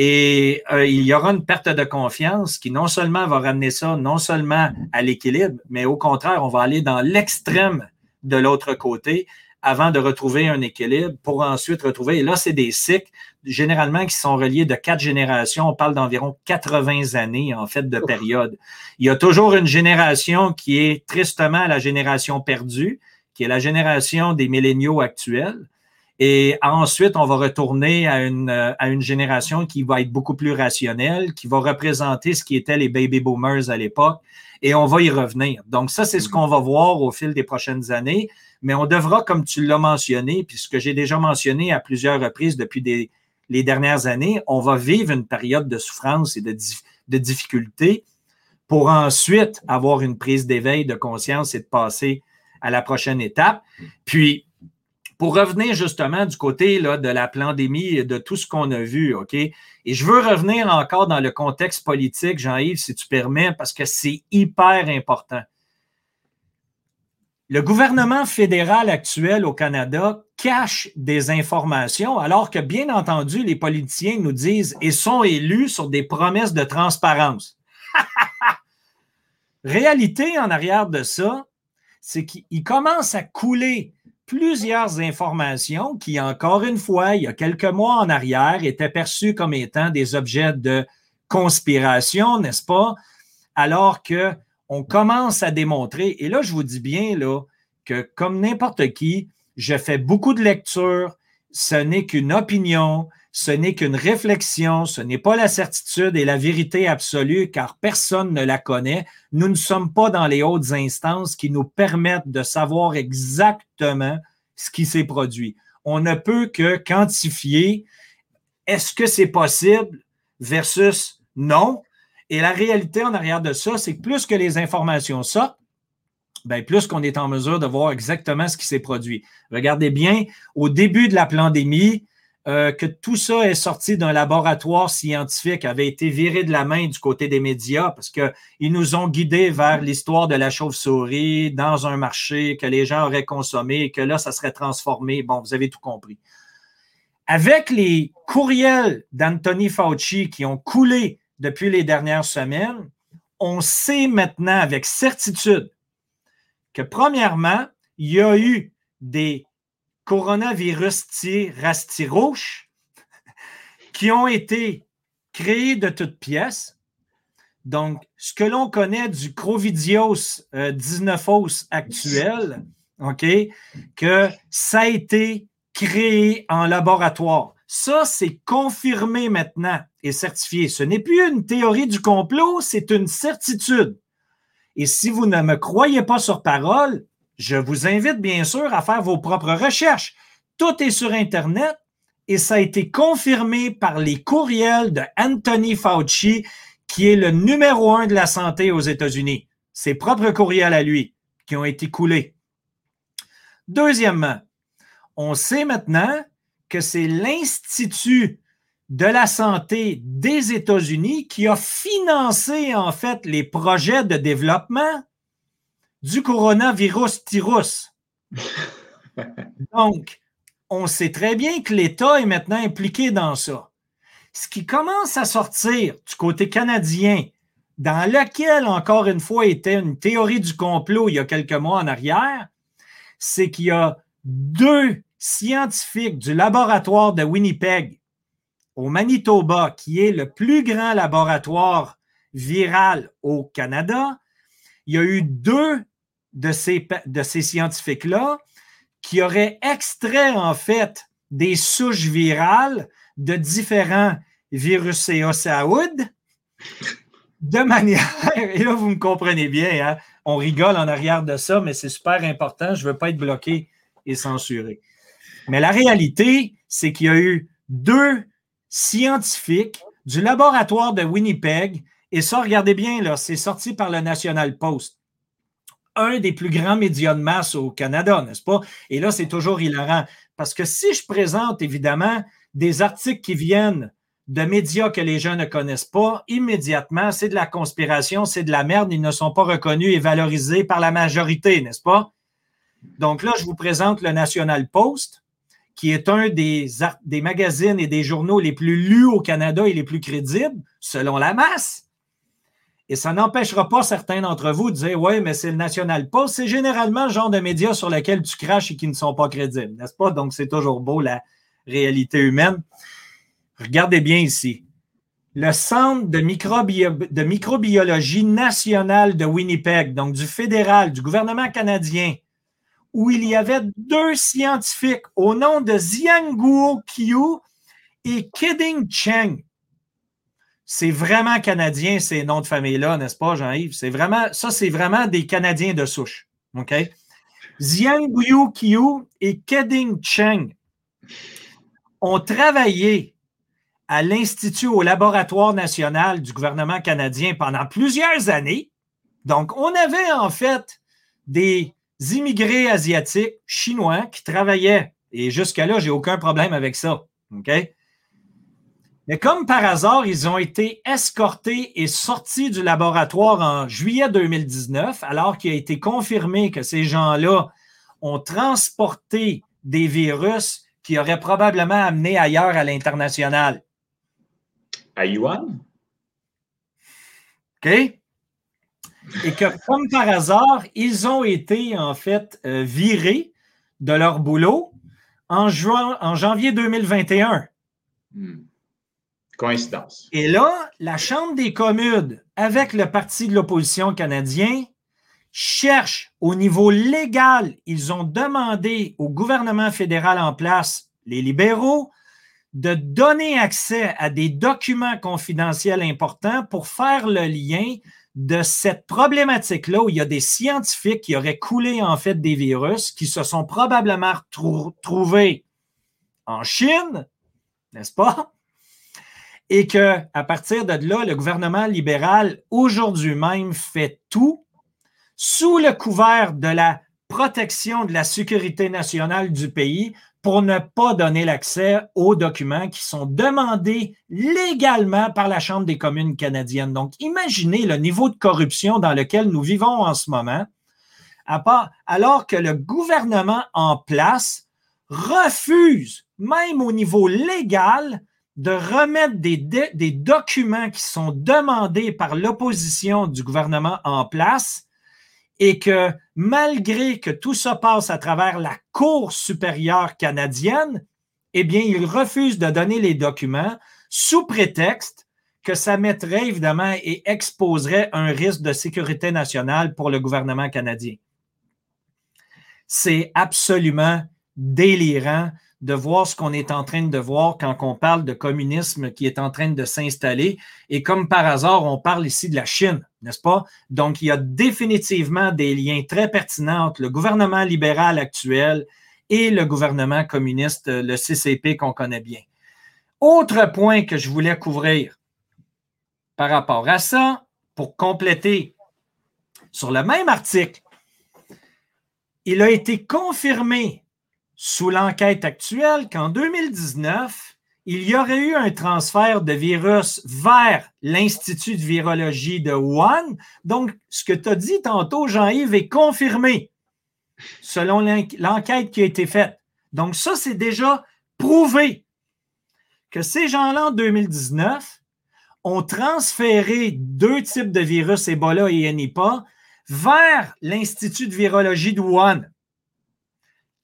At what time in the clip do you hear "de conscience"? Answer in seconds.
50.84-51.54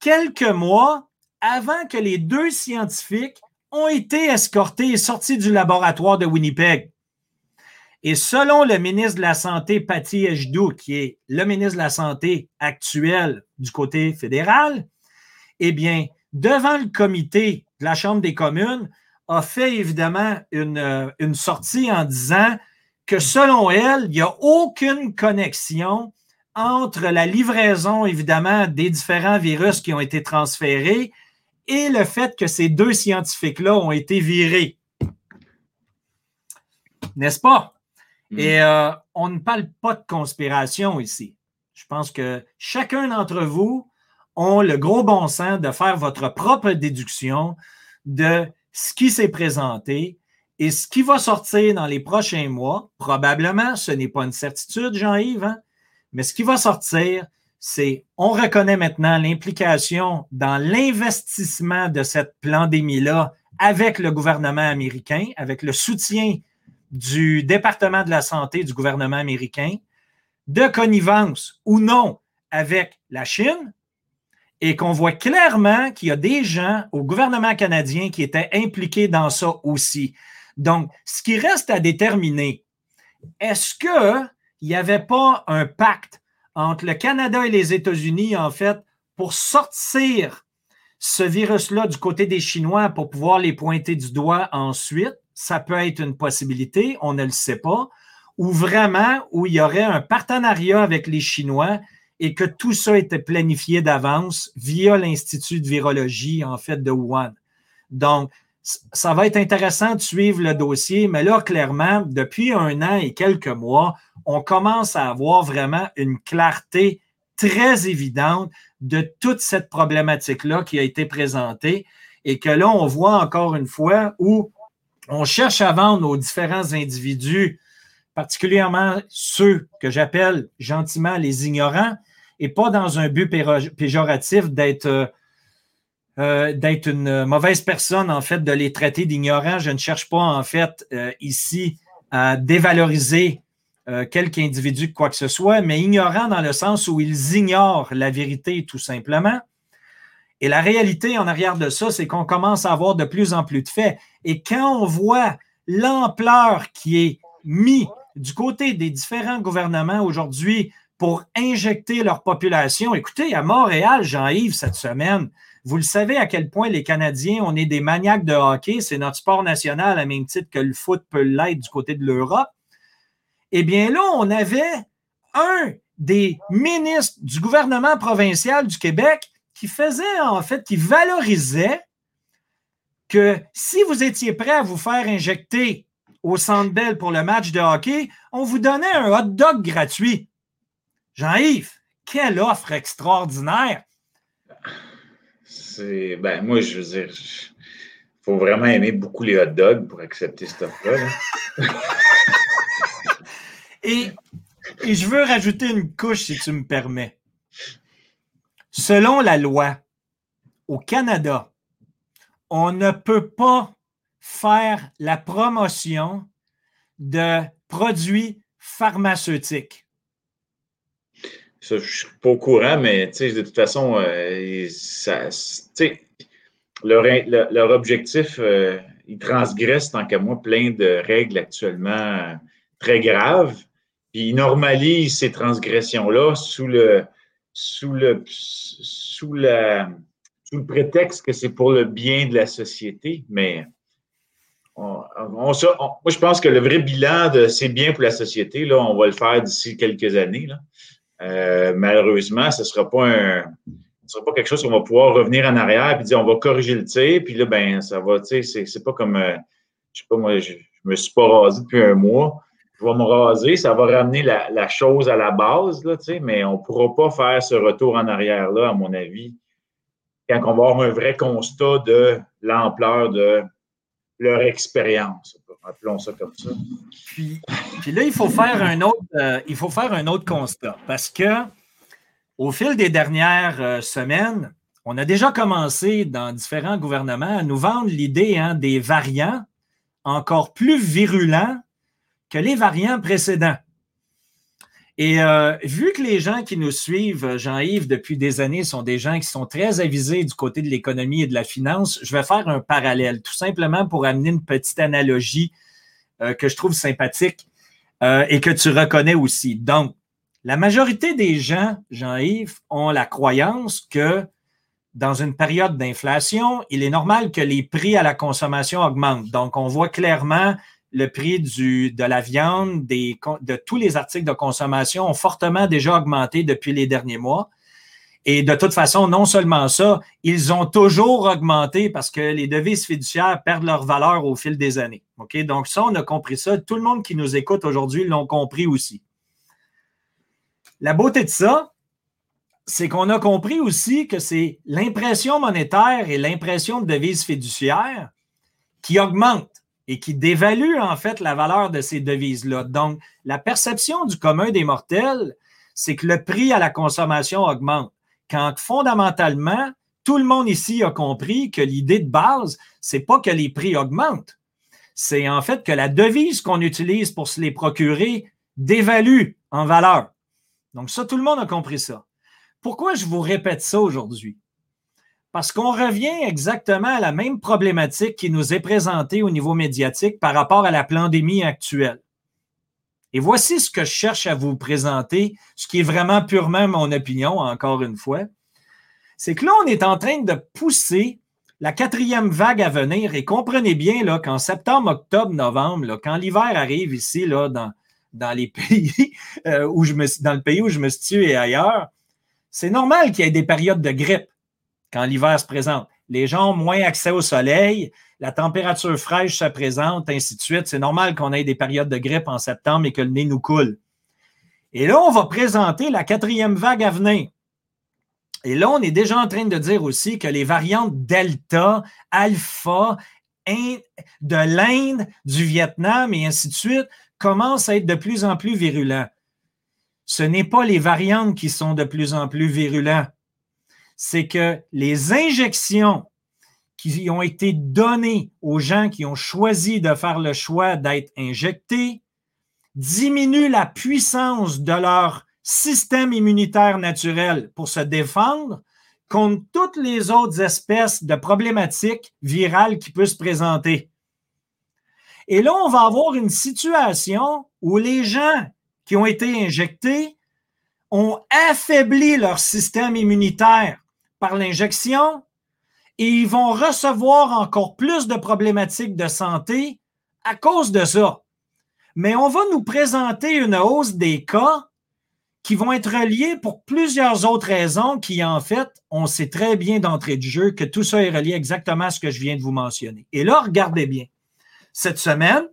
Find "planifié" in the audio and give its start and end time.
103.18-103.82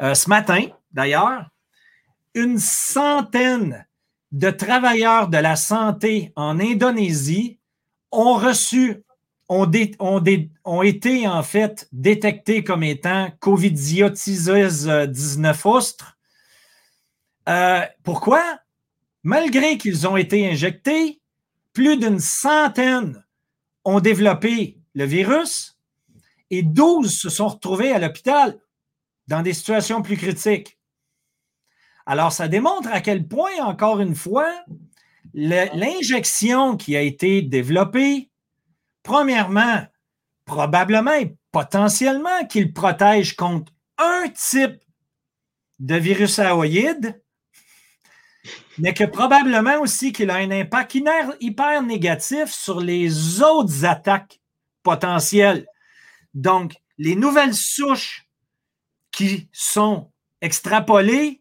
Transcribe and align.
euh, 0.00 0.14
ce 0.14 0.28
matin, 0.28 0.66
d'ailleurs, 0.92 1.50
une 2.34 2.60
centaine 2.60 3.84
de 4.34 4.50
travailleurs 4.50 5.28
de 5.28 5.38
la 5.38 5.54
santé 5.54 6.32
en 6.34 6.58
Indonésie 6.58 7.60
ont 8.10 8.34
reçu, 8.34 9.04
ont, 9.48 9.70
été 10.82 11.28
en 11.28 11.44
fait 11.44 11.88
détectés 11.92 12.64
comme 12.64 12.82
étant 12.82 13.28
COVID-19 13.40 15.68
ostre 15.68 16.18
euh, 17.48 17.82
pourquoi? 18.02 18.42
Malgré 19.22 19.78
qu'ils 19.78 20.08
ont 20.08 20.16
été 20.16 20.50
injectés, 20.50 21.20
plus 21.72 21.96
d'une 21.96 22.18
centaine 22.18 23.24
ont 23.84 24.00
développé 24.00 24.80
le 24.94 25.04
virus 25.04 25.78
et 26.50 26.62
12 26.62 27.12
se 27.12 27.28
sont 27.28 27.48
retrouvés 27.48 27.92
à 27.92 28.00
l'hôpital 28.00 28.58
dans 29.28 29.42
des 29.42 29.52
situations 29.52 30.02
plus 30.02 30.16
critiques. 30.16 30.76
Alors, 32.06 32.32
ça 32.32 32.48
démontre 32.48 32.88
à 32.92 33.00
quel 33.00 33.26
point, 33.26 33.56
encore 33.60 34.00
une 34.00 34.14
fois, 34.14 34.52
l'injection 35.32 36.76
qui 36.76 36.96
a 36.96 37.00
été 37.00 37.42
développée, 37.42 38.30
premièrement, 39.02 39.86
probablement 40.44 41.14
et 41.14 41.36
potentiellement 41.50 42.46
qu'il 42.48 42.72
protège 42.72 43.36
contre 43.36 43.72
un 43.98 44.28
type 44.28 44.82
de 45.78 45.96
virus 45.96 46.38
aoïde, 46.38 47.22
mais 48.78 48.92
que 48.92 49.04
probablement 49.04 49.80
aussi 49.80 50.12
qu'il 50.12 50.30
a 50.30 50.36
un 50.36 50.50
impact 50.50 50.98
hyper 51.40 51.82
négatif 51.82 52.52
sur 52.52 52.80
les 52.80 53.40
autres 53.40 53.84
attaques 53.84 54.40
potentielles. 54.82 55.66
Donc, 56.34 56.74
les 56.98 57.16
nouvelles 57.16 57.54
souches 57.54 58.26
qui 59.10 59.48
sont 59.52 60.10
extrapolées, 60.40 61.40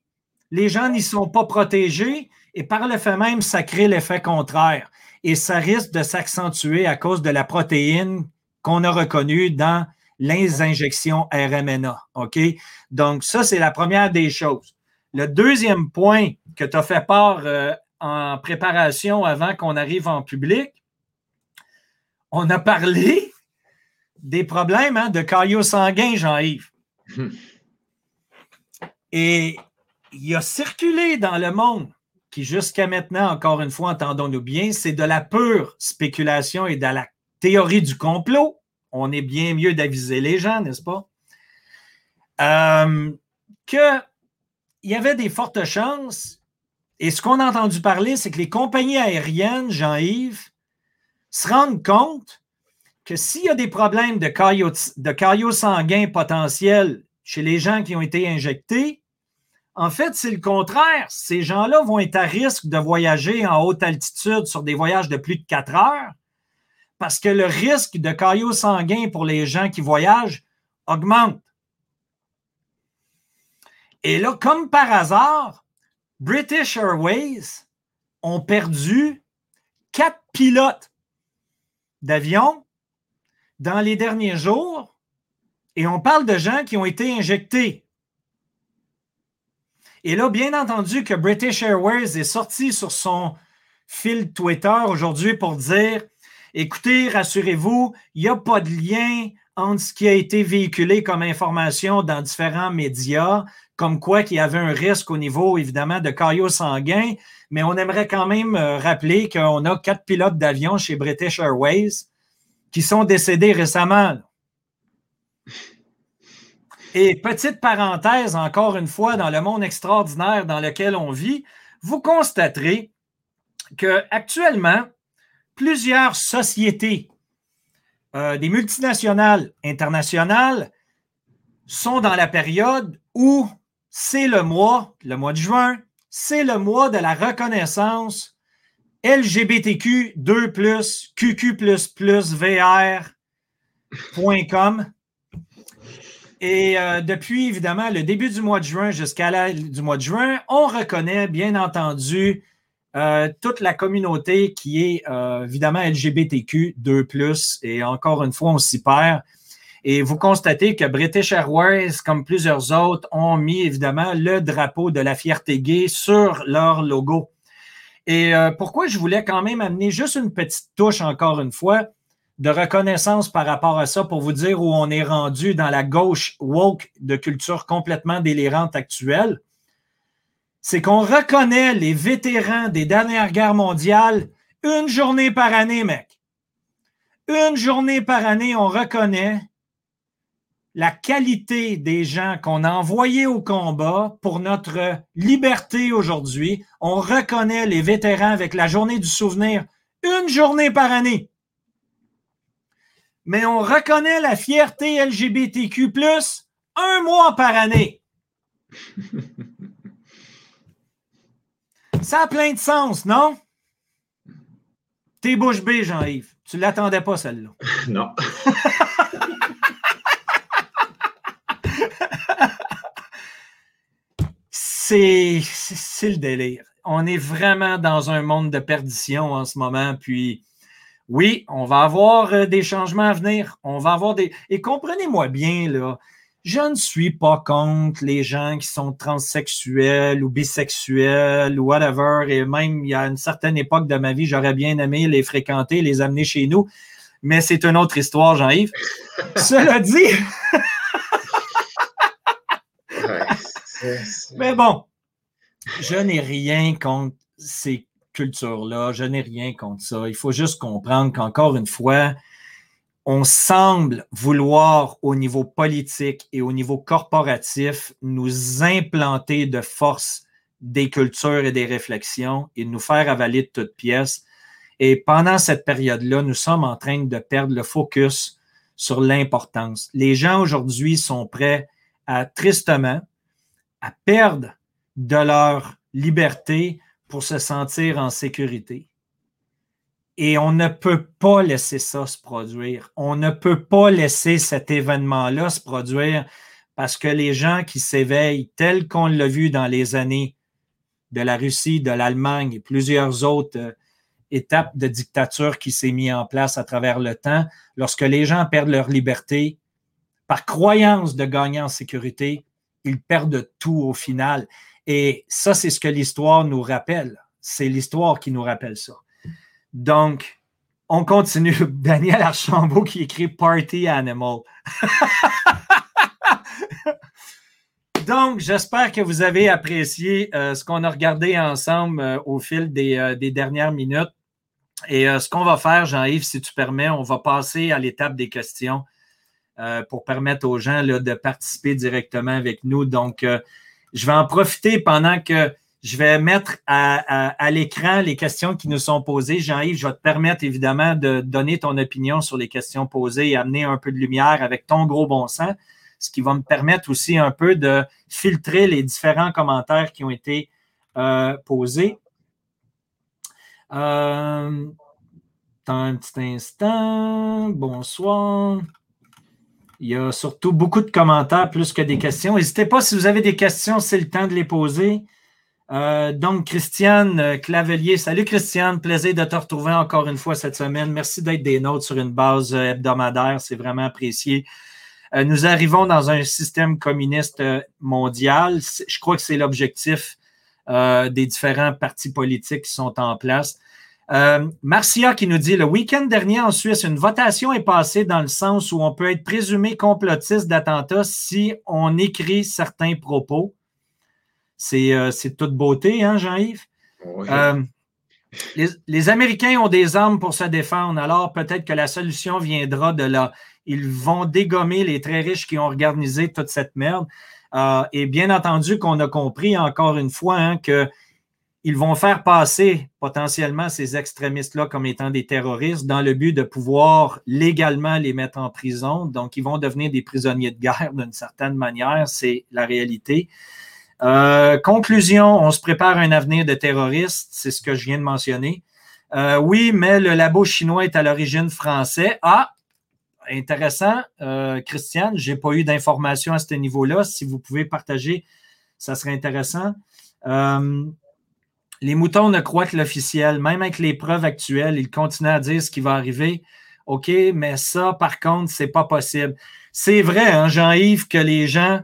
les 0.54 0.70
gens 0.70 0.88
n'y 0.88 1.01
sont 1.01 1.28
pas 1.28 1.45
protégés 1.45 2.30
et 2.54 2.62
par 2.62 2.88
le 2.88 2.99
fait 2.99 3.18
même, 3.18 3.41
ça 3.41 3.64
crée 3.64 3.88
l'effet 3.88 4.22
contraire. 4.22 4.91
Et 5.24 5.34
ça 5.34 5.58
risque 5.58 5.89
de 5.91 6.04
s'accentuer 6.04 6.86
à 6.86 6.95
cause 6.95 7.24
de 7.24 7.32
la 7.32 7.43
protéine 7.43 8.30
qu'on 8.62 8.84
a 8.84 8.91
reconnue 8.91 9.49
dans 9.49 9.88
les 10.20 10.62
injections 10.62 11.28
RMNA. 11.34 11.99
OK? 12.14 12.38
Donc, 12.91 13.24
ça, 13.24 13.43
c'est 13.43 13.58
la 13.58 13.72
première 13.72 14.12
des 14.12 14.30
choses. 14.30 14.76
Le 15.12 15.28
deuxième 15.28 15.89
point 15.89 16.34
que 16.56 16.66
tu 16.66 16.78
as 16.78 16.84
fait 16.84 17.04
part 17.04 17.41
euh, 17.45 17.74
en 17.99 18.38
préparation 18.38 19.26
avant 19.26 19.56
qu'on 19.56 19.76
arrive 19.76 20.08
en 20.08 20.22
public, 20.22 20.72
on 22.32 22.47
a 22.51 22.60
parlé 22.60 23.34
des 24.20 24.43
problèmes 24.43 24.97
hein, 24.97 25.10
de 25.10 25.24
caillots 25.24 25.64
sanguins, 25.64 26.16
Jean-Yves. 26.16 26.70
Et 29.12 29.58
il 30.14 30.36
a 30.36 30.41
circulé 30.41 31.18
dans 31.18 31.38
le 31.38 31.51
monde, 31.51 31.91
qui 32.32 32.43
jusqu'à 32.43 32.88
maintenant, 32.88 33.30
encore 33.32 33.61
une 33.61 33.72
fois, 33.72 33.91
entendons-nous 33.91 34.41
bien, 34.41 34.72
c'est 34.72 34.93
de 34.93 35.03
la 35.03 35.22
pure 35.22 35.76
spéculation 35.78 36.66
et 36.68 36.76
de 36.76 36.82
la 36.82 37.07
théorie 37.39 37.82
du 37.82 37.97
complot. 37.97 38.59
On 38.91 39.11
est 39.11 39.22
bien 39.22 39.53
mieux 39.53 39.74
d'aviser 39.74 40.22
les 40.22 40.39
gens, 40.39 40.61
n'est-ce 40.61 40.82
pas? 40.82 41.07
Euh, 42.41 43.11
que 43.66 43.99
il 44.82 44.91
y 44.91 44.95
avait 44.95 45.16
des 45.16 45.30
fortes 45.30 45.64
chances, 45.64 46.41
et 46.99 47.11
ce 47.11 47.22
qu'on 47.22 47.39
a 47.39 47.45
entendu 47.45 47.82
parler, 47.82 48.18
c'est 48.18 48.32
que 48.32 48.38
les 48.38 48.49
compagnies 48.49 48.97
aériennes, 48.97 49.72
Jean-Yves, 49.72 50.49
se 51.30 51.47
rendent 51.47 51.84
compte 51.84 52.41
que 53.05 53.16
s'il 53.16 53.45
y 53.45 53.49
a 53.49 53.55
des 53.55 53.68
problèmes 53.68 54.20
de 54.20 54.28
caillots, 54.28 54.72
de 54.97 55.51
sanguins 55.51 56.07
potentiels 56.07 57.03
chez 57.24 57.41
les 57.41 57.59
gens 57.59 57.84
qui 57.84 57.95
ont 57.95 58.01
été 58.01 58.28
injectés, 58.28 59.03
en 59.76 59.89
fait, 59.89 60.13
c'est 60.13 60.32
le 60.32 60.39
contraire. 60.39 61.07
Ces 61.09 61.41
gens-là 61.41 61.82
vont 61.82 61.99
être 61.99 62.15
à 62.15 62.24
risque 62.24 62.67
de 62.67 62.78
voyager 62.78 63.45
en 63.45 63.63
haute 63.63 63.82
altitude 63.82 64.45
sur 64.45 64.63
des 64.63 64.76
voyages 64.76 65.09
de 65.09 65.17
plus 65.17 65.38
de 65.38 65.45
quatre 65.45 65.74
heures 65.74 66.11
parce 66.99 67.19
que 67.19 67.30
le 67.30 67.45
risque 67.45 67.97
de 67.97 68.11
caillots 68.11 68.53
sanguins 68.53 69.09
pour 69.09 69.26
les 69.26 69.45
gens 69.45 69.69
qui 69.69 69.82
voyagent 69.82 70.43
augmente. 70.88 71.41
Et 74.03 74.19
là, 74.19 74.38
comme 74.39 74.69
par 74.69 74.91
hasard, 74.91 75.65
British 76.19 76.78
Airways 76.78 77.65
ont 78.21 78.39
perdu 78.39 79.24
quatre 79.91 80.21
pilotes 80.34 80.91
d'avion 82.01 82.65
dans 83.59 83.82
les 83.82 83.95
derniers 83.95 84.38
jours 84.38 84.95
et 85.76 85.88
on 85.88 85.99
parle 85.99 86.26
de 86.26 86.38
gens 86.38 86.63
qui 86.63 86.78
ont 86.78 86.86
été 86.86 87.11
injectés. 87.11 87.86
Et 90.04 90.16
là, 90.16 90.30
bien 90.30 90.60
entendu 90.60 91.04
que 91.04 91.14
British 91.14 91.64
Airways 91.64 92.18
est 92.18 92.24
sorti 92.24 92.74
sur 92.74 92.91
son 92.91 93.36
fil 93.88 94.34
Twitter 94.34 94.76
aujourd'hui 94.88 95.36
pour 95.36 95.56
dire 95.56 96.04
écoutez, 96.54 97.10
rassurez-vous, 97.10 97.93
il 98.16 98.24
n'y 98.24 98.30
a 98.30 98.36
pas 98.36 98.60
de 98.60 98.70
lien 98.70 99.30
entre 99.56 99.82
ce 99.82 99.93
qui 99.93 100.08
a 100.08 100.14
été 100.14 100.43
véhiculé 100.43 101.04
comme 101.04 101.22
information 101.22 102.04
dans 102.04 102.22
différents 102.22 102.72
médias 102.72 103.45
comme 103.76 103.99
quoi 103.99 104.24
qu'il 104.24 104.38
y 104.38 104.39
avait 104.39 104.60
un 104.60 104.72
risque 104.72 105.10
au 105.10 105.18
niveau, 105.18 105.58
évidemment, 105.58 105.99
de 105.99 106.12
caillots 106.12 106.49
sanguins, 106.49 107.14
mais 107.49 107.64
on 107.64 107.76
aimerait 107.76 108.08
quand 108.08 108.28
même 108.28 108.56
euh, 108.56 108.78
rappeler 108.78 109.30
qu'on 109.30 109.66
a 109.66 109.78
quatre 109.78 110.06
pilotes 110.06 110.38
d'avion 110.38 110.78
chez 110.78 110.95
British 110.95 111.39
Airways 111.39 111.89
qui 112.72 112.82
sont 112.82 113.04
décédés 113.04 113.51
récemment. 113.51 114.20
Et 116.94 117.16
petite 117.16 117.60
parenthèse, 117.60 118.36
encore 118.36 118.78
une 118.78 118.88
fois, 118.88 119.18
dans 119.18 119.32
le 119.32 119.41
monde 119.41 119.64
extraordinaire 119.64 120.46
dans 120.46 120.60
lequel 120.60 120.96
on 120.96 121.12
vit, 121.12 121.44
vous 121.82 122.00
constaterez 122.00 122.91
qu'actuellement, 123.78 124.86
plusieurs 125.56 126.16
sociétés, 126.16 127.10
euh, 128.16 128.38
des 128.38 128.50
multinationales 128.50 129.54
internationales, 129.64 130.70
sont 131.66 132.00
dans 132.00 132.16
la 132.16 132.28
période 132.28 133.00
où 133.16 133.50
c'est 133.89 134.28
le 134.28 134.44
mois, 134.44 134.96
le 135.04 135.18
mois 135.18 135.34
de 135.34 135.38
juin, 135.38 135.78
c'est 136.12 136.44
le 136.44 136.60
mois 136.60 136.89
de 136.89 137.00
la 137.00 137.16
reconnaissance 137.16 138.38
LGBTQ 139.04 140.14
2 140.16 140.54
QQ 141.16 141.58
VR.com. 143.91 144.94
Et 146.46 146.78
euh, 146.78 147.00
depuis, 147.00 147.48
évidemment, 147.48 147.89
le 147.89 148.04
début 148.04 148.30
du 148.30 148.41
mois 148.41 148.60
de 148.60 148.66
juin 148.66 148.91
jusqu'à 148.91 149.32
la 149.32 149.54
du 149.54 149.82
mois 149.82 149.96
de 149.96 150.02
juin, 150.02 150.41
on 150.50 150.68
reconnaît, 150.68 151.30
bien 151.30 151.56
entendu, 151.56 152.44
euh, 152.98 153.32
toute 153.39 153.62
la 153.62 153.74
communauté 153.74 154.54
qui 154.54 154.84
est 154.84 155.04
euh, 155.10 155.46
évidemment 155.46 155.80
LGBTQ 155.82 156.76
2 156.76 157.08
Et 157.62 157.82
encore 157.82 158.26
une 158.26 158.34
fois, 158.34 158.52
on 158.52 158.58
s'y 158.58 158.84
perd. 158.84 159.22
Et 159.86 160.02
vous 160.02 160.18
constatez 160.18 160.76
que 160.76 160.84
British 160.84 161.32
Airways, 161.32 161.94
comme 162.06 162.26
plusieurs 162.26 162.74
autres, 162.74 163.08
ont 163.14 163.38
mis 163.38 163.62
évidemment 163.62 164.12
le 164.14 164.41
drapeau 164.41 164.91
de 164.91 165.00
la 165.00 165.16
fierté 165.16 165.62
gay 165.62 165.88
sur 165.88 166.44
leur 166.46 166.84
logo. 166.84 167.32
Et 168.06 168.34
pourquoi 168.58 168.88
je 168.88 168.98
voulais 169.00 169.24
quand 169.24 169.41
même 169.41 169.62
amener 169.62 169.91
juste 169.91 170.16
une 170.16 170.34
petite 170.34 170.68
touche, 170.76 171.00
encore 171.00 171.39
une 171.39 171.54
fois, 171.54 171.88
de 172.39 172.49
reconnaissance 172.49 173.29
par 173.29 173.45
rapport 173.45 173.79
à 173.79 173.86
ça 173.86 174.03
pour 174.03 174.21
vous 174.21 174.34
dire 174.34 174.61
où 174.61 174.73
on 174.73 174.89
est 174.89 175.03
rendu 175.03 175.55
dans 175.55 175.69
la 175.69 175.84
gauche 175.84 176.36
woke 176.39 176.91
de 176.99 177.15
culture 177.15 177.65
complètement 177.65 178.21
délirante 178.21 178.75
actuelle, 178.75 179.39
c'est 180.61 180.81
qu'on 180.81 181.01
reconnaît 181.01 181.73
les 181.73 181.93
vétérans 181.93 182.69
des 182.69 182.86
dernières 182.86 183.31
guerres 183.31 183.53
mondiales 183.53 184.29
une 184.63 184.88
journée 184.88 185.29
par 185.29 185.53
année, 185.53 185.84
mec. 185.84 186.19
Une 187.27 187.55
journée 187.55 188.01
par 188.01 188.25
année, 188.25 188.55
on 188.55 188.67
reconnaît 188.67 189.41
la 190.75 190.89
qualité 190.89 191.77
des 191.77 192.03
gens 192.03 192.38
qu'on 192.41 192.63
a 192.63 192.71
envoyés 192.71 193.27
au 193.27 193.41
combat 193.41 194.17
pour 194.21 194.39
notre 194.39 194.97
liberté 195.15 195.91
aujourd'hui. 195.91 196.65
On 196.81 196.95
reconnaît 196.95 197.67
les 197.67 197.81
vétérans 197.81 198.31
avec 198.31 198.53
la 198.53 198.67
journée 198.67 198.99
du 198.99 199.07
souvenir, 199.07 199.65
une 200.03 200.29
journée 200.29 200.71
par 200.71 200.91
année. 200.91 201.29
Mais 203.26 203.45
on 203.45 203.59
reconnaît 203.59 204.19
la 204.19 204.36
fierté 204.36 205.03
LGBTQ, 205.05 205.93
un 206.76 207.03
mois 207.03 207.36
par 207.36 207.55
année. 207.55 208.01
Ça 212.01 212.24
a 212.24 212.28
plein 212.28 212.51
de 212.53 212.59
sens, 212.59 213.05
non? 213.05 213.38
T'es 215.21 215.38
bouche 215.38 215.63
bée, 215.63 215.84
Jean-Yves. 215.86 216.34
Tu 216.43 216.57
l'attendais 216.57 216.99
pas, 217.01 217.15
celle-là. 217.17 217.51
Non. 217.88 218.09
c'est 224.51 225.41
le 226.03 226.17
délire. 226.17 226.65
on 226.84 227.07
est 227.07 227.17
vraiment 227.17 227.78
dans 227.78 228.11
un 228.11 228.21
monde 228.21 228.51
de 228.51 228.59
perdition 228.59 229.32
en 229.32 229.45
ce 229.45 229.57
moment. 229.57 229.95
Puis, 229.95 230.43
oui, 231.14 231.45
on 231.47 231.66
va 231.66 231.84
avoir 231.84 232.34
euh, 232.34 232.47
des 232.47 232.64
changements 232.64 233.03
à 233.03 233.14
venir. 233.14 233.59
On 233.61 233.78
va 233.78 233.93
avoir 233.93 234.16
des. 234.16 234.34
Et 234.49 234.61
comprenez-moi 234.61 235.28
bien, 235.28 235.70
là, 235.70 235.99
je 236.43 236.59
ne 236.59 236.74
suis 236.74 237.11
pas 237.11 237.43
contre 237.45 238.03
les 238.03 238.24
gens 238.24 238.57
qui 238.57 238.66
sont 238.66 238.93
transsexuels 238.93 240.24
ou 240.24 240.30
bisexuels 240.30 241.59
ou 241.59 241.66
whatever. 241.66 242.26
Et 242.30 242.45
même, 242.45 242.84
il 242.84 242.89
y 242.89 242.95
a 242.95 243.05
une 243.05 243.18
certaine 243.18 243.57
époque 243.57 243.88
de 243.88 243.95
ma 243.97 244.14
vie, 244.14 244.26
j'aurais 244.26 244.55
bien 244.55 244.80
aimé 244.80 245.07
les 245.07 245.22
fréquenter, 245.22 245.84
les 245.84 246.01
amener 246.01 246.24
chez 246.24 246.47
nous. 246.47 246.68
Mais 247.22 247.41
c'est 247.41 247.64
une 247.64 247.78
autre 247.78 247.95
histoire, 247.95 248.36
Jean-Yves. 248.36 248.72
Cela 249.36 249.80
dit. 249.80 249.99
Mais 254.36 254.55
bon, 254.55 254.86
je 255.80 255.95
n'ai 255.95 256.22
rien 256.22 256.74
contre 256.74 257.16
ces 257.38 257.86
culture-là. 258.14 258.93
Je 258.93 259.03
n'ai 259.03 259.22
rien 259.22 259.53
contre 259.53 259.84
ça. 259.84 260.07
Il 260.07 260.16
faut 260.16 260.32
juste 260.32 260.59
comprendre 260.59 261.11
qu'encore 261.11 261.55
une 261.55 261.68
fois, 261.68 262.14
on 263.05 263.24
semble 263.24 264.05
vouloir 264.11 264.97
au 265.01 265.16
niveau 265.16 265.43
politique 265.43 266.28
et 266.32 266.41
au 266.41 266.53
niveau 266.53 266.78
corporatif 266.78 267.93
nous 268.01 268.64
implanter 268.64 269.45
de 269.45 269.61
force 269.61 270.24
des 270.61 270.89
cultures 270.89 271.43
et 271.43 271.51
des 271.51 271.66
réflexions 271.66 272.49
et 272.55 272.64
nous 272.64 272.80
faire 272.80 273.09
avaler 273.09 273.43
de 273.43 273.49
toutes 273.51 273.76
pièces. 273.76 274.24
Et 274.80 274.95
pendant 274.95 275.38
cette 275.38 275.66
période-là, 275.66 276.22
nous 276.22 276.34
sommes 276.34 276.64
en 276.64 276.78
train 276.78 277.03
de 277.03 277.20
perdre 277.20 277.53
le 277.53 277.64
focus 277.64 278.39
sur 278.76 279.01
l'importance. 279.01 279.89
Les 279.93 280.16
gens 280.16 280.41
aujourd'hui 280.41 280.97
sont 280.97 281.28
prêts 281.28 281.68
à 282.07 282.26
tristement 282.26 283.01
à 283.82 283.93
perdre 284.05 284.53
de 284.95 285.18
leur 285.18 285.76
liberté 285.93 286.80
pour 287.14 287.22
se 287.22 287.38
sentir 287.38 287.99
en 287.99 288.09
sécurité. 288.09 288.88
Et 290.18 290.39
on 290.39 290.51
ne 290.51 290.68
peut 290.68 291.05
pas 291.05 291.43
laisser 291.43 291.78
ça 291.78 292.07
se 292.07 292.18
produire. 292.18 292.91
On 292.95 293.16
ne 293.16 293.30
peut 293.30 293.66
pas 293.66 293.91
laisser 293.91 294.39
cet 294.39 294.72
événement-là 294.72 295.51
se 295.51 295.61
produire 295.61 296.26
parce 296.74 296.97
que 296.97 297.07
les 297.07 297.36
gens 297.36 297.64
qui 297.64 297.80
s'éveillent, 297.80 298.49
tels 298.55 298.88
qu'on 298.88 299.05
l'a 299.05 299.28
vu 299.28 299.51
dans 299.51 299.68
les 299.68 299.93
années 299.93 300.36
de 301.11 301.22
la 301.22 301.38
Russie, 301.38 301.82
de 301.82 301.91
l'Allemagne 301.91 302.53
et 302.53 302.59
plusieurs 302.59 303.24
autres 303.24 303.59
euh, 303.59 303.74
étapes 304.32 304.76
de 304.76 304.88
dictature 304.88 305.59
qui 305.59 305.72
s'est 305.72 305.91
mis 305.91 306.11
en 306.11 306.26
place 306.26 306.57
à 306.57 306.64
travers 306.64 306.97
le 306.97 307.14
temps, 307.14 307.45
lorsque 307.76 308.01
les 308.01 308.26
gens 308.26 308.47
perdent 308.47 308.70
leur 308.70 308.89
liberté, 308.89 309.59
par 310.26 310.45
croyance 310.45 311.16
de 311.16 311.26
gagner 311.26 311.61
en 311.61 311.68
sécurité, 311.68 312.43
ils 312.84 312.99
perdent 312.99 313.51
tout 313.59 313.84
au 313.84 313.93
final. 313.93 314.47
Et 314.88 315.25
ça, 315.27 315.53
c'est 315.53 315.69
ce 315.69 315.79
que 315.79 315.88
l'histoire 315.88 316.43
nous 316.43 316.61
rappelle. 316.61 317.21
C'est 317.39 317.69
l'histoire 317.69 318.19
qui 318.19 318.31
nous 318.31 318.43
rappelle 318.43 318.77
ça. 318.77 318.93
Donc, 319.73 320.39
on 320.89 321.05
continue. 321.05 321.55
Daniel 321.69 322.21
Archambault 322.21 322.84
qui 322.84 323.03
écrit 323.03 323.27
Party 323.27 323.88
Animal. 323.88 324.39
Donc, 328.07 328.39
j'espère 328.41 328.91
que 328.91 328.99
vous 328.99 329.21
avez 329.21 329.47
apprécié 329.47 330.29
euh, 330.36 330.55
ce 330.55 330.65
qu'on 330.65 330.84
a 330.84 330.89
regardé 330.89 331.38
ensemble 331.39 332.01
euh, 332.01 332.19
au 332.25 332.39
fil 332.39 332.73
des, 332.73 332.97
euh, 332.97 333.15
dernières 333.15 333.71
minutes. 333.71 334.11
Et 334.89 335.05
ce 335.05 335.29
qu'on 335.29 335.45
va 335.45 335.55
faire, 335.55 335.86
Jean-Yves, 335.86 336.23
si 336.23 336.41
tu 336.41 336.53
permets, 336.53 336.89
on 336.89 337.03
va 337.03 337.19
passer 337.19 337.71
à 337.71 337.79
l'étape 337.79 338.17
des 338.17 338.27
questions 338.27 338.84
pour 339.88 340.03
permettre 340.03 340.45
aux 340.45 340.59
gens 340.59 340.84
de 340.84 341.13
participer 341.13 341.73
directement 341.73 342.36
avec 342.36 342.65
nous. 342.65 342.84
Donc, 342.84 343.25
je 343.94 344.06
vais 344.06 344.14
en 344.14 344.26
profiter 344.26 344.80
pendant 344.80 345.20
que 345.20 345.54
je 345.84 345.98
vais 345.98 346.18
mettre 346.18 346.58
à, 346.66 347.52
l'écran 347.52 348.02
les 348.02 348.16
questions 348.16 348.56
qui 348.56 348.70
nous 348.70 348.80
sont 348.80 349.02
posées. 349.02 349.39
Jean-Yves, 349.39 349.78
je 349.78 349.88
vais 349.88 349.94
te 349.94 350.00
permettre 350.00 350.44
évidemment 350.46 350.96
de 350.96 351.22
donner 351.22 351.60
ton 351.60 351.78
opinion 351.78 352.22
sur 352.22 352.38
les 352.38 352.48
questions 352.48 352.88
posées 352.88 353.32
et 353.32 353.36
amener 353.36 353.66
un 353.66 353.78
peu 353.78 353.91
de 353.91 353.98
lumière 353.98 354.41
avec 354.41 354.66
ton 354.66 354.86
gros 354.86 355.08
bon 355.08 355.28
sens, 355.28 355.54
ce 356.00 356.10
qui 356.10 356.22
va 356.22 356.34
me 356.36 356.41
permettre 356.41 356.89
aussi 356.89 357.18
un 357.18 357.32
peu 357.32 357.56
de 357.56 357.84
filtrer 358.08 358.66
les 358.68 358.82
différents 358.82 359.34
commentaires 359.34 359.91
qui 359.91 360.06
ont 360.06 360.10
été 360.10 360.50
euh, 360.98 361.36
posés. 361.46 361.98
Euh, 363.74 364.68
un 365.68 365.96
petit 365.96 366.22
instant. 366.22 367.50
Bonsoir. 367.50 368.62
Il 369.84 369.89
y 369.89 369.95
a 369.97 370.13
surtout 370.13 370.53
beaucoup 370.53 370.79
de 370.79 370.89
commentaires 370.89 371.49
plus 371.49 371.73
que 371.73 371.81
des 371.81 371.97
questions. 371.97 372.38
N'hésitez 372.38 372.65
pas 372.65 372.79
si 372.79 372.95
vous 372.95 373.05
avez 373.05 373.19
des 373.19 373.36
questions, 373.36 373.81
c'est 373.81 373.97
le 373.97 374.09
temps 374.09 374.27
de 374.27 374.34
les 374.34 374.45
poser. 374.45 375.01
Euh, 375.73 376.13
donc, 376.13 376.45
Christiane 376.45 377.19
euh, 377.19 377.38
Clavelier. 377.38 377.97
Salut 377.97 378.23
Christiane, 378.23 378.79
plaisir 378.79 379.13
de 379.13 379.25
te 379.25 379.36
retrouver 379.36 379.73
encore 379.73 380.07
une 380.07 380.15
fois 380.15 380.36
cette 380.36 380.55
semaine. 380.55 380.89
Merci 380.93 381.21
d'être 381.21 381.43
des 381.43 381.59
nôtres 381.59 381.84
sur 381.84 381.97
une 381.97 382.11
base 382.11 382.55
euh, 382.55 382.71
hebdomadaire, 382.71 383.41
c'est 383.41 383.57
vraiment 383.57 383.84
apprécié. 383.84 384.45
nous 385.13 385.45
arrivons 385.45 385.86
dans 385.86 386.09
un 386.09 386.23
système 386.23 386.79
communiste 386.79 387.43
mondial. 387.81 388.61
Je 388.88 388.99
crois 389.01 389.17
que 389.17 389.21
c'est 389.21 389.38
l'objectif 389.38 390.17
des 390.65 391.25
différents 391.27 391.73
partis 391.73 392.13
politiques 392.13 392.63
qui 392.63 392.71
sont 392.71 392.97
en 392.97 393.17
place. 393.17 393.59
Euh, 394.12 394.49
Marcia 394.62 395.16
qui 395.16 395.28
nous 395.28 395.38
dit 395.38 395.56
le 395.56 395.64
week-end 395.64 396.06
dernier 396.06 396.41
en 396.41 396.51
Suisse, 396.51 396.84
une 396.84 396.97
votation 396.97 397.54
est 397.54 397.64
passée 397.64 398.04
dans 398.04 398.22
le 398.22 398.28
sens 398.28 398.72
où 398.72 398.82
on 398.82 398.93
peut 398.93 399.10
être 399.10 399.24
présumé 399.24 399.78
complotiste 399.78 400.47
d'attentat 400.47 401.04
si 401.04 401.54
on 401.66 401.97
écrit 401.97 402.43
certains 402.43 402.95
propos. 402.95 403.56
C'est 404.58 404.93
euh, 404.93 405.12
toute 405.38 405.56
beauté, 405.56 406.04
hein, 406.04 406.18
Jean-Yves? 406.18 406.66
Euh, 407.06 407.62
les, 408.88 409.10
Américains 409.10 409.60
ont 409.60 409.68
des 409.68 409.95
armes 409.95 410.20
pour 410.20 410.34
se 410.34 410.45
défendre, 410.45 410.99
alors 411.01 411.32
peut-être 411.32 411.66
que 411.66 411.74
la 411.74 411.88
solution 411.88 412.39
viendra 412.39 412.91
de 412.91 413.04
là. 413.04 413.32
Ils 413.66 413.88
vont 413.88 414.26
dégommer 414.26 414.84
les 414.84 414.99
très 414.99 415.22
riches 415.22 415.47
qui 415.47 415.58
ont 415.58 415.66
organisé 415.66 416.32
toute 416.32 416.49
cette 416.49 416.76
merde. 416.76 417.08
et 417.93 418.06
bien 418.06 418.30
entendu 418.30 418.80
qu'on 418.80 418.99
a 418.99 419.08
compris 419.08 419.58
encore 419.58 419.97
une 419.97 420.10
fois 420.10 420.38
hein, 420.38 420.58
que 420.58 420.89
ils 421.66 421.78
vont 421.78 421.95
faire 421.95 422.24
passer 422.24 422.89
potentiellement 422.99 423.70
ces 423.70 423.95
extrémistes-là 423.95 424.66
comme 424.66 424.86
étant 424.86 425.09
des 425.09 425.26
terroristes 425.26 425.86
dans 425.86 426.01
le 426.01 426.14
but 426.14 426.34
de 426.34 426.43
pouvoir 426.43 427.22
légalement 427.26 427.97
les 427.97 428.11
mettre 428.11 428.38
en 428.38 428.49
prison. 428.49 429.05
Donc, 429.05 429.38
ils 429.38 429.43
vont 429.43 429.57
devenir 429.57 429.89
des 429.89 430.01
prisonniers 430.01 430.51
de 430.51 430.59
guerre 430.59 430.91
d'une 430.93 431.14
certaine 431.14 431.55
manière, 431.55 432.07
c'est 432.07 432.45
la 432.51 432.66
réalité. 432.66 433.30
Euh, 434.01 434.57
conclusion, 434.57 435.39
on 435.41 435.51
se 435.51 435.61
prépare 435.61 435.97
un 435.97 436.11
avenir 436.11 436.43
de 436.43 436.53
terroristes, 436.53 437.30
c'est 437.32 437.51
ce 437.51 437.61
que 437.61 437.76
je 437.76 437.86
viens 437.86 437.97
de 437.97 438.03
mentionner. 438.03 438.64
Euh, 439.16 439.38
oui, 439.38 439.72
mais 439.74 440.01
le 440.01 440.16
labo 440.16 440.43
chinois 440.43 440.84
est 440.84 440.97
à 440.97 441.03
l'origine 441.03 441.49
français. 441.49 442.20
Ah, 442.24 442.49
intéressant, 443.30 444.01
euh, 444.22 444.59
Christiane, 444.61 445.18
je 445.18 445.32
n'ai 445.32 445.38
pas 445.38 445.51
eu 445.53 445.64
d'informations 445.64 446.34
à 446.34 446.39
ce 446.39 446.53
niveau-là. 446.55 447.05
Si 447.05 447.24
vous 447.24 447.39
pouvez 447.39 447.64
partager, 447.64 448.26
ça 448.78 448.95
serait 448.95 449.14
intéressant. 449.14 449.76
Les 451.84 451.95
moutons 451.95 452.29
ne 452.29 452.39
croient 452.39 452.65
que 452.65 452.77
l'officiel. 452.77 453.39
Même 453.39 453.61
avec 453.61 453.77
les 453.77 453.93
preuves 453.93 454.23
actuelles, 454.23 454.79
ils 454.79 454.89
continuent 454.89 455.27
à 455.27 455.41
dire 455.41 455.61
ce 455.61 455.69
qui 455.69 455.81
va 455.81 455.95
arriver. 455.95 456.41
OK, 456.86 457.11
mais 457.34 457.57
ça, 457.57 457.91
par 457.91 458.21
contre, 458.21 458.49
c'est 458.49 458.69
pas 458.69 458.86
possible. 458.86 459.36
C'est 459.73 460.01
vrai, 460.01 460.31
hein, 460.31 460.47
Jean-Yves, 460.47 461.09
que 461.09 461.17
les 461.17 461.45
gens, 461.45 461.81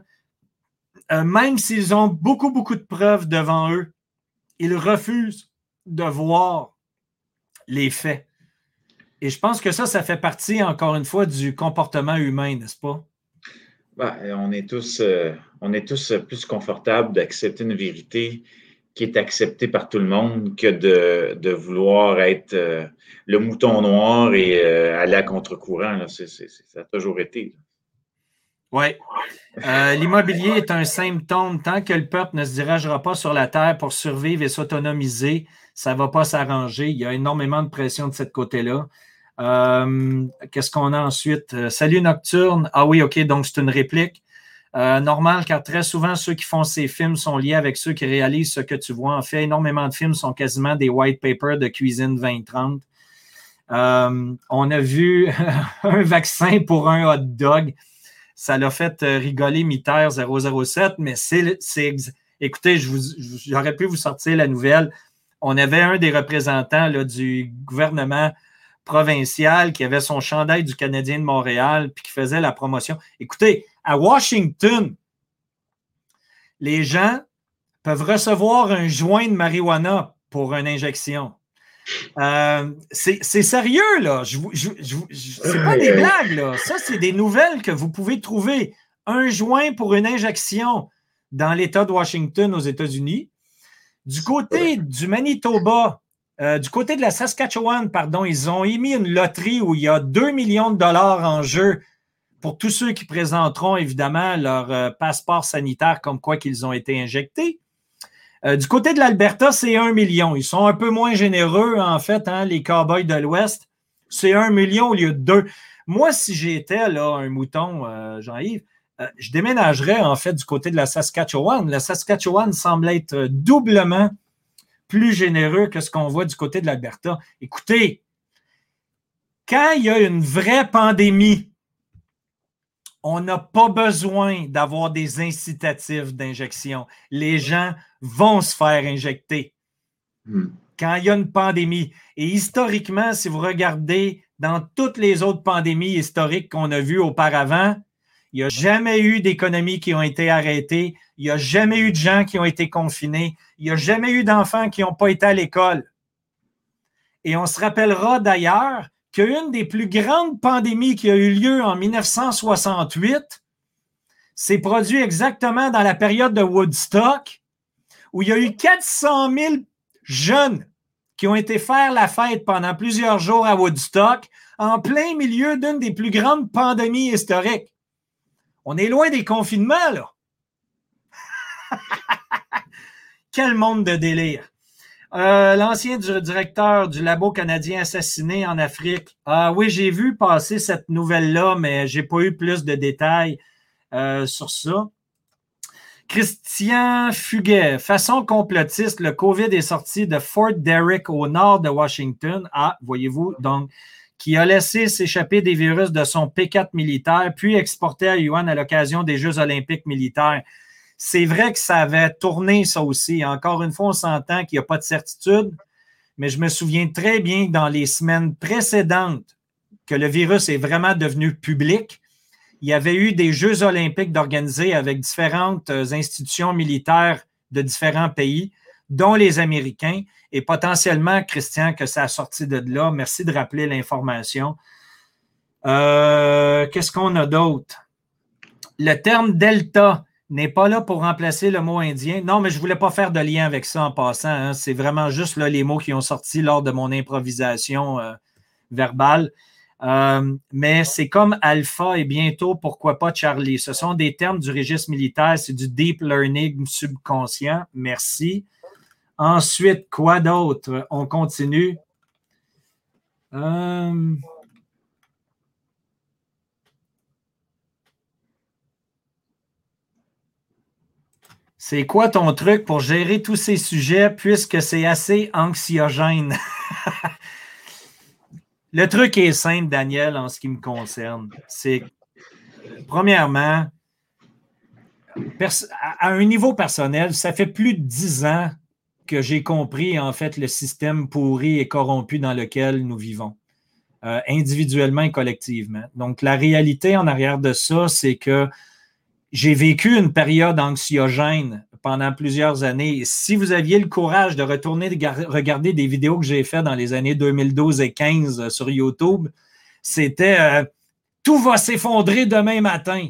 euh, 1.12 1.22
même 1.22 1.58
s'ils 1.58 1.94
ont 1.94 2.06
beaucoup, 2.08 2.50
beaucoup 2.50 2.76
de 2.76 2.82
preuves 2.82 3.28
devant 3.28 3.70
eux, 3.74 3.92
ils 4.58 4.74
refusent 4.74 5.50
de 5.84 6.04
voir 6.04 6.78
les 7.68 7.90
faits. 7.90 8.26
Et 9.20 9.28
je 9.28 9.38
pense 9.38 9.60
que 9.60 9.70
ça, 9.70 9.84
ça 9.84 10.02
fait 10.02 10.16
partie, 10.16 10.62
encore 10.62 10.94
une 10.94 11.04
fois, 11.04 11.26
du 11.26 11.54
comportement 11.54 12.16
humain, 12.16 12.56
n'est-ce 12.56 12.78
pas? 12.78 13.04
Ben, 13.98 14.16
euh, 14.22 14.34
on 14.34 14.50
est 15.74 15.86
tous 15.86 16.14
plus 16.26 16.46
confortables 16.46 17.12
d'accepter 17.12 17.64
une 17.64 17.74
vérité 17.74 18.42
qui 19.00 19.04
est 19.04 19.16
accepté 19.16 19.66
par 19.66 19.88
tout 19.88 19.98
le 19.98 20.04
monde 20.04 20.54
que 20.56 20.66
de, 20.66 21.50
vouloir 21.52 22.20
être 22.20 22.52
euh, 22.52 22.86
le 23.24 23.38
mouton 23.38 23.80
noir 23.80 24.34
et 24.34 24.62
euh, 24.62 25.00
aller 25.00 25.14
à 25.14 25.22
contre-courant. 25.22 26.06
ça 26.06 26.80
a 26.80 26.84
toujours 26.84 27.18
été. 27.18 27.56
Oui. 28.72 28.88
Euh, 29.66 29.94
l'immobilier 29.94 30.50
est 30.50 30.70
un 30.70 30.84
symptôme. 30.84 31.62
Tant 31.62 31.80
que 31.80 31.94
le 31.94 32.10
peuple 32.10 32.36
ne 32.36 32.44
se 32.44 32.52
dirigera 32.52 33.00
pas 33.00 33.14
sur 33.14 33.32
la 33.32 33.46
terre 33.46 33.78
pour 33.78 33.94
survivre 33.94 34.42
et 34.42 34.50
s'autonomiser, 34.50 35.46
ça 35.72 35.94
ne 35.94 35.98
va 35.98 36.08
pas 36.08 36.24
s'arranger. 36.24 36.90
Il 36.90 36.98
y 36.98 37.06
a 37.06 37.14
énormément 37.14 37.62
de 37.62 37.70
pression 37.70 38.06
de 38.06 38.14
ce 38.14 38.24
côté-là. 38.24 38.86
Qu'est-ce 40.52 40.70
qu'on 40.70 40.92
a 40.92 41.00
ensuite? 41.00 41.70
Salut 41.70 42.02
Nocturne. 42.02 42.68
Ah 42.74 42.84
oui, 42.84 43.00
OK, 43.00 43.18
donc 43.20 43.46
c'est 43.46 43.62
une 43.62 43.70
réplique. 43.70 44.22
Euh, 44.76 45.00
normal, 45.00 45.44
car 45.44 45.62
très 45.62 45.82
souvent, 45.82 46.14
ceux 46.14 46.34
qui 46.34 46.44
font 46.44 46.62
ces 46.62 46.86
films 46.86 47.16
sont 47.16 47.38
liés 47.38 47.54
avec 47.54 47.76
ceux 47.76 47.92
qui 47.92 48.06
réalisent 48.06 48.52
ce 48.52 48.60
que 48.60 48.76
tu 48.76 48.92
vois. 48.92 49.16
En 49.16 49.22
fait, 49.22 49.42
énormément 49.42 49.88
de 49.88 49.94
films 49.94 50.14
sont 50.14 50.32
quasiment 50.32 50.76
des 50.76 50.88
white 50.88 51.20
papers 51.20 51.58
de 51.58 51.66
cuisine 51.66 52.14
2030. 52.16 52.80
Euh, 53.72 54.34
on 54.48 54.70
a 54.70 54.80
vu 54.80 55.28
un 55.82 56.02
vaccin 56.02 56.60
pour 56.60 56.88
un 56.88 57.12
hot 57.12 57.24
dog. 57.24 57.74
Ça 58.36 58.58
l'a 58.58 58.70
fait 58.70 59.02
euh, 59.02 59.18
rigoler 59.18 59.64
Miter 59.64 60.08
007, 60.10 60.94
mais 60.98 61.14
c'est 61.16 61.58
Écoutez, 62.42 62.78
j'aurais 62.78 63.76
pu 63.76 63.84
vous 63.84 63.96
sortir 63.96 64.36
la 64.36 64.46
nouvelle. 64.46 64.90
On 65.42 65.58
avait 65.58 65.82
un 65.82 65.98
des 65.98 66.10
représentants 66.10 66.86
là, 66.86 67.04
du 67.04 67.52
gouvernement 67.64 68.32
provincial 68.84 69.72
qui 69.72 69.84
avait 69.84 70.00
son 70.00 70.20
chandail 70.20 70.64
du 70.64 70.74
Canadien 70.74 71.18
de 71.18 71.24
Montréal 71.24 71.92
puis 71.94 72.02
qui 72.04 72.10
faisait 72.10 72.40
la 72.40 72.52
promotion. 72.52 72.98
Écoutez, 73.20 73.66
à 73.84 73.98
Washington, 73.98 74.94
les 76.60 76.84
gens 76.84 77.20
peuvent 77.82 78.02
recevoir 78.02 78.72
un 78.72 78.88
joint 78.88 79.26
de 79.26 79.32
marijuana 79.32 80.14
pour 80.28 80.54
une 80.54 80.68
injection. 80.68 81.32
Euh, 82.18 82.70
c'est 82.92 83.22
sérieux, 83.42 84.00
là. 84.00 84.22
Je, 84.24 84.38
c'est 85.12 85.64
pas 85.64 85.76
des 85.76 85.92
blagues, 85.92 86.32
là. 86.32 86.56
Ça, 86.58 86.76
c'est 86.78 86.98
des 86.98 87.12
nouvelles 87.12 87.62
que 87.62 87.70
vous 87.70 87.88
pouvez 87.88 88.20
trouver. 88.20 88.74
Un 89.06 89.28
joint 89.28 89.72
pour 89.72 89.94
une 89.94 90.06
injection 90.06 90.88
dans 91.32 91.54
l'État 91.54 91.84
de 91.84 91.92
Washington 91.92 92.54
aux 92.54 92.60
États-Unis. 92.60 93.30
Du 94.06 94.22
côté 94.22 94.76
du 94.76 95.06
Manitoba, 95.06 96.00
euh, 96.40 96.58
du 96.58 96.70
côté 96.70 96.96
de 96.96 97.02
la 97.02 97.10
Saskatchewan, 97.10 97.90
pardon, 97.90 98.24
ils 98.24 98.48
ont 98.48 98.64
émis 98.64 98.94
une 98.94 99.08
loterie 99.08 99.60
où 99.60 99.74
il 99.74 99.82
y 99.82 99.88
a 99.88 100.00
2 100.00 100.30
millions 100.30 100.70
de 100.70 100.78
dollars 100.78 101.22
en 101.22 101.42
jeu 101.42 101.82
pour 102.40 102.56
tous 102.56 102.70
ceux 102.70 102.92
qui 102.92 103.04
présenteront 103.04 103.76
évidemment 103.76 104.36
leur 104.36 104.72
euh, 104.72 104.90
passeport 104.90 105.44
sanitaire 105.44 106.00
comme 106.00 106.18
quoi 106.18 106.38
qu'ils 106.38 106.64
ont 106.64 106.72
été 106.72 106.98
injectés. 106.98 107.60
Euh, 108.46 108.56
du 108.56 108.66
côté 108.66 108.94
de 108.94 108.98
l'Alberta, 108.98 109.52
c'est 109.52 109.76
1 109.76 109.92
million. 109.92 110.34
Ils 110.34 110.42
sont 110.42 110.64
un 110.64 110.72
peu 110.72 110.88
moins 110.88 111.12
généreux, 111.12 111.78
en 111.78 111.98
fait, 111.98 112.26
hein, 112.26 112.46
les 112.46 112.62
Cowboys 112.62 113.04
de 113.04 113.16
l'Ouest. 113.16 113.68
C'est 114.08 114.32
1 114.32 114.48
million 114.48 114.88
au 114.88 114.94
lieu 114.94 115.12
de 115.12 115.18
2. 115.18 115.46
Moi, 115.86 116.10
si 116.12 116.34
j'étais 116.34 116.88
là 116.88 117.16
un 117.16 117.28
mouton, 117.28 118.20
Jean-Yves, 118.20 118.62
je 119.16 119.30
déménagerais 119.32 120.00
en 120.00 120.14
fait 120.16 120.34
du 120.34 120.44
côté 120.44 120.70
de 120.70 120.76
la 120.76 120.86
Saskatchewan. 120.86 121.68
La 121.68 121.80
Saskatchewan 121.80 122.52
semble 122.52 122.88
être 122.88 123.26
doublement 123.28 124.10
plus 124.90 125.14
généreux 125.14 125.68
que 125.68 125.80
ce 125.80 125.90
qu'on 125.90 126.08
voit 126.08 126.26
du 126.26 126.36
côté 126.36 126.60
de 126.60 126.66
l'Alberta. 126.66 127.18
Écoutez, 127.40 128.02
quand 129.48 129.72
il 129.76 129.84
y 129.84 129.88
a 129.88 130.00
une 130.00 130.20
vraie 130.20 130.68
pandémie, 130.70 131.50
on 133.02 133.20
n'a 133.20 133.38
pas 133.38 133.68
besoin 133.70 134.46
d'avoir 134.46 134.90
des 134.90 135.20
incitatifs 135.20 136.12
d'injection. 136.12 136.86
Les 137.10 137.38
gens 137.38 137.72
vont 138.02 138.42
se 138.42 138.54
faire 138.54 138.84
injecter 138.84 139.54
hmm. 140.26 140.48
quand 140.78 140.96
il 140.96 141.04
y 141.04 141.10
a 141.10 141.14
une 141.14 141.30
pandémie. 141.30 141.92
Et 142.16 142.26
historiquement, 142.26 143.14
si 143.14 143.28
vous 143.28 143.38
regardez 143.38 144.22
dans 144.38 144.60
toutes 144.74 144.98
les 144.98 145.22
autres 145.22 145.42
pandémies 145.42 145.94
historiques 145.94 146.50
qu'on 146.50 146.70
a 146.72 146.80
vues 146.80 146.98
auparavant, 146.98 147.76
il 148.32 148.36
n'y 148.36 148.44
a 148.44 148.48
jamais 148.48 149.00
eu 149.00 149.20
d'économies 149.20 149.80
qui 149.80 149.92
ont 149.92 150.02
été 150.02 150.30
arrêtées. 150.30 150.94
Il 151.16 151.24
n'y 151.24 151.30
a 151.30 151.36
jamais 151.36 151.78
eu 151.78 151.90
de 151.90 151.96
gens 151.96 152.24
qui 152.24 152.38
ont 152.38 152.44
été 152.44 152.70
confinés. 152.70 153.36
Il 153.58 153.64
n'y 153.64 153.70
a 153.70 153.76
jamais 153.76 154.12
eu 154.12 154.22
d'enfants 154.22 154.70
qui 154.70 154.82
n'ont 154.82 154.94
pas 154.94 155.10
été 155.10 155.26
à 155.26 155.34
l'école. 155.34 155.90
Et 157.24 157.36
on 157.36 157.46
se 157.46 157.58
rappellera 157.60 158.20
d'ailleurs 158.20 158.88
qu'une 159.12 159.50
des 159.50 159.64
plus 159.64 159.88
grandes 159.88 160.40
pandémies 160.40 160.94
qui 160.94 161.10
a 161.10 161.16
eu 161.16 161.34
lieu 161.34 161.62
en 161.62 161.74
1968 161.74 163.42
s'est 164.36 164.58
produite 164.58 165.02
exactement 165.02 165.70
dans 165.70 165.82
la 165.82 165.94
période 165.94 166.32
de 166.32 166.42
Woodstock, 166.42 167.42
où 168.12 168.22
il 168.22 168.28
y 168.28 168.32
a 168.32 168.38
eu 168.38 168.54
400 168.54 169.32
000 169.32 169.54
jeunes 170.04 170.66
qui 171.16 171.26
ont 171.26 171.34
été 171.34 171.58
faire 171.58 171.92
la 171.92 172.08
fête 172.08 172.44
pendant 172.44 172.74
plusieurs 172.74 173.18
jours 173.18 173.46
à 173.46 173.56
Woodstock, 173.56 174.28
en 174.58 174.78
plein 174.78 175.16
milieu 175.16 175.58
d'une 175.58 175.78
des 175.78 175.92
plus 175.92 176.10
grandes 176.10 176.50
pandémies 176.50 177.12
historiques. 177.12 177.70
On 178.64 178.76
est 178.76 178.88
loin 178.88 179.10
des 179.10 179.24
confinements, 179.24 179.90
là. 179.92 180.12
Quel 183.32 183.54
monde 183.54 183.84
de 183.84 183.96
délire. 183.96 184.50
Euh, 185.12 185.56
l'ancien 185.56 185.98
directeur 185.98 186.88
du 186.88 187.02
labo 187.02 187.32
canadien 187.32 187.80
assassiné 187.80 188.46
en 188.46 188.58
Afrique. 188.58 189.18
Ah 189.26 189.52
oui, 189.52 189.68
j'ai 189.68 189.90
vu 189.90 190.16
passer 190.16 190.58
cette 190.58 190.88
nouvelle-là, 190.88 191.56
mais 191.58 191.88
j'ai 191.88 192.04
pas 192.04 192.20
eu 192.20 192.36
plus 192.36 192.64
de 192.64 192.74
détails 192.74 193.38
euh, 193.92 194.26
sur 194.26 194.50
ça. 194.50 194.88
Christian 196.06 197.10
Fuguet, 197.12 197.78
façon 197.78 198.24
complotiste, 198.24 198.98
le 199.00 199.12
COVID 199.12 199.44
est 199.44 199.62
sorti 199.62 200.08
de 200.08 200.18
Fort 200.18 200.54
Derrick 200.56 201.08
au 201.08 201.28
nord 201.28 201.60
de 201.60 201.68
Washington. 201.68 202.48
Ah, 202.52 202.76
voyez-vous, 202.82 203.34
donc 203.38 203.70
qui 204.20 204.36
a 204.36 204.44
laissé 204.44 204.86
s'échapper 204.88 205.40
des 205.40 205.54
virus 205.54 205.92
de 205.92 206.04
son 206.04 206.26
P4 206.26 206.68
militaire, 206.74 207.32
puis 207.34 207.54
exporté 207.56 208.06
à 208.06 208.18
Yuan 208.18 208.50
à 208.50 208.54
l'occasion 208.54 209.02
des 209.02 209.16
Jeux 209.16 209.38
olympiques 209.38 209.86
militaires. 209.86 210.42
C'est 210.98 211.24
vrai 211.24 211.54
que 211.54 211.58
ça 211.58 211.78
avait 211.78 212.12
tourné 212.12 212.66
ça 212.66 212.82
aussi. 212.82 213.24
Encore 213.24 213.62
une 213.62 213.72
fois, 213.72 213.88
on 213.88 213.92
s'entend 213.92 214.44
qu'il 214.44 214.58
n'y 214.58 214.62
a 214.62 214.66
pas 214.66 214.76
de 214.76 214.82
certitude, 214.82 215.56
mais 216.18 216.28
je 216.28 216.38
me 216.38 216.48
souviens 216.48 216.86
très 216.86 217.20
bien 217.20 217.46
dans 217.46 217.68
les 217.68 217.86
semaines 217.86 218.36
précédentes 218.36 219.38
que 219.86 219.94
le 219.94 220.06
virus 220.06 220.50
est 220.50 220.58
vraiment 220.58 220.94
devenu 220.94 221.34
public. 221.34 222.02
Il 222.60 222.68
y 222.68 222.74
avait 222.74 222.94
eu 222.94 223.14
des 223.14 223.32
Jeux 223.32 223.62
olympiques 223.62 224.12
d'organiser 224.12 224.74
avec 224.74 225.00
différentes 225.00 225.70
institutions 225.70 226.52
militaires 226.52 227.22
de 227.52 227.62
différents 227.62 228.10
pays, 228.10 228.52
dont 228.90 229.14
les 229.14 229.38
Américains 229.38 230.02
et 230.32 230.42
potentiellement, 230.42 231.22
Christian, 231.22 231.74
que 231.74 231.86
ça 231.86 232.04
a 232.04 232.08
sorti 232.08 232.46
de 232.46 232.62
là. 232.66 232.90
Merci 232.90 233.24
de 233.24 233.32
rappeler 233.32 233.66
l'information. 233.66 234.56
Euh, 235.66 236.66
qu'est-ce 236.68 236.92
qu'on 236.92 237.16
a 237.16 237.26
d'autre? 237.26 237.86
Le 238.78 238.94
terme 238.94 239.36
delta 239.36 240.04
n'est 240.30 240.48
pas 240.48 240.68
là 240.68 240.80
pour 240.80 241.00
remplacer 241.00 241.50
le 241.50 241.60
mot 241.60 241.80
indien. 241.80 242.22
Non, 242.24 242.40
mais 242.40 242.50
je 242.50 242.56
ne 242.56 242.60
voulais 242.60 242.76
pas 242.76 242.90
faire 242.90 243.10
de 243.10 243.20
lien 243.20 243.44
avec 243.44 243.64
ça 243.64 243.84
en 243.84 243.90
passant. 243.90 244.30
Hein. 244.30 244.52
C'est 244.54 244.72
vraiment 244.72 245.10
juste 245.10 245.36
là, 245.36 245.48
les 245.48 245.64
mots 245.64 245.78
qui 245.78 245.92
ont 245.92 246.00
sorti 246.00 246.40
lors 246.40 246.62
de 246.62 246.70
mon 246.70 246.92
improvisation 246.92 247.98
euh, 247.98 248.14
verbale. 248.70 249.32
Euh, 249.82 250.36
mais 250.52 250.84
c'est 250.84 251.08
comme 251.08 251.38
alpha 251.42 251.98
et 251.98 252.04
bientôt, 252.04 252.54
pourquoi 252.54 252.98
pas 252.98 253.12
Charlie? 253.12 253.58
Ce 253.58 253.72
sont 253.72 253.94
des 253.94 254.14
termes 254.14 254.38
du 254.38 254.50
registre 254.50 254.90
militaire, 254.90 255.38
c'est 255.38 255.54
du 255.54 255.68
deep 255.68 256.00
learning 256.02 256.66
subconscient. 256.66 257.64
Merci. 257.74 258.44
Ensuite, 259.20 259.90
quoi 259.90 260.18
d'autre? 260.18 260.86
On 260.88 261.04
continue. 261.04 261.76
Euh, 263.34 264.14
c'est 271.58 271.84
quoi 271.84 272.08
ton 272.08 272.32
truc 272.32 272.64
pour 272.64 272.80
gérer 272.80 273.20
tous 273.20 273.36
ces 273.36 273.58
sujets 273.58 274.08
puisque 274.08 274.62
c'est 274.62 274.86
assez 274.86 275.28
anxiogène? 275.34 276.34
Le 278.72 278.88
truc 278.88 279.18
est 279.18 279.34
simple, 279.34 279.68
Daniel, 279.68 280.16
en 280.16 280.30
ce 280.30 280.40
qui 280.40 280.48
me 280.48 280.62
concerne. 280.62 281.28
C'est, 281.46 281.84
premièrement, 282.88 283.66
à 286.00 286.08
un 286.08 286.24
niveau 286.24 286.54
personnel, 286.54 287.12
ça 287.14 287.34
fait 287.34 287.44
plus 287.44 287.74
de 287.74 287.82
dix 287.82 288.24
ans 288.24 288.50
que 289.10 289.22
j'ai 289.22 289.42
compris, 289.42 289.98
en 289.98 290.12
fait, 290.12 290.36
le 290.36 290.46
système 290.46 291.08
pourri 291.08 291.58
et 291.58 291.66
corrompu 291.66 292.20
dans 292.20 292.32
lequel 292.32 292.86
nous 292.86 292.96
vivons, 292.96 293.34
euh, 294.04 294.20
individuellement 294.28 295.02
et 295.02 295.10
collectivement. 295.10 295.82
Donc, 295.96 296.22
la 296.22 296.36
réalité 296.36 296.96
en 296.96 297.08
arrière 297.08 297.38
de 297.38 297.52
ça, 297.52 297.88
c'est 297.88 298.14
que 298.14 298.48
j'ai 299.32 299.54
vécu 299.54 299.98
une 299.98 300.12
période 300.12 300.60
anxiogène 300.60 301.64
pendant 301.82 302.12
plusieurs 302.12 302.62
années. 302.62 303.02
Si 303.04 303.34
vous 303.34 303.50
aviez 303.50 303.80
le 303.80 303.88
courage 303.88 304.36
de 304.36 304.44
retourner 304.44 304.88
regarder 305.26 305.72
des 305.72 305.88
vidéos 305.88 306.20
que 306.20 306.26
j'ai 306.26 306.44
faites 306.44 306.64
dans 306.64 306.76
les 306.76 306.92
années 306.92 307.16
2012 307.16 307.80
et 307.80 307.88
2015 307.88 308.48
sur 308.48 308.70
YouTube, 308.70 309.26
c'était 309.82 310.38
euh, 310.38 310.64
tout 311.24 311.38
va 311.40 311.56
s'effondrer 311.56 312.26
demain 312.26 312.60
matin. 312.60 313.08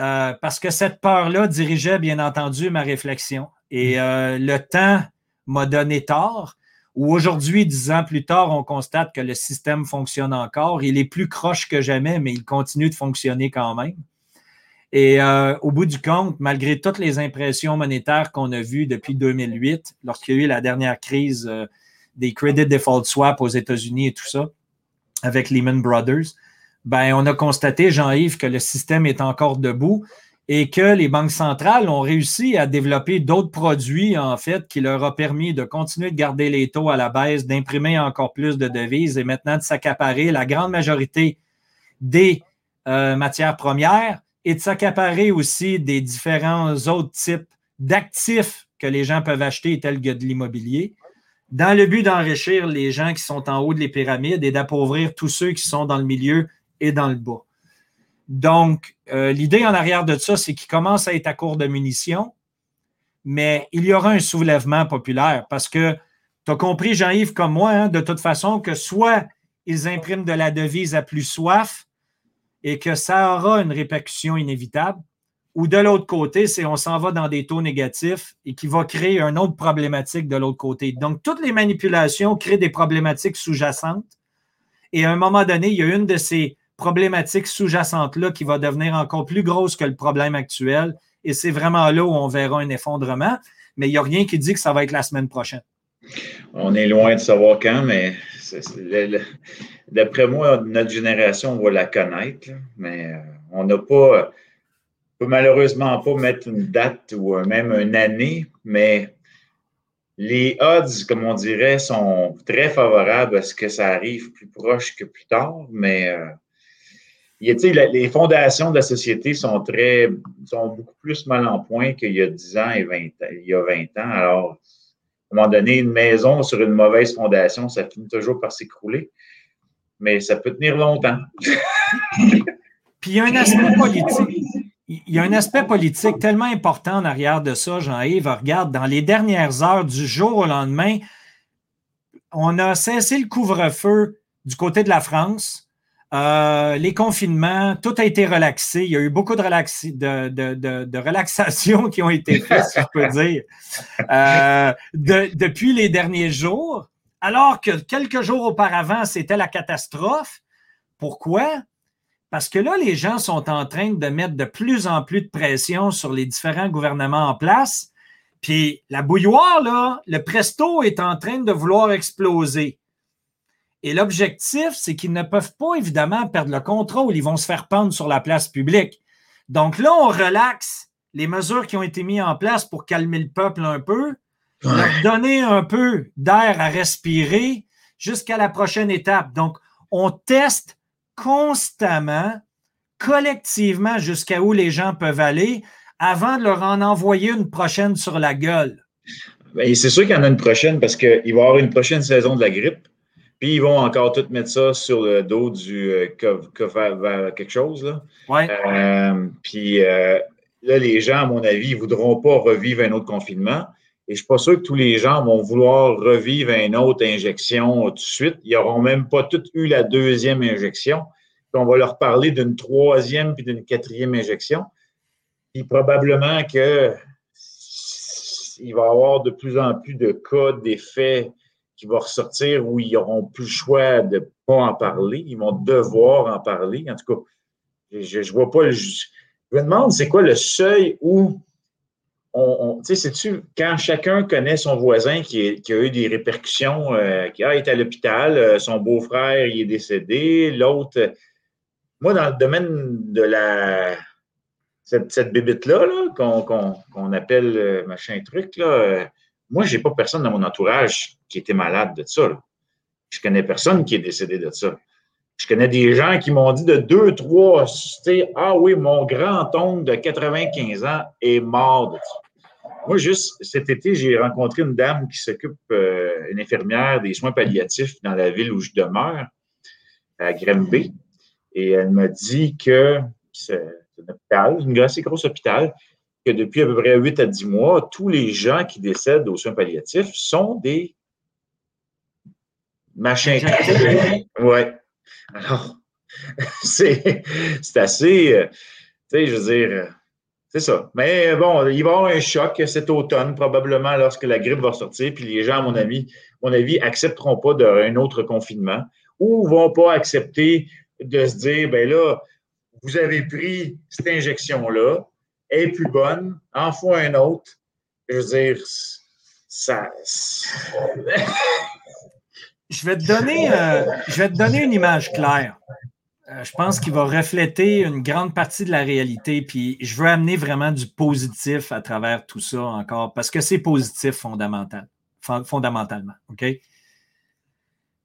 Euh, 0.00 0.34
parce 0.42 0.58
que 0.58 0.70
cette 0.70 1.00
peur-là 1.00 1.46
dirigeait, 1.46 2.00
bien 2.00 2.18
entendu, 2.18 2.70
ma 2.70 2.82
réflexion. 2.82 3.48
Et 3.74 3.96
mm. 3.96 3.98
euh, 3.98 4.38
le 4.38 4.58
temps 4.58 5.02
m'a 5.46 5.66
donné 5.66 6.04
tort, 6.04 6.56
ou 6.94 7.12
aujourd'hui, 7.12 7.66
dix 7.66 7.90
ans 7.90 8.04
plus 8.04 8.24
tard, 8.24 8.56
on 8.56 8.62
constate 8.62 9.12
que 9.12 9.20
le 9.20 9.34
système 9.34 9.84
fonctionne 9.84 10.32
encore. 10.32 10.84
Il 10.84 10.96
est 10.96 11.04
plus 11.04 11.28
croche 11.28 11.68
que 11.68 11.80
jamais, 11.80 12.20
mais 12.20 12.32
il 12.32 12.44
continue 12.44 12.88
de 12.88 12.94
fonctionner 12.94 13.50
quand 13.50 13.74
même. 13.74 13.96
Et 14.92 15.20
euh, 15.20 15.58
au 15.58 15.72
bout 15.72 15.86
du 15.86 16.00
compte, 16.00 16.38
malgré 16.38 16.80
toutes 16.80 16.98
les 16.98 17.18
impressions 17.18 17.76
monétaires 17.76 18.30
qu'on 18.30 18.52
a 18.52 18.62
vues 18.62 18.86
depuis 18.86 19.16
2008, 19.16 19.96
lorsqu'il 20.04 20.36
y 20.36 20.40
a 20.40 20.44
eu 20.44 20.46
la 20.46 20.60
dernière 20.60 21.00
crise 21.00 21.48
euh, 21.50 21.66
des 22.14 22.32
credit 22.32 22.66
default 22.66 23.02
swap 23.02 23.40
aux 23.40 23.48
États-Unis 23.48 24.06
et 24.06 24.12
tout 24.14 24.28
ça, 24.28 24.50
avec 25.24 25.50
Lehman 25.50 25.82
Brothers, 25.82 26.36
ben, 26.84 27.12
on 27.14 27.26
a 27.26 27.34
constaté, 27.34 27.90
Jean-Yves, 27.90 28.36
que 28.36 28.46
le 28.46 28.60
système 28.60 29.04
est 29.04 29.20
encore 29.20 29.56
debout 29.56 30.04
et 30.48 30.68
que 30.68 30.94
les 30.94 31.08
banques 31.08 31.30
centrales 31.30 31.88
ont 31.88 32.00
réussi 32.00 32.56
à 32.56 32.66
développer 32.66 33.18
d'autres 33.18 33.50
produits, 33.50 34.18
en 34.18 34.36
fait, 34.36 34.68
qui 34.68 34.80
leur 34.80 35.02
ont 35.02 35.12
permis 35.12 35.54
de 35.54 35.64
continuer 35.64 36.10
de 36.10 36.16
garder 36.16 36.50
les 36.50 36.68
taux 36.68 36.90
à 36.90 36.96
la 36.96 37.08
baisse, 37.08 37.46
d'imprimer 37.46 37.98
encore 37.98 38.34
plus 38.34 38.58
de 38.58 38.68
devises 38.68 39.16
et 39.16 39.24
maintenant 39.24 39.56
de 39.56 39.62
s'accaparer 39.62 40.32
la 40.32 40.44
grande 40.44 40.70
majorité 40.70 41.38
des 42.00 42.42
euh, 42.86 43.16
matières 43.16 43.56
premières 43.56 44.20
et 44.44 44.54
de 44.54 44.60
s'accaparer 44.60 45.30
aussi 45.30 45.80
des 45.80 46.02
différents 46.02 46.74
autres 46.88 47.12
types 47.12 47.48
d'actifs 47.78 48.66
que 48.78 48.86
les 48.86 49.04
gens 49.04 49.22
peuvent 49.22 49.40
acheter, 49.40 49.80
tels 49.80 50.00
que 50.00 50.10
de 50.10 50.24
l'immobilier, 50.24 50.94
dans 51.50 51.76
le 51.76 51.86
but 51.86 52.02
d'enrichir 52.02 52.66
les 52.66 52.92
gens 52.92 53.14
qui 53.14 53.22
sont 53.22 53.48
en 53.48 53.60
haut 53.60 53.72
de 53.72 53.80
les 53.80 53.88
pyramides 53.88 54.44
et 54.44 54.50
d'appauvrir 54.50 55.14
tous 55.14 55.28
ceux 55.28 55.52
qui 55.52 55.66
sont 55.66 55.86
dans 55.86 55.98
le 55.98 56.04
milieu 56.04 56.48
et 56.80 56.92
dans 56.92 57.08
le 57.08 57.14
bas. 57.14 57.43
Donc, 58.28 58.96
euh, 59.12 59.32
l'idée 59.32 59.66
en 59.66 59.74
arrière 59.74 60.04
de 60.04 60.16
ça, 60.16 60.36
c'est 60.36 60.54
qu'il 60.54 60.68
commence 60.68 61.08
à 61.08 61.14
être 61.14 61.26
à 61.26 61.34
court 61.34 61.56
de 61.56 61.66
munitions, 61.66 62.34
mais 63.24 63.68
il 63.72 63.84
y 63.84 63.92
aura 63.92 64.10
un 64.10 64.20
soulèvement 64.20 64.86
populaire 64.86 65.46
parce 65.48 65.68
que 65.68 65.96
tu 66.46 66.52
as 66.52 66.56
compris, 66.56 66.94
Jean-Yves, 66.94 67.32
comme 67.32 67.52
moi, 67.52 67.70
hein, 67.70 67.88
de 67.88 68.00
toute 68.00 68.20
façon, 68.20 68.60
que 68.60 68.74
soit 68.74 69.26
ils 69.66 69.88
impriment 69.88 70.24
de 70.24 70.32
la 70.32 70.50
devise 70.50 70.94
à 70.94 71.02
plus 71.02 71.22
soif 71.22 71.86
et 72.62 72.78
que 72.78 72.94
ça 72.94 73.34
aura 73.34 73.62
une 73.62 73.72
répercussion 73.72 74.36
inévitable, 74.36 75.00
ou 75.54 75.68
de 75.68 75.76
l'autre 75.76 76.06
côté, 76.06 76.46
c'est 76.46 76.64
on 76.64 76.76
s'en 76.76 76.98
va 76.98 77.12
dans 77.12 77.28
des 77.28 77.46
taux 77.46 77.62
négatifs 77.62 78.34
et 78.44 78.54
qui 78.54 78.66
va 78.66 78.84
créer 78.84 79.20
une 79.20 79.38
autre 79.38 79.54
problématique 79.54 80.28
de 80.28 80.36
l'autre 80.36 80.56
côté. 80.56 80.92
Donc, 80.92 81.22
toutes 81.22 81.40
les 81.40 81.52
manipulations 81.52 82.36
créent 82.36 82.58
des 82.58 82.70
problématiques 82.70 83.36
sous-jacentes. 83.36 84.18
Et 84.92 85.04
à 85.04 85.12
un 85.12 85.16
moment 85.16 85.44
donné, 85.44 85.68
il 85.68 85.74
y 85.74 85.82
a 85.82 85.94
une 85.94 86.06
de 86.06 86.16
ces 86.16 86.56
problématiques 86.76 87.46
sous-jacentes-là 87.46 88.32
qui 88.32 88.44
va 88.44 88.58
devenir 88.58 88.94
encore 88.94 89.26
plus 89.26 89.42
grosse 89.42 89.76
que 89.76 89.84
le 89.84 89.94
problème 89.94 90.34
actuel. 90.34 90.94
Et 91.22 91.32
c'est 91.32 91.50
vraiment 91.50 91.90
là 91.90 92.04
où 92.04 92.10
on 92.10 92.28
verra 92.28 92.60
un 92.60 92.68
effondrement. 92.68 93.38
Mais 93.76 93.88
il 93.88 93.90
n'y 93.90 93.98
a 93.98 94.02
rien 94.02 94.24
qui 94.24 94.38
dit 94.38 94.54
que 94.54 94.60
ça 94.60 94.72
va 94.72 94.84
être 94.84 94.92
la 94.92 95.02
semaine 95.02 95.28
prochaine. 95.28 95.62
On 96.52 96.74
est 96.74 96.86
loin 96.86 97.14
de 97.14 97.20
savoir 97.20 97.58
quand, 97.58 97.82
mais 97.82 98.14
d'après 99.90 100.26
moi, 100.26 100.62
notre 100.64 100.90
génération 100.90 101.56
va 101.62 101.70
la 101.70 101.86
connaître. 101.86 102.50
mais 102.76 103.06
euh, 103.06 103.18
on 103.52 103.64
n'a 103.64 103.78
pas 103.78 104.30
peut 105.18 105.26
malheureusement 105.26 106.00
pas 106.00 106.14
mettre 106.14 106.48
une 106.48 106.66
date 106.66 107.14
ou 107.16 107.36
même 107.44 107.72
une 107.72 107.96
année, 107.96 108.46
mais 108.64 109.14
les 110.16 110.56
odds, 110.60 111.04
comme 111.08 111.24
on 111.24 111.34
dirait, 111.34 111.78
sont 111.78 112.36
très 112.46 112.68
favorables 112.68 113.38
à 113.38 113.42
ce 113.42 113.54
que 113.54 113.68
ça 113.68 113.88
arrive 113.88 114.32
plus 114.32 114.46
proche 114.46 114.94
que 114.94 115.04
plus 115.04 115.26
tard, 115.26 115.66
mais 115.70 116.08
euh, 116.08 116.26
les 117.40 118.08
fondations 118.08 118.70
de 118.70 118.76
la 118.76 118.82
société 118.82 119.34
sont 119.34 119.60
très 119.60 120.08
sont 120.46 120.68
beaucoup 120.68 120.94
plus 121.00 121.26
mal 121.26 121.46
en 121.46 121.60
point 121.60 121.92
qu'il 121.92 122.12
y 122.12 122.22
a 122.22 122.26
10 122.26 122.56
ans 122.56 122.70
et 122.70 122.84
20 122.84 122.96
il 123.32 123.46
y 123.46 123.54
a 123.54 123.62
20 123.62 123.82
ans. 124.02 124.10
Alors, 124.10 124.50
à 124.50 124.54
un 125.32 125.36
moment 125.36 125.48
donné, 125.48 125.78
une 125.78 125.90
maison 125.90 126.42
sur 126.42 126.60
une 126.60 126.72
mauvaise 126.72 127.14
fondation, 127.14 127.68
ça 127.68 127.84
finit 127.84 128.08
toujours 128.08 128.40
par 128.40 128.52
s'écrouler. 128.52 129.10
Mais 130.00 130.20
ça 130.20 130.36
peut 130.36 130.54
tenir 130.54 130.76
longtemps. 130.76 131.18
Puis 133.00 133.10
il 133.10 133.16
y 133.16 133.20
a 133.20 133.24
un 133.24 133.36
aspect 133.36 133.74
politique 133.76 134.44
il 134.86 135.14
y 135.14 135.18
a 135.18 135.22
un 135.22 135.32
aspect 135.32 135.66
politique 135.66 136.18
tellement 136.18 136.44
important 136.44 136.98
en 136.98 137.04
arrière 137.04 137.40
de 137.40 137.54
ça, 137.54 137.80
Jean-Yves. 137.80 138.28
Regarde, 138.28 138.70
dans 138.70 138.84
les 138.84 139.00
dernières 139.00 139.62
heures 139.62 139.84
du 139.84 140.06
jour 140.06 140.36
au 140.36 140.46
lendemain, 140.46 140.98
on 142.32 142.58
a 142.58 142.74
cessé 142.74 143.18
le 143.18 143.26
couvre-feu 143.26 144.20
du 144.44 144.56
côté 144.56 144.84
de 144.84 144.90
la 144.90 145.00
France. 145.00 145.63
Euh, 146.14 146.76
les 146.76 146.94
confinements, 146.94 147.74
tout 147.74 147.94
a 147.98 148.04
été 148.04 148.24
relaxé. 148.24 148.84
Il 148.84 148.90
y 148.90 148.96
a 148.96 149.00
eu 149.00 149.10
beaucoup 149.10 149.34
de, 149.34 150.98
relaxations 150.98 151.88
qui 151.90 152.02
ont 152.02 152.10
été 152.10 152.38
faites, 152.40 152.66
si 152.66 152.80
je 152.80 152.86
peux 152.92 153.08
dire, 153.08 153.42
euh, 154.10 154.72
depuis 154.94 155.72
les 155.72 155.88
derniers 155.88 156.30
jours, 156.30 156.88
alors 157.20 157.60
que 157.60 157.72
quelques 157.80 158.22
jours 158.22 158.42
auparavant, 158.42 159.04
c'était 159.04 159.36
la 159.36 159.48
catastrophe. 159.48 160.40
Pourquoi? 160.98 161.62
Parce 162.30 162.48
que 162.48 162.60
là, 162.60 162.76
les 162.76 162.94
gens 162.94 163.18
sont 163.18 163.50
en 163.50 163.66
train 163.66 163.90
de 163.90 164.06
mettre 164.08 164.34
de 164.34 164.44
plus 164.44 164.86
en 164.86 165.02
plus 165.02 165.22
de 165.22 165.28
pression 165.28 165.90
sur 165.90 166.12
les 166.12 166.26
différents 166.26 166.68
gouvernements 166.68 167.28
en 167.28 167.34
place. 167.34 167.90
Puis 168.40 168.82
la 168.88 169.02
bouilloire, 169.02 169.62
là, 169.62 170.00
le 170.06 170.18
presto 170.18 170.82
est 170.82 171.00
en 171.00 171.16
train 171.16 171.38
de 171.38 171.50
vouloir 171.50 171.90
exploser. 171.90 172.78
Et 173.84 173.92
l'objectif, 173.92 174.70
c'est 174.72 174.96
qu'ils 174.96 175.12
ne 175.12 175.22
peuvent 175.22 175.52
pas, 175.58 175.74
évidemment, 175.76 176.26
perdre 176.26 176.50
le 176.50 176.60
contrôle. 176.60 177.14
Ils 177.14 177.22
vont 177.22 177.36
se 177.36 177.44
faire 177.44 177.68
pendre 177.68 177.92
sur 177.92 178.08
la 178.08 178.18
place 178.18 178.48
publique. 178.48 179.02
Donc 179.50 179.78
là, 179.78 179.92
on 179.92 180.08
relaxe 180.08 180.88
les 181.12 181.26
mesures 181.26 181.66
qui 181.66 181.76
ont 181.76 181.82
été 181.82 182.02
mises 182.02 182.22
en 182.22 182.34
place 182.34 182.64
pour 182.64 182.86
calmer 182.86 183.18
le 183.18 183.28
peuple 183.28 183.62
un 183.62 183.80
peu, 183.80 184.14
leur 184.62 184.88
donner 185.02 185.42
un 185.42 185.62
peu 185.62 186.10
d'air 186.16 186.56
à 186.60 186.68
respirer 186.68 187.66
jusqu'à 187.98 188.38
la 188.38 188.48
prochaine 188.48 188.90
étape. 188.90 189.34
Donc, 189.34 189.58
on 189.90 190.10
teste 190.10 190.78
constamment, 191.14 192.40
collectivement, 192.98 193.98
jusqu'à 193.98 194.40
où 194.40 194.54
les 194.54 194.70
gens 194.70 194.94
peuvent 194.94 195.20
aller 195.20 195.62
avant 195.98 196.38
de 196.38 196.44
leur 196.44 196.62
en 196.62 196.80
envoyer 196.80 197.32
une 197.32 197.50
prochaine 197.50 197.96
sur 197.96 198.18
la 198.18 198.32
gueule. 198.32 198.82
Ben, 199.54 199.74
c'est 199.74 199.90
sûr 199.90 200.04
qu'il 200.04 200.12
y 200.12 200.18
en 200.18 200.22
a 200.22 200.28
une 200.28 200.38
prochaine 200.38 200.80
parce 200.80 200.96
qu'il 200.96 201.10
va 201.10 201.22
y 201.22 201.30
avoir 201.32 201.58
une 201.58 201.68
prochaine 201.68 202.00
saison 202.00 202.34
de 202.34 202.40
la 202.40 202.48
grippe. 202.48 202.88
Puis 203.44 203.56
ils 203.56 203.60
vont 203.60 203.76
encore 203.76 204.12
tout 204.12 204.24
mettre 204.30 204.48
ça 204.48 204.72
sur 204.72 205.02
le 205.02 205.22
dos 205.22 205.50
du 205.50 205.92
euh, 205.92 206.06
quelque 206.16 207.50
chose. 207.50 207.84
Là. 207.84 208.02
Ouais. 208.26 208.48
Euh, 208.50 209.28
puis 209.42 209.84
euh, 209.84 210.18
là, 210.62 210.78
les 210.78 211.02
gens, 211.02 211.18
à 211.18 211.26
mon 211.26 211.44
avis, 211.44 211.74
ne 211.74 211.78
voudront 211.78 212.22
pas 212.22 212.38
revivre 212.38 212.82
un 212.82 212.92
autre 212.92 213.04
confinement. 213.04 213.66
Et 214.08 214.12
je 214.12 214.12
ne 214.12 214.16
suis 214.16 214.26
pas 214.26 214.38
sûr 214.38 214.54
que 214.54 214.62
tous 214.62 214.76
les 214.76 214.96
gens 214.96 215.22
vont 215.22 215.42
vouloir 215.42 215.98
revivre 215.98 216.52
une 216.52 216.74
autre 216.74 217.04
injection 217.04 217.84
tout 217.90 217.96
de 217.96 217.98
suite. 217.98 218.36
Ils 218.44 218.54
n'auront 218.54 218.80
même 218.80 219.10
pas 219.10 219.24
tous 219.24 219.50
eu 219.52 219.66
la 219.66 219.82
deuxième 219.82 220.42
injection. 220.42 221.02
Puis 221.52 221.62
on 221.62 221.66
va 221.66 221.76
leur 221.76 221.98
parler 221.98 222.30
d'une 222.30 222.56
troisième 222.56 223.34
puis 223.34 223.44
d'une 223.44 223.62
quatrième 223.66 224.14
injection. 224.14 224.64
Puis 225.52 225.64
probablement 225.64 226.44
que 226.44 226.94
il 228.58 228.74
va 228.74 228.86
y 228.86 228.88
avoir 228.88 229.22
de 229.22 229.30
plus 229.30 229.58
en 229.58 229.74
plus 229.74 229.96
de 229.96 230.12
cas 230.12 230.52
d'effets 230.52 231.30
qui 231.84 231.88
vont 231.88 231.98
ressortir 231.98 232.66
où 232.66 232.80
ils 232.80 232.92
n'auront 232.92 233.24
plus 233.24 233.44
le 233.44 233.50
choix 233.50 234.00
de 234.00 234.16
ne 234.16 234.24
pas 234.46 234.54
en 234.54 234.74
parler. 234.74 235.22
Ils 235.26 235.36
vont 235.36 235.52
devoir 235.52 236.34
en 236.34 236.40
parler. 236.40 236.86
En 236.88 236.96
tout 236.96 237.14
cas, 237.14 237.20
je 238.00 238.20
ne 238.20 238.32
vois 238.32 238.50
pas 238.50 238.62
le. 238.62 238.70
Je 238.70 239.06
me 239.52 239.60
demande, 239.60 239.92
c'est 239.92 240.08
quoi 240.08 240.22
le 240.22 240.34
seuil 240.34 240.96
où 241.02 241.38
on, 242.32 242.78
tu 242.78 242.86
sais, 242.86 242.94
c'est-tu, 242.96 243.42
quand 243.56 243.76
chacun 243.76 244.22
connaît 244.22 244.56
son 244.56 244.76
voisin 244.76 245.20
qui, 245.20 245.62
a 245.68 245.74
eu 245.74 245.90
des 245.90 246.08
répercussions, 246.08 246.94
euh, 246.94 247.28
qui 247.28 247.44
a 247.44 247.54
été 247.54 247.70
à 247.70 247.74
l'hôpital, 247.74 248.38
euh, 248.38 248.58
son 248.58 248.78
beau-frère 248.78 249.46
il 249.46 249.60
est 249.60 249.66
décédé, 249.66 250.52
l'autre. 250.52 251.12
moi, 252.00 252.14
dans 252.14 252.30
le 252.30 252.36
domaine 252.38 253.12
de 253.12 253.22
la. 253.22 253.98
Cette, 254.84 255.12
cette 255.12 255.32
bébite-là, 255.32 255.86
qu'on, 256.16 257.12
appelle 257.12 257.56
euh, 257.56 257.86
machin 257.86 258.20
truc, 258.24 258.56
là, 258.56 259.10
moi, 259.50 259.64
j'ai 259.64 259.78
pas 259.78 259.92
personne 259.96 260.22
dans 260.22 260.30
mon 260.30 260.42
entourage 260.42 261.16
qui 261.34 261.40
était 261.40 261.52
malade 261.52 261.96
de 261.96 262.04
ça. 262.06 262.40
Je 263.10 263.20
connais 263.20 263.42
personne 263.42 263.84
qui 263.84 263.96
est 263.96 264.04
décédé 264.10 264.38
de 264.38 264.50
ça. 264.50 264.78
Je 265.36 265.48
connais 265.48 265.66
des 265.66 265.92
gens 265.96 266.20
qui 266.20 266.30
m'ont 266.30 266.52
dit 266.52 266.64
de 266.64 266.76
deux, 266.76 267.12
trois, 267.12 267.66
ah 268.36 268.56
oui, 268.56 268.76
mon 268.76 269.04
grand-oncle 269.04 269.82
de 269.82 269.96
95 269.96 270.84
ans 270.84 271.02
est 271.20 271.40
mort 271.40 271.90
de 271.90 271.96
ça. 271.96 272.70
Moi, 272.86 272.98
juste 272.98 273.34
cet 273.40 273.68
été, 273.68 273.96
j'ai 273.96 274.16
rencontré 274.16 274.62
une 274.62 274.76
dame 274.76 275.08
qui 275.08 275.18
s'occupe, 275.18 275.58
euh, 275.72 276.12
une 276.30 276.38
infirmière 276.38 277.00
des 277.00 277.14
soins 277.14 277.32
palliatifs 277.32 278.00
dans 278.04 278.14
la 278.14 278.30
ville 278.30 278.52
où 278.52 278.60
je 278.60 278.70
demeure, 278.76 279.26
à 280.20 280.32
Grimby. 280.34 280.92
Et 281.52 281.72
elle 281.72 281.90
m'a 281.90 282.06
dit 282.06 282.56
que 282.56 283.00
c'est 283.32 283.60
un 283.98 284.12
hôpital, 284.12 284.58
un 284.60 284.82
assez 284.84 285.02
gros 285.02 285.26
hôpital, 285.26 285.74
que 286.24 286.30
depuis 286.30 286.62
à 286.62 286.66
peu 286.66 286.76
près 286.76 286.96
8 286.96 287.18
à 287.18 287.26
10 287.26 287.46
mois, 287.46 287.88
tous 287.90 288.08
les 288.08 288.30
gens 288.30 288.64
qui 288.64 288.78
décèdent 288.78 289.28
aux 289.28 289.36
soins 289.36 289.52
palliatifs 289.52 290.12
sont 290.14 290.54
des 290.62 290.94
machins. 292.96 293.40
Oui. 294.40 294.60
Alors, 295.32 295.76
c'est 296.62 297.22
assez, 297.76 298.32
euh, 298.32 298.46
tu 298.46 298.56
sais, 299.08 299.26
je 299.26 299.36
veux 299.36 299.54
dire, 299.54 299.94
c'est 300.48 300.60
ça. 300.60 300.90
Mais 300.94 301.34
bon, 301.36 301.66
il 301.66 301.82
va 301.82 301.90
y 301.90 301.94
avoir 301.94 302.04
un 302.06 302.20
choc 302.20 302.62
cet 302.66 302.90
automne, 302.90 303.34
probablement 303.34 303.96
lorsque 303.96 304.24
la 304.24 304.38
grippe 304.38 304.60
va 304.60 304.72
sortir, 304.72 305.12
puis 305.14 305.24
les 305.24 305.42
gens, 305.44 305.58
à 305.58 305.62
mon 305.62 305.74
avis, 305.74 306.12
mon 306.42 306.52
avis, 306.52 306.78
accepteront 306.80 307.36
pas 307.36 307.54
d'un 307.54 307.96
autre 307.96 308.22
confinement 308.22 308.84
ou 309.18 309.46
vont 309.48 309.72
pas 309.72 309.92
accepter 309.92 310.68
de 311.00 311.26
se 311.26 311.36
dire, 311.38 311.70
ben 311.70 311.88
là, 311.88 312.18
vous 312.82 312.96
avez 312.96 313.22
pris 313.26 313.78
cette 313.88 314.06
injection-là, 314.06 315.04
elle 315.48 315.68
est 315.68 315.72
plus 315.72 315.88
bonne, 315.88 316.38
en 316.52 316.72
faut 316.72 316.94
un 316.94 317.14
autre. 317.14 317.52
Je 318.08 318.16
veux 318.16 318.24
dire, 318.24 318.58
ça. 319.48 319.90
je 322.70 322.86
vais 322.86 322.96
te 322.96 323.06
donner, 323.06 323.52
euh, 323.52 323.84
je 324.08 324.22
vais 324.22 324.28
te 324.28 324.36
donner 324.36 324.62
une 324.62 324.72
image 324.72 325.12
claire. 325.12 325.58
Euh, 326.30 326.42
je 326.42 326.52
pense 326.52 326.80
qu'il 326.80 326.92
va 326.92 327.04
refléter 327.04 327.80
une 327.80 328.02
grande 328.02 328.34
partie 328.34 328.64
de 328.64 328.70
la 328.70 328.82
réalité. 328.82 329.42
Puis 329.42 329.76
je 329.80 329.94
veux 329.96 330.08
amener 330.08 330.36
vraiment 330.36 330.72
du 330.72 330.86
positif 330.86 331.72
à 331.72 331.80
travers 331.80 332.26
tout 332.26 332.40
ça 332.40 332.62
encore, 332.62 333.12
parce 333.12 333.30
que 333.30 333.40
c'est 333.40 333.58
positif 333.58 334.16
fondamental, 334.16 334.88
fondamentalement. 335.20 336.14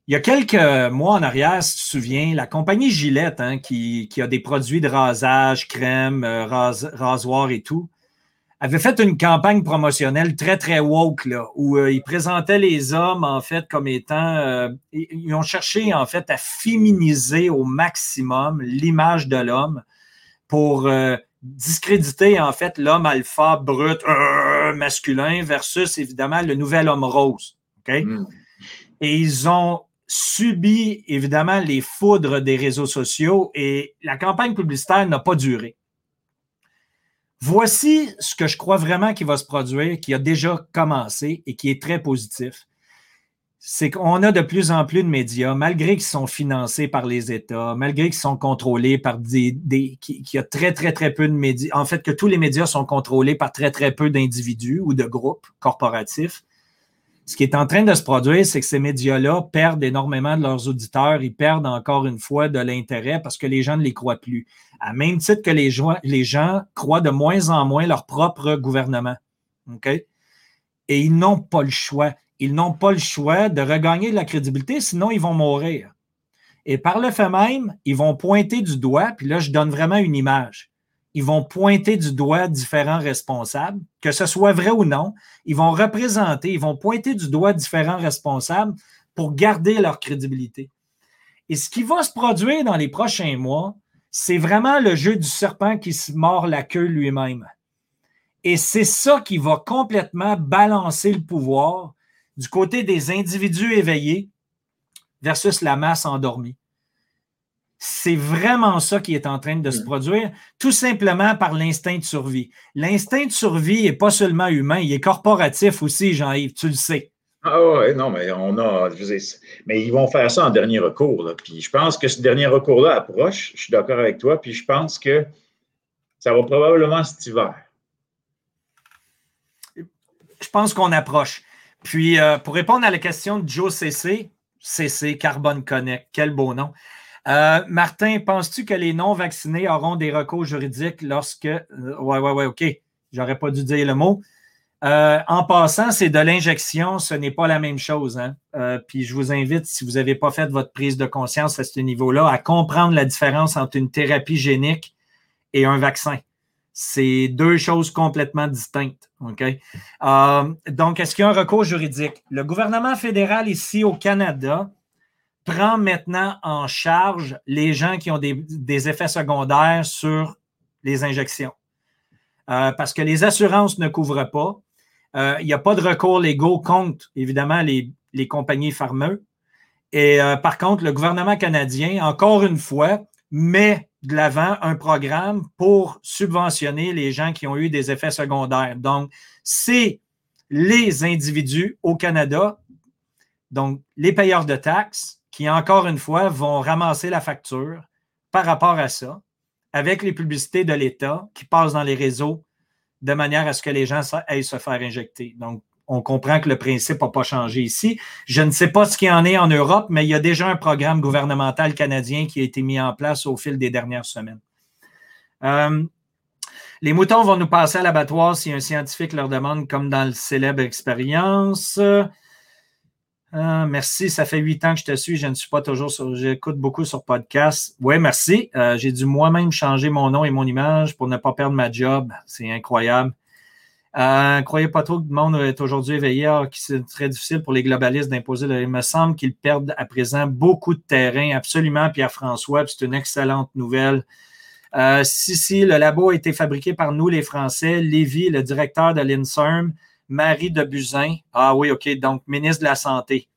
Il 0.09 0.13
y 0.13 0.15
a 0.15 0.19
quelques 0.19 0.91
mois 0.91 1.13
en 1.13 1.23
arrière, 1.23 1.63
si 1.63 1.77
tu 1.77 1.83
te 1.83 1.89
souviens, 1.89 2.33
la 2.33 2.47
compagnie 2.47 2.89
Gillette, 2.89 3.39
hein, 3.39 3.59
qui, 3.59 4.09
a 4.17 4.27
des 4.27 4.39
produits 4.39 4.81
de 4.81 4.89
rasage, 4.89 5.67
crème, 5.67 6.23
euh, 6.23 6.45
rasoir 6.47 7.51
et 7.51 7.61
tout, 7.61 7.89
avait 8.61 8.79
fait 8.79 8.99
une 8.99 9.17
campagne 9.17 9.63
promotionnelle 9.63 10.35
très, 10.35 10.57
très 10.57 10.79
woke, 10.79 11.25
là, 11.25 11.47
où 11.55 11.77
euh, 11.77 11.91
ils 11.91 12.03
présentaient 12.03 12.59
les 12.59 12.93
hommes, 12.93 13.23
en 13.23 13.39
fait, 13.39 13.67
comme 13.69 13.87
étant. 13.87 14.35
Euh, 14.35 14.69
ils 14.91 15.33
ont 15.33 15.41
cherché, 15.41 15.93
en 15.93 16.05
fait, 16.05 16.29
à 16.29 16.37
féminiser 16.37 17.49
au 17.49 17.63
maximum 17.63 18.61
l'image 18.61 19.27
de 19.27 19.37
l'homme 19.37 19.83
pour 20.49 20.87
euh, 20.87 21.15
discréditer, 21.41 22.39
en 22.39 22.51
fait, 22.51 22.77
l'homme 22.77 23.05
alpha, 23.05 23.55
brut, 23.55 24.01
masculin, 24.75 25.41
versus, 25.43 25.97
évidemment, 25.97 26.41
le 26.41 26.55
nouvel 26.55 26.89
homme 26.89 27.05
rose. 27.05 27.57
OK? 27.79 28.03
Mm. 28.03 28.25
Et 28.99 29.17
ils 29.17 29.47
ont 29.47 29.83
subi, 30.05 31.05
évidemment, 31.07 31.61
les 31.61 31.79
foudres 31.79 32.41
des 32.41 32.57
réseaux 32.57 32.87
sociaux 32.87 33.51
et 33.53 33.95
la 34.01 34.17
campagne 34.17 34.53
publicitaire 34.53 35.07
n'a 35.07 35.19
pas 35.19 35.35
duré. 35.35 35.77
Voici 37.41 38.09
ce 38.19 38.35
que 38.35 38.47
je 38.47 38.57
crois 38.57 38.77
vraiment 38.77 39.13
qui 39.13 39.23
va 39.23 39.37
se 39.37 39.45
produire, 39.45 39.99
qui 39.99 40.13
a 40.13 40.19
déjà 40.19 40.67
commencé 40.73 41.41
et 41.45 41.55
qui 41.55 41.69
est 41.69 41.81
très 41.81 42.01
positif. 42.01 42.67
C'est 43.59 43.91
qu'on 43.91 44.23
a 44.23 44.31
de 44.31 44.41
plus 44.41 44.71
en 44.71 44.85
plus 44.85 45.03
de 45.03 45.07
médias, 45.09 45.53
malgré 45.53 45.95
qu'ils 45.95 46.03
sont 46.03 46.27
financés 46.27 46.87
par 46.87 47.05
les 47.05 47.31
États, 47.31 47.75
malgré 47.75 48.05
qu'ils 48.05 48.13
sont 48.13 48.37
contrôlés 48.37 48.97
par 48.97 49.19
des. 49.19 49.51
des 49.51 49.97
qu'il 50.01 50.23
y 50.33 50.37
a 50.37 50.43
très, 50.43 50.73
très, 50.73 50.93
très 50.93 51.13
peu 51.13 51.27
de 51.27 51.33
médias. 51.33 51.69
En 51.77 51.85
fait, 51.85 52.01
que 52.03 52.11
tous 52.11 52.27
les 52.27 52.37
médias 52.37 52.65
sont 52.65 52.85
contrôlés 52.85 53.35
par 53.35 53.51
très, 53.51 53.71
très 53.71 53.91
peu 53.91 54.09
d'individus 54.09 54.79
ou 54.79 54.93
de 54.93 55.03
groupes 55.03 55.47
corporatifs. 55.59 56.43
Ce 57.25 57.35
qui 57.35 57.43
est 57.43 57.53
en 57.53 57.67
train 57.67 57.83
de 57.83 57.93
se 57.93 58.01
produire, 58.01 58.45
c'est 58.45 58.59
que 58.59 58.65
ces 58.65 58.79
médias-là 58.79 59.43
perdent 59.51 59.83
énormément 59.83 60.35
de 60.35 60.41
leurs 60.41 60.67
auditeurs. 60.67 61.21
Ils 61.21 61.35
perdent 61.35 61.67
encore 61.67 62.07
une 62.07 62.17
fois 62.17 62.49
de 62.49 62.59
l'intérêt 62.59 63.21
parce 63.21 63.37
que 63.37 63.45
les 63.45 63.61
gens 63.61 63.77
ne 63.77 63.83
les 63.83 63.93
croient 63.93 64.19
plus. 64.19 64.47
À 64.79 64.93
même 64.93 65.17
titre 65.17 65.41
que 65.41 65.51
les, 65.51 65.69
gens 65.69 66.61
croient 66.73 67.01
de 67.01 67.09
moins 67.09 67.49
en 67.49 67.65
moins 67.65 67.85
leur 67.87 68.05
propre 68.05 68.55
gouvernement. 68.55 69.15
OK? 69.71 69.87
Et 69.87 71.01
ils 71.01 71.15
n'ont 71.15 71.39
pas 71.39 71.63
le 71.63 71.69
choix. 71.69 72.13
Ils 72.39 72.53
n'ont 72.53 72.73
pas 72.73 72.91
le 72.91 72.97
choix 72.97 73.49
de 73.49 73.61
regagner 73.61 74.11
de 74.11 74.15
la 74.15 74.25
crédibilité, 74.25 74.79
sinon 74.81 75.11
ils 75.11 75.19
vont 75.19 75.33
mourir. 75.33 75.93
Et 76.65 76.77
par 76.77 76.99
le 76.99 77.11
fait 77.11 77.29
même, 77.29 77.75
ils 77.85 77.95
vont 77.95 78.15
pointer 78.15 78.61
du 78.61 78.77
doigt, 78.77 79.11
puis 79.17 79.27
là, 79.27 79.39
je 79.39 79.51
donne 79.51 79.69
vraiment 79.69 79.97
une 79.97 80.15
image 80.15 80.69
ils 81.13 81.23
vont 81.23 81.43
pointer 81.43 81.97
du 81.97 82.13
doigt 82.13 82.47
différents 82.47 82.99
responsables, 82.99 83.81
que 84.01 84.11
ce 84.11 84.25
soit 84.25 84.53
vrai 84.53 84.69
ou 84.69 84.85
non. 84.85 85.13
Ils 85.45 85.55
vont 85.55 85.71
représenter, 85.71 86.53
ils 86.53 86.59
vont 86.59 86.77
pointer 86.77 87.15
du 87.15 87.29
doigt 87.29 87.53
différents 87.53 87.97
responsables 87.97 88.75
pour 89.15 89.33
garder 89.33 89.79
leur 89.79 89.99
crédibilité. 89.99 90.69
Et 91.49 91.55
ce 91.55 91.69
qui 91.69 91.83
va 91.83 92.03
se 92.03 92.11
produire 92.11 92.63
dans 92.63 92.75
les 92.75 92.87
prochains 92.87 93.37
mois, 93.37 93.75
c'est 94.11 94.37
vraiment 94.37 94.79
le 94.79 94.95
jeu 94.95 95.15
du 95.15 95.27
serpent 95.27 95.77
qui 95.77 95.93
se 95.93 96.11
mord 96.11 96.47
la 96.47 96.63
queue 96.63 96.85
lui-même. 96.85 97.45
Et 98.43 98.57
c'est 98.57 98.85
ça 98.85 99.21
qui 99.21 99.37
va 99.37 99.61
complètement 99.65 100.37
balancer 100.37 101.11
le 101.11 101.21
pouvoir 101.21 101.93
du 102.37 102.47
côté 102.47 102.83
des 102.83 103.11
individus 103.11 103.73
éveillés 103.73 104.29
versus 105.21 105.61
la 105.61 105.75
masse 105.75 106.05
endormie. 106.05 106.55
C'est 107.77 108.15
vraiment 108.15 108.79
ça 108.79 108.99
qui 108.99 109.15
est 109.15 109.25
en 109.25 109.39
train 109.39 109.57
de 109.57 109.71
se 109.71 109.81
mm. 109.81 109.85
produire, 109.85 110.31
tout 110.57 110.71
simplement 110.71 111.35
par 111.35 111.53
l'instinct 111.53 111.97
de 111.97 112.03
survie. 112.03 112.49
L'instinct 112.75 113.25
de 113.25 113.31
survie 113.31 113.83
n'est 113.83 113.93
pas 113.93 114.11
seulement 114.11 114.47
humain, 114.47 114.79
il 114.79 114.91
est 114.91 114.99
corporatif 114.99 115.81
aussi, 115.81 116.13
Jean-Yves, 116.13 116.53
tu 116.53 116.67
le 116.67 116.73
sais. 116.73 117.11
Ah 117.41 117.61
ouais, 117.61 117.93
non, 117.93 118.09
mais 118.09 118.31
on 118.31 118.57
a. 118.57 118.89
mais 119.65 119.81
ils 119.81 119.91
vont 119.91 120.07
faire 120.07 120.29
ça 120.29 120.47
en 120.47 120.49
dernier 120.49 120.79
recours. 120.79 121.33
Puis 121.37 121.61
je 121.61 121.69
pense 121.69 121.97
que 121.97 122.07
ce 122.07 122.21
dernier 122.21 122.47
recours-là 122.47 122.95
approche. 122.95 123.53
Je 123.55 123.61
suis 123.61 123.71
d'accord 123.71 123.99
avec 123.99 124.17
toi. 124.17 124.41
Puis 124.41 124.53
je 124.53 124.65
pense 124.65 124.99
que 124.99 125.25
ça 126.19 126.33
va 126.33 126.43
probablement 126.43 127.03
cet 127.03 127.25
hiver. 127.25 127.55
Je 129.77 130.49
pense 130.51 130.73
qu'on 130.73 130.91
approche. 130.91 131.43
Puis 131.83 132.19
euh, 132.19 132.37
pour 132.37 132.55
répondre 132.55 132.85
à 132.85 132.91
la 132.91 132.97
question 132.97 133.39
de 133.39 133.47
Joe 133.47 133.73
CC, 133.73 134.29
CC, 134.59 135.17
Carbone 135.17 135.63
Connect, 135.63 136.07
quel 136.11 136.31
beau 136.31 136.53
nom. 136.53 136.73
Euh, 137.27 137.63
Martin, 137.67 138.19
penses-tu 138.19 138.65
que 138.65 138.73
les 138.73 138.91
non-vaccinés 138.91 139.69
auront 139.69 139.95
des 139.95 140.11
recours 140.11 140.43
juridiques 140.43 141.01
lorsque. 141.01 141.47
Oui, 141.47 142.17
oui, 142.17 142.31
oui, 142.31 142.45
OK. 142.45 142.63
J'aurais 143.13 143.39
pas 143.39 143.51
dû 143.51 143.63
dire 143.63 143.85
le 143.85 143.95
mot. 143.95 144.21
Euh, 144.83 145.19
en 145.27 145.43
passant, 145.43 145.91
c'est 145.91 146.09
de 146.09 146.19
l'injection, 146.19 146.99
ce 146.99 147.13
n'est 147.13 147.31
pas 147.31 147.47
la 147.47 147.59
même 147.59 147.77
chose. 147.77 148.17
Hein. 148.17 148.35
Euh, 148.55 148.79
puis 148.87 149.03
je 149.03 149.13
vous 149.13 149.31
invite, 149.31 149.65
si 149.65 149.83
vous 149.83 149.91
n'avez 149.91 150.15
pas 150.15 150.31
fait 150.31 150.47
votre 150.47 150.71
prise 150.71 150.95
de 150.95 151.05
conscience 151.05 151.59
à 151.59 151.63
ce 151.63 151.79
niveau-là, 151.79 152.27
à 152.29 152.37
comprendre 152.37 152.93
la 152.93 153.05
différence 153.05 153.57
entre 153.57 153.77
une 153.77 153.91
thérapie 153.91 154.37
génique 154.37 154.95
et 155.53 155.65
un 155.65 155.77
vaccin. 155.77 156.19
C'est 156.71 157.27
deux 157.27 157.57
choses 157.57 157.91
complètement 157.91 158.47
distinctes. 158.47 159.09
OK? 159.19 159.43
donc, 160.69 160.99
est-ce 161.01 161.13
qu'il 161.13 161.23
y 161.23 161.25
a 161.25 161.29
un 161.29 161.33
recours 161.33 161.65
juridique? 161.65 162.23
Le 162.29 162.45
gouvernement 162.45 162.95
fédéral 162.95 163.49
ici 163.49 163.83
au 163.83 163.93
Canada 163.93 164.69
prend 165.49 165.77
maintenant 165.77 166.37
en 166.43 166.67
charge 166.67 167.37
les 167.47 167.73
gens 167.73 167.97
qui 167.97 168.11
ont 168.11 168.17
des, 168.17 168.89
effets 168.89 169.07
secondaires 169.07 169.85
sur 169.85 170.35
les 170.83 171.03
injections. 171.03 171.53
Euh, 172.49 172.71
parce 172.71 172.93
que 172.93 173.01
les 173.01 173.23
assurances 173.23 173.77
ne 173.77 173.87
couvrent 173.87 174.29
pas. 174.29 174.59
Euh, 175.15 175.37
il 175.39 175.45
n'y 175.45 175.53
a 175.53 175.59
pas 175.59 175.75
de 175.75 175.81
recours 175.81 176.19
légaux 176.19 176.59
contre, 176.59 177.09
évidemment, 177.15 177.61
les, 177.61 178.27
compagnies 178.27 178.71
pharmeux. 178.71 179.23
Et 179.91 180.21
euh, 180.21 180.37
par 180.37 180.57
contre, 180.57 180.83
le 180.83 180.93
gouvernement 180.93 181.37
canadien, 181.37 182.05
encore 182.05 182.43
une 182.43 182.57
fois, 182.57 183.01
met 183.31 183.89
de 184.03 184.15
l'avant 184.15 184.57
un 184.61 184.75
programme 184.75 185.47
pour 185.57 185.99
subventionner 186.03 186.93
les 186.93 187.11
gens 187.11 187.33
qui 187.33 187.47
ont 187.47 187.57
eu 187.57 187.69
des 187.69 187.91
effets 187.91 188.11
secondaires. 188.11 188.75
Donc, 188.75 189.11
c'est 189.43 189.99
les 190.49 191.03
individus 191.03 191.77
au 191.83 191.95
Canada, 191.95 192.59
donc 193.51 193.81
les 193.97 194.13
payeurs 194.13 194.45
de 194.45 194.55
taxes, 194.55 195.21
qui, 195.31 195.49
encore 195.49 195.87
une 195.87 195.97
fois, 195.97 196.29
vont 196.29 196.59
ramasser 196.61 197.09
la 197.09 197.21
facture 197.21 197.81
par 198.31 198.45
rapport 198.45 198.77
à 198.77 198.89
ça, 198.89 199.21
avec 199.73 200.01
les 200.01 200.13
publicités 200.13 200.65
de 200.65 200.73
l'État 200.73 201.27
qui 201.33 201.45
passent 201.45 201.73
dans 201.73 201.83
les 201.83 201.95
réseaux 201.95 202.43
de 203.01 203.13
manière 203.13 203.47
à 203.47 203.53
ce 203.53 203.61
que 203.61 203.69
les 203.69 203.85
gens 203.85 204.01
aillent 204.27 204.43
se 204.43 204.57
faire 204.57 204.81
injecter. 204.81 205.35
Donc, 205.37 205.63
on 205.87 206.01
comprend 206.01 206.39
que 206.39 206.47
le 206.47 206.57
principe 206.57 207.01
n'a 207.01 207.07
pas 207.07 207.23
changé 207.23 207.61
ici. 207.61 207.99
Je 208.25 208.41
ne 208.43 208.51
sais 208.51 208.67
pas 208.67 208.85
ce 208.85 208.97
qu'il 208.97 209.11
en 209.11 209.25
est 209.25 209.37
en 209.37 209.47
Europe, 209.47 209.87
mais 209.89 210.05
il 210.05 210.09
y 210.09 210.13
a 210.13 210.19
déjà 210.19 210.47
un 210.47 210.55
programme 210.55 211.01
gouvernemental 211.01 211.73
canadien 211.73 212.27
qui 212.27 212.41
a 212.41 212.43
été 212.43 212.61
mis 212.61 212.79
en 212.79 212.93
place 212.93 213.25
au 213.25 213.35
fil 213.37 213.57
des 213.57 213.71
dernières 213.71 214.05
semaines. 214.05 214.39
Euh, 215.43 215.83
les 216.81 216.93
moutons 216.93 217.23
vont 217.23 217.37
nous 217.37 217.47
passer 217.47 217.79
à 217.79 217.81
l'abattoir 217.81 218.37
si 218.37 218.53
un 218.53 218.59
scientifique 218.59 219.13
leur 219.13 219.29
demande, 219.29 219.67
comme 219.67 219.89
dans 219.89 220.05
le 220.05 220.13
célèbre 220.13 220.61
expérience. 220.61 221.79
Ah, 223.31 223.67
merci, 223.67 224.09
ça 224.09 224.25
fait 224.25 224.39
huit 224.39 224.65
ans 224.65 224.73
que 224.73 224.79
je 224.79 224.85
te 224.85 224.95
suis. 224.95 225.15
Je 225.15 225.27
ne 225.27 225.35
suis 225.35 225.49
pas 225.49 225.61
toujours 225.61 225.91
sur. 225.91 226.15
J'écoute 226.15 226.57
beaucoup 226.57 226.83
sur 226.83 227.03
podcast. 227.03 227.75
Oui, 227.79 227.99
merci. 227.99 228.49
Euh, 228.55 228.75
j'ai 228.77 228.91
dû 228.91 229.05
moi-même 229.05 229.51
changer 229.51 229.89
mon 229.89 230.09
nom 230.09 230.25
et 230.25 230.31
mon 230.31 230.45
image 230.45 230.97
pour 230.97 231.07
ne 231.07 231.15
pas 231.17 231.33
perdre 231.33 231.55
ma 231.55 231.71
job. 231.71 232.11
C'est 232.25 232.51
incroyable. 232.51 233.13
Euh, 233.97 234.41
croyez 234.41 234.67
pas 234.67 234.83
trop 234.83 234.99
que 234.99 235.07
le 235.07 235.13
monde 235.13 235.35
est 235.35 235.61
aujourd'hui 235.61 235.95
éveillé, 235.95 236.31
c'est 236.53 236.85
très 236.85 237.09
difficile 237.09 237.41
pour 237.41 237.53
les 237.53 237.63
globalistes 237.63 238.09
d'imposer. 238.09 238.45
Il 238.45 238.67
me 238.67 238.81
semble 238.81 239.15
qu'ils 239.15 239.33
perdent 239.33 239.73
à 239.77 239.85
présent 239.85 240.27
beaucoup 240.27 240.75
de 240.75 240.81
terrain. 240.81 241.35
Absolument, 241.35 241.89
Pierre-François. 241.89 242.65
C'est 242.67 242.85
une 242.85 242.93
excellente 242.93 243.49
nouvelle. 243.55 244.05
Euh, 244.75 245.03
si, 245.03 245.35
si, 245.35 245.65
le 245.65 245.77
labo 245.77 246.11
a 246.11 246.15
été 246.15 246.33
fabriqué 246.33 246.73
par 246.73 246.91
nous, 246.91 247.09
les 247.09 247.23
Français. 247.23 247.81
Lévy, 247.81 248.29
le 248.29 248.43
directeur 248.43 248.93
de 248.93 249.01
l'INSERM, 249.01 249.73
Marie 250.09 250.51
de 250.51 250.63
Buzyn. 250.63 251.15
Ah 251.33 251.55
oui, 251.55 251.71
OK, 251.71 251.87
donc 251.99 252.23
ministre 252.27 252.61
de 252.61 252.69
la 252.69 252.75
Santé. 252.75 253.29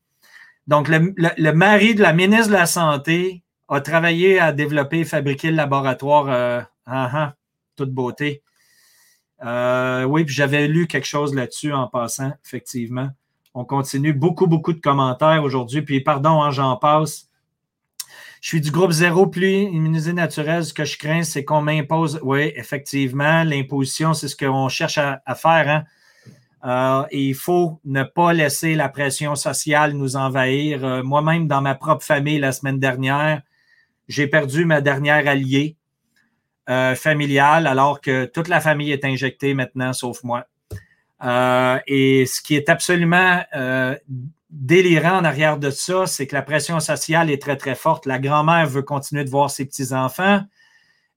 Donc, 0.67 0.89
le, 0.89 1.53
mari 1.53 1.95
de 1.95 2.03
la 2.03 2.13
ministre 2.13 2.49
de 2.49 2.53
la 2.53 2.67
Santé 2.67 3.43
a 3.69 3.81
travaillé 3.81 4.39
à 4.39 4.53
développer 4.53 5.01
et 5.01 5.05
fabriquer 5.05 5.51
le 5.51 5.57
laboratoire. 5.57 6.27
Euh, 6.29 6.61
ah, 6.87 7.11
ah, 7.13 7.35
toute 7.77 7.91
beauté. 7.91 8.43
Euh, 9.45 10.05
oui, 10.05 10.25
puis 10.25 10.35
j'avais 10.35 10.69
lu 10.69 10.87
quelque 10.87 11.07
chose 11.07 11.35
là-dessus 11.35 11.73
en 11.73 11.89
passant, 11.89 12.33
effectivement. 12.45 13.09
On 13.55 13.65
continue. 13.65 14.13
Beaucoup, 14.13 14.47
beaucoup 14.47 14.73
de 14.73 14.81
commentaires 14.81 15.43
aujourd'hui. 15.43 15.83
Puis, 15.83 16.01
pardon, 16.01 16.43
hein, 16.43 16.51
j'en 16.51 16.77
passe. 16.77 17.29
Je 18.41 18.49
suis 18.49 18.61
du 18.61 18.71
groupe 18.71 18.93
zéro 18.93 19.27
plus 19.27 19.63
immunisé 19.63 20.13
naturel. 20.13 20.65
Ce 20.65 20.73
que 20.73 20.85
je 20.85 20.99
crains, 20.99 21.23
c'est 21.23 21.45
qu'on 21.45 21.61
m'impose. 21.61 22.19
Oui, 22.23 22.53
effectivement, 22.57 23.45
l'imposition, 23.45 24.15
c'est 24.15 24.29
ce 24.29 24.37
qu'on 24.37 24.69
cherche 24.69 24.99
à, 24.99 25.23
à 25.27 25.35
faire. 25.35 25.69
Hein? 25.69 25.85
Euh, 26.65 27.05
et 27.11 27.23
il 27.29 27.35
faut 27.35 27.81
ne 27.85 28.05
pas 28.05 28.33
laisser 28.33 28.75
la 28.75 28.89
pression 28.89 29.35
sociale 29.35 29.93
nous 29.93 30.17
envahir. 30.17 30.85
Euh, 30.85 31.03
moi-même, 31.03 31.49
dans 31.49 31.61
ma 31.61 31.75
propre 31.75 32.05
famille, 32.05 32.39
la 32.39 32.53
semaine 32.53 32.79
dernière, 32.79 33.43
j'ai 34.09 34.29
perdu 34.29 34.65
ma 34.65 34.81
dernière 34.81 35.27
alliée 35.27 35.77
euh, 36.71 36.95
familiale, 36.95 37.67
alors 37.67 38.01
que 38.01 38.27
toute 38.27 38.49
la 38.49 38.61
famille 38.61 38.93
est 38.93 39.05
injectée 39.05 39.55
maintenant, 39.55 39.93
sauf 39.93 40.23
moi. 40.23 40.47
et 41.87 42.27
ce 42.27 42.41
qui 42.41 42.55
est 42.55 42.69
absolument 42.69 43.43
délirant 44.51 45.19
en 45.19 45.25
arrière 45.25 45.59
de 45.59 45.71
ça, 45.71 46.07
c'est 46.07 46.27
que 46.27 46.35
la 46.35 46.43
pression 46.43 46.79
sociale 46.79 47.31
est 47.31 47.41
très, 47.41 47.57
très 47.57 47.75
forte. 47.75 48.07
La 48.07 48.19
grand-mère 48.19 48.67
veut 48.67 48.83
continuer 48.83 49.25
de 49.25 49.31
voir 49.31 49.51
ses 49.51 49.65
petits-enfants. 49.65 50.43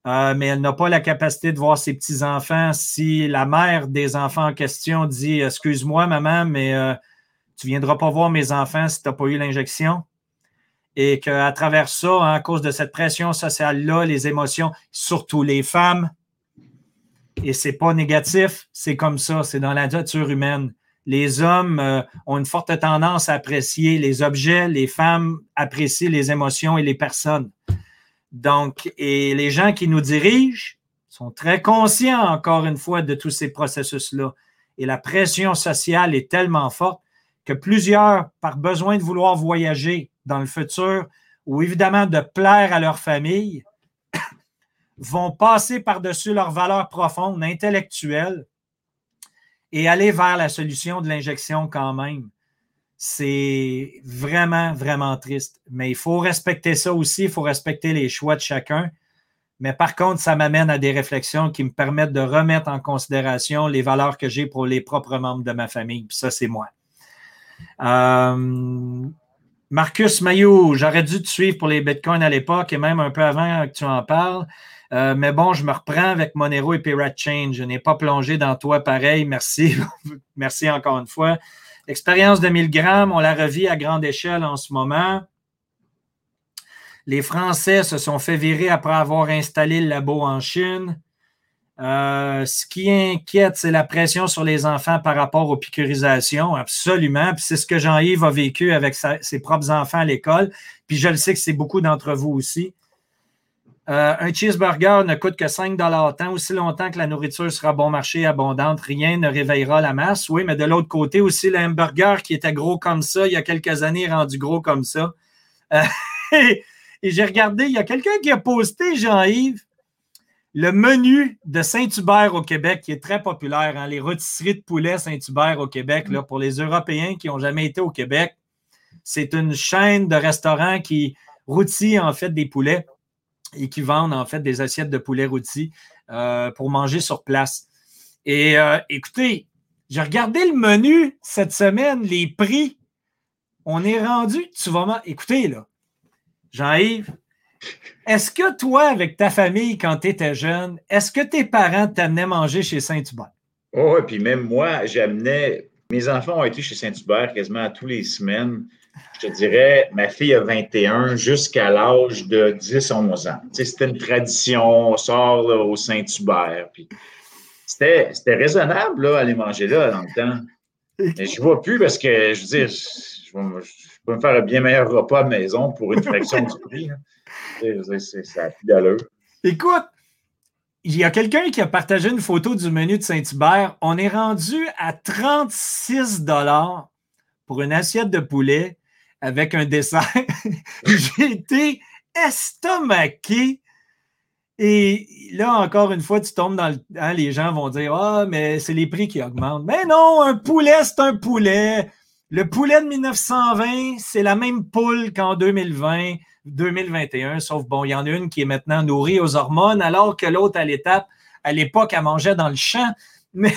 Euh, 0.06 0.36
mais 0.36 0.48
elle 0.48 0.62
n'a 0.62 0.74
pas 0.74 0.90
la 0.90 1.00
capacité 1.00 1.52
de 1.52 1.58
voir 1.58 1.78
ses 1.78 1.94
petits-enfants. 1.94 2.74
Si 2.74 3.28
la 3.28 3.46
mère 3.46 3.88
des 3.88 4.16
enfants 4.16 4.48
en 4.48 4.54
question 4.54 5.06
dit 5.06 5.42
Excuse-moi, 5.42 6.06
maman, 6.06 6.46
mais 6.46 6.76
euh, 6.76 6.94
tu 7.58 7.68
ne 7.68 7.72
viendras 7.72 7.98
pas 7.98 8.10
voir 8.10 8.30
mes 8.30 8.52
enfants 8.52 8.88
si 8.88 9.02
tu 9.02 9.10
n'as 9.10 9.14
pas 9.14 9.26
eu 9.26 9.38
l'injection. 9.38 10.04
Et 10.96 11.20
qu'à 11.20 11.52
travers 11.52 11.90
ça, 11.90 12.34
à 12.34 12.40
cause 12.40 12.62
de 12.62 12.72
cette 12.72 12.92
pression 12.92 13.34
sociale-là, 13.34 14.06
les 14.06 14.28
émotions, 14.28 14.72
surtout 14.92 15.44
les 15.44 15.62
femmes, 15.62 16.10
et 17.44 17.54
c'est 17.54 17.74
pas 17.74 17.94
négatif, 17.94 18.68
c'est 18.72 18.96
comme 18.96 19.18
ça, 19.18 19.44
c'est 19.44 19.60
dans 19.60 19.74
la 19.74 19.88
nature 19.88 20.30
humaine. 20.30 20.74
Les 21.06 21.42
hommes 21.42 21.80
euh, 21.80 22.02
ont 22.26 22.38
une 22.38 22.46
forte 22.46 22.80
tendance 22.80 23.30
à 23.30 23.34
apprécier 23.34 24.00
les 24.00 24.22
objets, 24.22 24.68
les 24.68 24.88
femmes 24.88 25.40
apprécient 25.56 26.10
les 26.10 26.32
émotions 26.32 26.78
et 26.78 26.84
les 26.84 26.96
personnes. 26.96 27.52
Donc, 28.36 28.92
et 28.98 29.34
les 29.34 29.50
gens 29.50 29.72
qui 29.72 29.88
nous 29.88 30.02
dirigent 30.02 30.76
sont 31.08 31.32
très 31.32 31.62
conscients, 31.62 32.20
encore 32.20 32.66
une 32.66 32.76
fois, 32.76 33.02
de 33.02 33.16
tous 33.16 33.30
ces 33.30 33.50
processus-là. 33.50 34.34
Et 34.78 34.86
la 34.86 34.98
pression 34.98 35.54
sociale 35.54 36.14
est 36.14 36.30
tellement 36.30 36.70
forte 36.70 37.02
que 37.46 37.54
plusieurs, 37.54 38.30
par 38.42 38.58
besoin 38.58 38.98
de 38.98 39.04
vouloir 39.04 39.38
voyager 39.38 40.12
dans 40.26 40.40
le 40.40 40.48
futur 40.48 41.06
ou 41.46 41.62
évidemment 41.62 42.08
de 42.08 42.20
plaire 42.20 42.74
à 42.74 42.82
leur 42.82 43.00
famille, 43.00 43.64
vont 44.98 45.32
passer 45.32 45.80
par-dessus 45.80 46.34
leurs 46.34 46.52
valeurs 46.52 46.90
profondes, 46.90 47.42
intellectuelles, 47.42 48.46
et 49.72 49.88
aller 49.88 50.12
vers 50.12 50.36
la 50.36 50.50
solution 50.50 51.00
de 51.00 51.08
l'injection 51.08 51.70
quand 51.70 51.94
même. 51.94 52.30
C'est 52.98 54.02
vraiment, 54.06 54.74
vraiment 54.74 55.18
triste. 55.18 55.62
Mais 55.70 55.90
il 55.90 55.96
faut 55.96 56.20
respecter 56.20 56.76
ça 56.76 56.94
aussi, 56.94 57.24
il 57.24 57.30
faut 57.30 57.42
respecter 57.42 57.94
les 57.94 58.10
choix 58.10 58.36
de 58.36 58.42
chacun. 58.42 58.90
Mais 59.60 59.74
par 59.74 59.96
contre, 59.96 60.20
ça 60.20 60.36
m'amène 60.36 60.70
à 60.70 60.78
des 60.78 60.92
réflexions 60.92 61.50
qui 61.50 61.64
me 61.64 61.72
permettent 61.72 62.14
de 62.14 62.20
remettre 62.20 62.70
en 62.70 62.80
considération 62.80 63.68
les 63.68 63.82
valeurs 63.82 64.18
que 64.18 64.28
j'ai 64.28 64.48
pour 64.48 64.66
les 64.66 64.82
propres 64.82 65.18
membres 65.18 65.44
de 65.44 65.52
ma 65.52 65.68
famille. 65.68 66.08
Ça, 66.10 66.30
c'est 66.30 66.48
moi. 66.48 66.68
Euh, 67.82 69.08
Marcus 69.70 70.22
Mayou, 70.22 70.76
j'aurais 70.76 71.04
dû 71.04 71.22
te 71.22 71.28
suivre 71.28 71.58
pour 71.58 71.68
les 71.68 71.82
bitcoins 71.82 72.22
à 72.22 72.30
l'époque 72.30 72.74
et 72.74 72.78
même 72.78 73.00
un 73.00 73.12
peu 73.12 73.24
avant 73.24 73.66
que 73.68 73.74
tu 73.74 73.86
en 73.86 74.04
parles. 74.04 74.46
Euh, 74.94 75.16
mais 75.16 75.32
bon, 75.32 75.54
je 75.54 75.64
me 75.64 75.72
reprends 75.72 76.10
avec 76.10 76.36
Monero 76.36 76.74
et 76.74 76.80
Pirate 76.80 77.18
Chain. 77.18 77.52
Je 77.54 77.64
n'ai 77.64 77.80
pas 77.80 77.96
plongé 77.96 78.38
dans 78.38 78.56
toi 78.56 78.82
pareil. 78.82 79.26
Merci. 79.26 79.76
Merci 80.36 80.70
encore 80.70 81.00
une 81.00 81.08
fois. 81.08 81.38
L'expérience 81.88 82.40
de 82.40 82.50
1000 82.50 82.70
grammes, 82.70 83.12
on 83.12 83.20
la 83.20 83.36
revit 83.36 83.68
à 83.68 83.76
grande 83.76 84.04
échelle 84.04 84.44
en 84.44 84.58
ce 84.58 84.74
moment. 84.74 85.22
Les 87.06 87.22
Français 87.22 87.84
se 87.84 88.00
sont 88.00 88.18
fait 88.18 88.38
virer 88.38 88.70
après 88.70 88.96
avoir 88.96 89.30
installé 89.30 89.82
le 89.82 89.88
labo 89.88 90.22
en 90.22 90.40
Chine. 90.40 91.00
Euh, 91.80 92.46
ce 92.46 92.66
qui 92.66 92.90
inquiète, 92.90 93.58
c'est 93.58 93.70
la 93.70 93.84
pression 93.84 94.28
sur 94.28 94.44
les 94.44 94.66
enfants 94.66 95.00
par 95.00 95.16
rapport 95.16 95.50
aux 95.50 95.58
piqûrisations, 95.58 96.56
absolument. 96.56 97.34
Puis 97.34 97.44
c'est 97.46 97.58
ce 97.58 97.68
que 97.68 97.78
Jean-Yves 97.78 98.24
a 98.24 98.32
vécu 98.32 98.72
avec 98.72 98.96
ses 98.96 99.40
propres 99.40 99.70
enfants 99.70 100.00
à 100.00 100.06
l'école. 100.06 100.52
Puis 100.88 100.98
je 100.98 101.10
le 101.10 101.18
sais 101.18 101.34
que 101.34 101.40
c'est 101.40 101.54
beaucoup 101.54 101.82
d'entre 101.82 102.14
vous 102.14 102.32
aussi. 102.32 102.74
Euh, 103.88 104.16
un 104.20 104.34
cheeseburger 104.34 105.04
ne 105.06 105.14
coûte 105.14 105.36
que 105.36 105.48
5 105.48 105.78
tant 105.78 106.32
aussi 106.32 106.54
longtemps 106.54 106.90
que 106.90 106.98
la 106.98 107.06
nourriture 107.06 107.52
sera 107.52 107.72
bon 107.72 107.92
marché 107.92 108.22
et 108.22 108.26
abondante. 108.26 108.82
Rien 108.82 109.18
ne 109.18 109.28
réveillera 109.28 109.80
la 109.80 109.94
masse. 109.94 110.28
Oui, 110.28 110.44
mais 110.44 110.56
de 110.56 110.64
l'autre 110.64 110.88
côté 110.88 111.22
aussi, 111.22 111.52
le 111.52 111.60
hamburger 111.60 112.24
qui 112.24 112.34
était 112.34 112.54
gros 112.54 112.80
comme 112.80 113.04
ça 113.04 113.28
il 113.28 113.34
y 113.34 113.36
a 113.36 113.44
quelques 113.44 113.84
années 113.84 114.08
rendu 114.08 114.40
gros 114.40 114.60
comme 114.60 114.84
ça. 114.84 115.14
Euh, 115.74 115.84
et 116.32 117.12
j'ai 117.12 117.26
regardé, 117.26 117.66
il 117.66 117.72
y 117.72 117.78
a 117.78 117.84
quelqu'un 117.84 118.18
qui 118.24 118.32
a 118.32 118.38
posté, 118.38 118.96
Jean-Yves, 118.96 119.62
le 120.56 120.72
menu 120.72 121.38
de 121.46 121.62
Saint-Hubert 121.62 122.34
au 122.34 122.42
Québec, 122.42 122.82
qui 122.82 122.92
est 122.92 123.04
très 123.04 123.22
populaire, 123.22 123.74
hein, 123.78 123.88
les 123.88 124.00
rôtisseries 124.00 124.56
de 124.56 124.62
poulet 124.62 124.98
Saint-Hubert 124.98 125.60
au 125.60 125.68
Québec, 125.68 126.08
là, 126.10 126.24
pour 126.24 126.40
les 126.40 126.60
Européens 126.60 127.16
qui 127.16 127.28
n'ont 127.28 127.40
jamais 127.40 127.66
été 127.66 127.82
au 127.82 127.92
Québec, 127.92 128.36
c'est 129.04 129.34
une 129.34 129.54
chaîne 129.54 130.08
de 130.08 130.16
restaurants 130.16 130.80
qui 130.80 131.16
rôtit 131.46 132.00
en 132.00 132.14
fait 132.14 132.34
des 132.34 132.46
poulets 132.48 132.88
et 133.58 133.70
qui 133.70 133.82
vendent 133.82 134.14
en 134.14 134.26
fait 134.26 134.42
des 134.42 134.62
assiettes 134.62 134.90
de 134.90 134.98
poulet 134.98 135.26
rôti 135.26 135.72
euh, 136.10 136.52
pour 136.52 136.70
manger 136.70 137.00
sur 137.00 137.24
place. 137.24 137.68
Et 138.26 138.58
euh, 138.58 138.80
écoutez, 138.90 139.48
j'ai 139.90 140.02
regardé 140.02 140.46
le 140.46 140.56
menu 140.56 141.18
cette 141.22 141.52
semaine, 141.52 142.02
les 142.04 142.28
prix. 142.28 142.78
On 143.66 143.84
est 143.84 144.04
rendu, 144.04 144.50
tu 144.52 144.70
vas 144.70 145.02
écoutez 145.06 145.48
là, 145.48 145.68
Jean-Yves, 146.52 147.12
est-ce 148.08 148.32
que 148.32 148.56
toi, 148.56 148.90
avec 148.90 149.18
ta 149.18 149.30
famille, 149.30 149.78
quand 149.78 149.98
tu 149.98 150.10
étais 150.10 150.36
jeune, 150.36 150.80
est-ce 150.90 151.12
que 151.12 151.22
tes 151.22 151.46
parents 151.46 151.88
t'amenaient 151.88 152.28
manger 152.28 152.62
chez 152.62 152.80
Saint-Hubert? 152.80 153.32
Oh, 153.74 153.98
puis 154.06 154.20
même 154.20 154.42
moi, 154.42 154.86
j'amenais. 154.86 155.70
Mes 155.92 156.08
enfants 156.08 156.40
ont 156.40 156.44
été 156.44 156.62
chez 156.62 156.76
Saint-Hubert 156.76 157.34
quasiment 157.34 157.70
tous 157.70 157.88
les 157.88 158.04
semaines 158.04 158.66
je 159.16 159.28
te 159.28 159.34
dirais, 159.34 159.90
ma 159.94 160.10
fille 160.10 160.34
a 160.34 160.42
21 160.42 161.16
jusqu'à 161.16 161.70
l'âge 161.70 162.28
de 162.28 162.52
10-11 162.52 163.30
ans. 163.30 163.42
c'était 163.52 163.86
une 163.86 163.98
tradition, 163.98 164.92
on 164.92 164.98
sort 164.98 165.46
au 165.46 165.76
Saint-Hubert. 165.76 166.70
C'était, 167.66 168.12
raisonnable 168.28 169.04
là, 169.04 169.20
aller 169.20 169.36
manger 169.36 169.68
là 169.68 169.92
dans 169.92 170.02
le 170.02 170.14
temps. 170.16 170.42
Mais 171.00 171.26
je 171.26 171.40
ne 171.40 171.44
vois 171.44 171.62
plus 171.62 171.80
parce 171.80 171.98
que, 171.98 172.34
je 172.34 172.42
veux 172.42 172.48
dire, 172.48 172.68
je, 172.68 173.32
peux 174.06 174.16
me 174.16 174.20
faire 174.20 174.36
un 174.36 174.42
bien 174.42 174.62
meilleur 174.62 174.90
repas 174.90 175.20
à 175.20 175.24
la 175.24 175.30
maison 175.30 175.72
pour 175.72 175.94
une 175.94 176.04
fraction 176.04 176.42
du 176.42 176.60
prix. 176.62 176.90
C'est, 177.60 178.26
ça 178.26 178.46
a 178.46 178.50
plus 178.50 178.66
d'allure. 178.66 178.98
Écoute, 179.44 179.86
il 180.84 180.96
y 180.96 181.04
a 181.04 181.10
quelqu'un 181.10 181.50
qui 181.50 181.62
a 181.62 181.68
partagé 181.68 182.10
une 182.10 182.22
photo 182.22 182.54
du 182.54 182.70
menu 182.70 182.98
de 182.98 183.04
Saint-Hubert. 183.04 183.76
On 183.82 183.98
est 183.98 184.08
rendu 184.08 184.68
à 184.78 184.94
36 184.94 186.24
pour 187.46 187.62
une 187.62 187.74
assiette 187.74 188.10
de 188.10 188.20
poulet 188.20 188.78
avec 189.26 189.56
un 189.56 189.66
dessert. 189.66 190.08
J'ai 190.86 191.32
été 191.32 191.82
estomaqué. 192.28 193.62
Et 194.58 195.08
là, 195.34 195.54
encore 195.56 195.92
une 195.92 196.02
fois, 196.02 196.22
tu 196.22 196.34
tombes 196.34 196.56
dans 196.56 196.70
le. 196.70 196.78
Hein, 196.98 197.14
les 197.14 197.32
gens 197.32 197.52
vont 197.52 197.70
dire 197.70 197.94
Ah, 197.94 198.26
mais 198.28 198.60
c'est 198.60 198.74
les 198.74 198.88
prix 198.88 199.08
qui 199.08 199.22
augmentent. 199.22 199.66
Mais 199.66 199.84
non, 199.86 200.22
un 200.22 200.36
poulet, 200.36 200.84
c'est 200.84 201.00
un 201.00 201.16
poulet. 201.16 201.92
Le 202.30 202.50
poulet 202.50 202.82
de 202.82 202.88
1920, 202.88 203.98
c'est 204.00 204.24
la 204.24 204.36
même 204.36 204.66
poule 204.66 205.12
qu'en 205.12 205.36
2020, 205.36 206.16
2021, 206.46 207.40
sauf 207.40 207.66
bon, 207.66 207.84
il 207.84 207.90
y 207.90 207.96
en 207.96 208.06
a 208.06 208.10
une 208.10 208.30
qui 208.30 208.42
est 208.42 208.46
maintenant 208.46 208.84
nourrie 208.84 209.20
aux 209.20 209.36
hormones, 209.36 209.82
alors 209.82 210.16
que 210.16 210.26
l'autre, 210.26 210.60
à 210.60 210.66
l'étape, 210.66 211.08
à 211.44 211.52
l'époque, 211.52 211.94
elle 211.94 212.04
mangeait 212.04 212.36
dans 212.36 212.50
le 212.50 212.56
champ. 212.56 212.94
Mais 213.34 213.54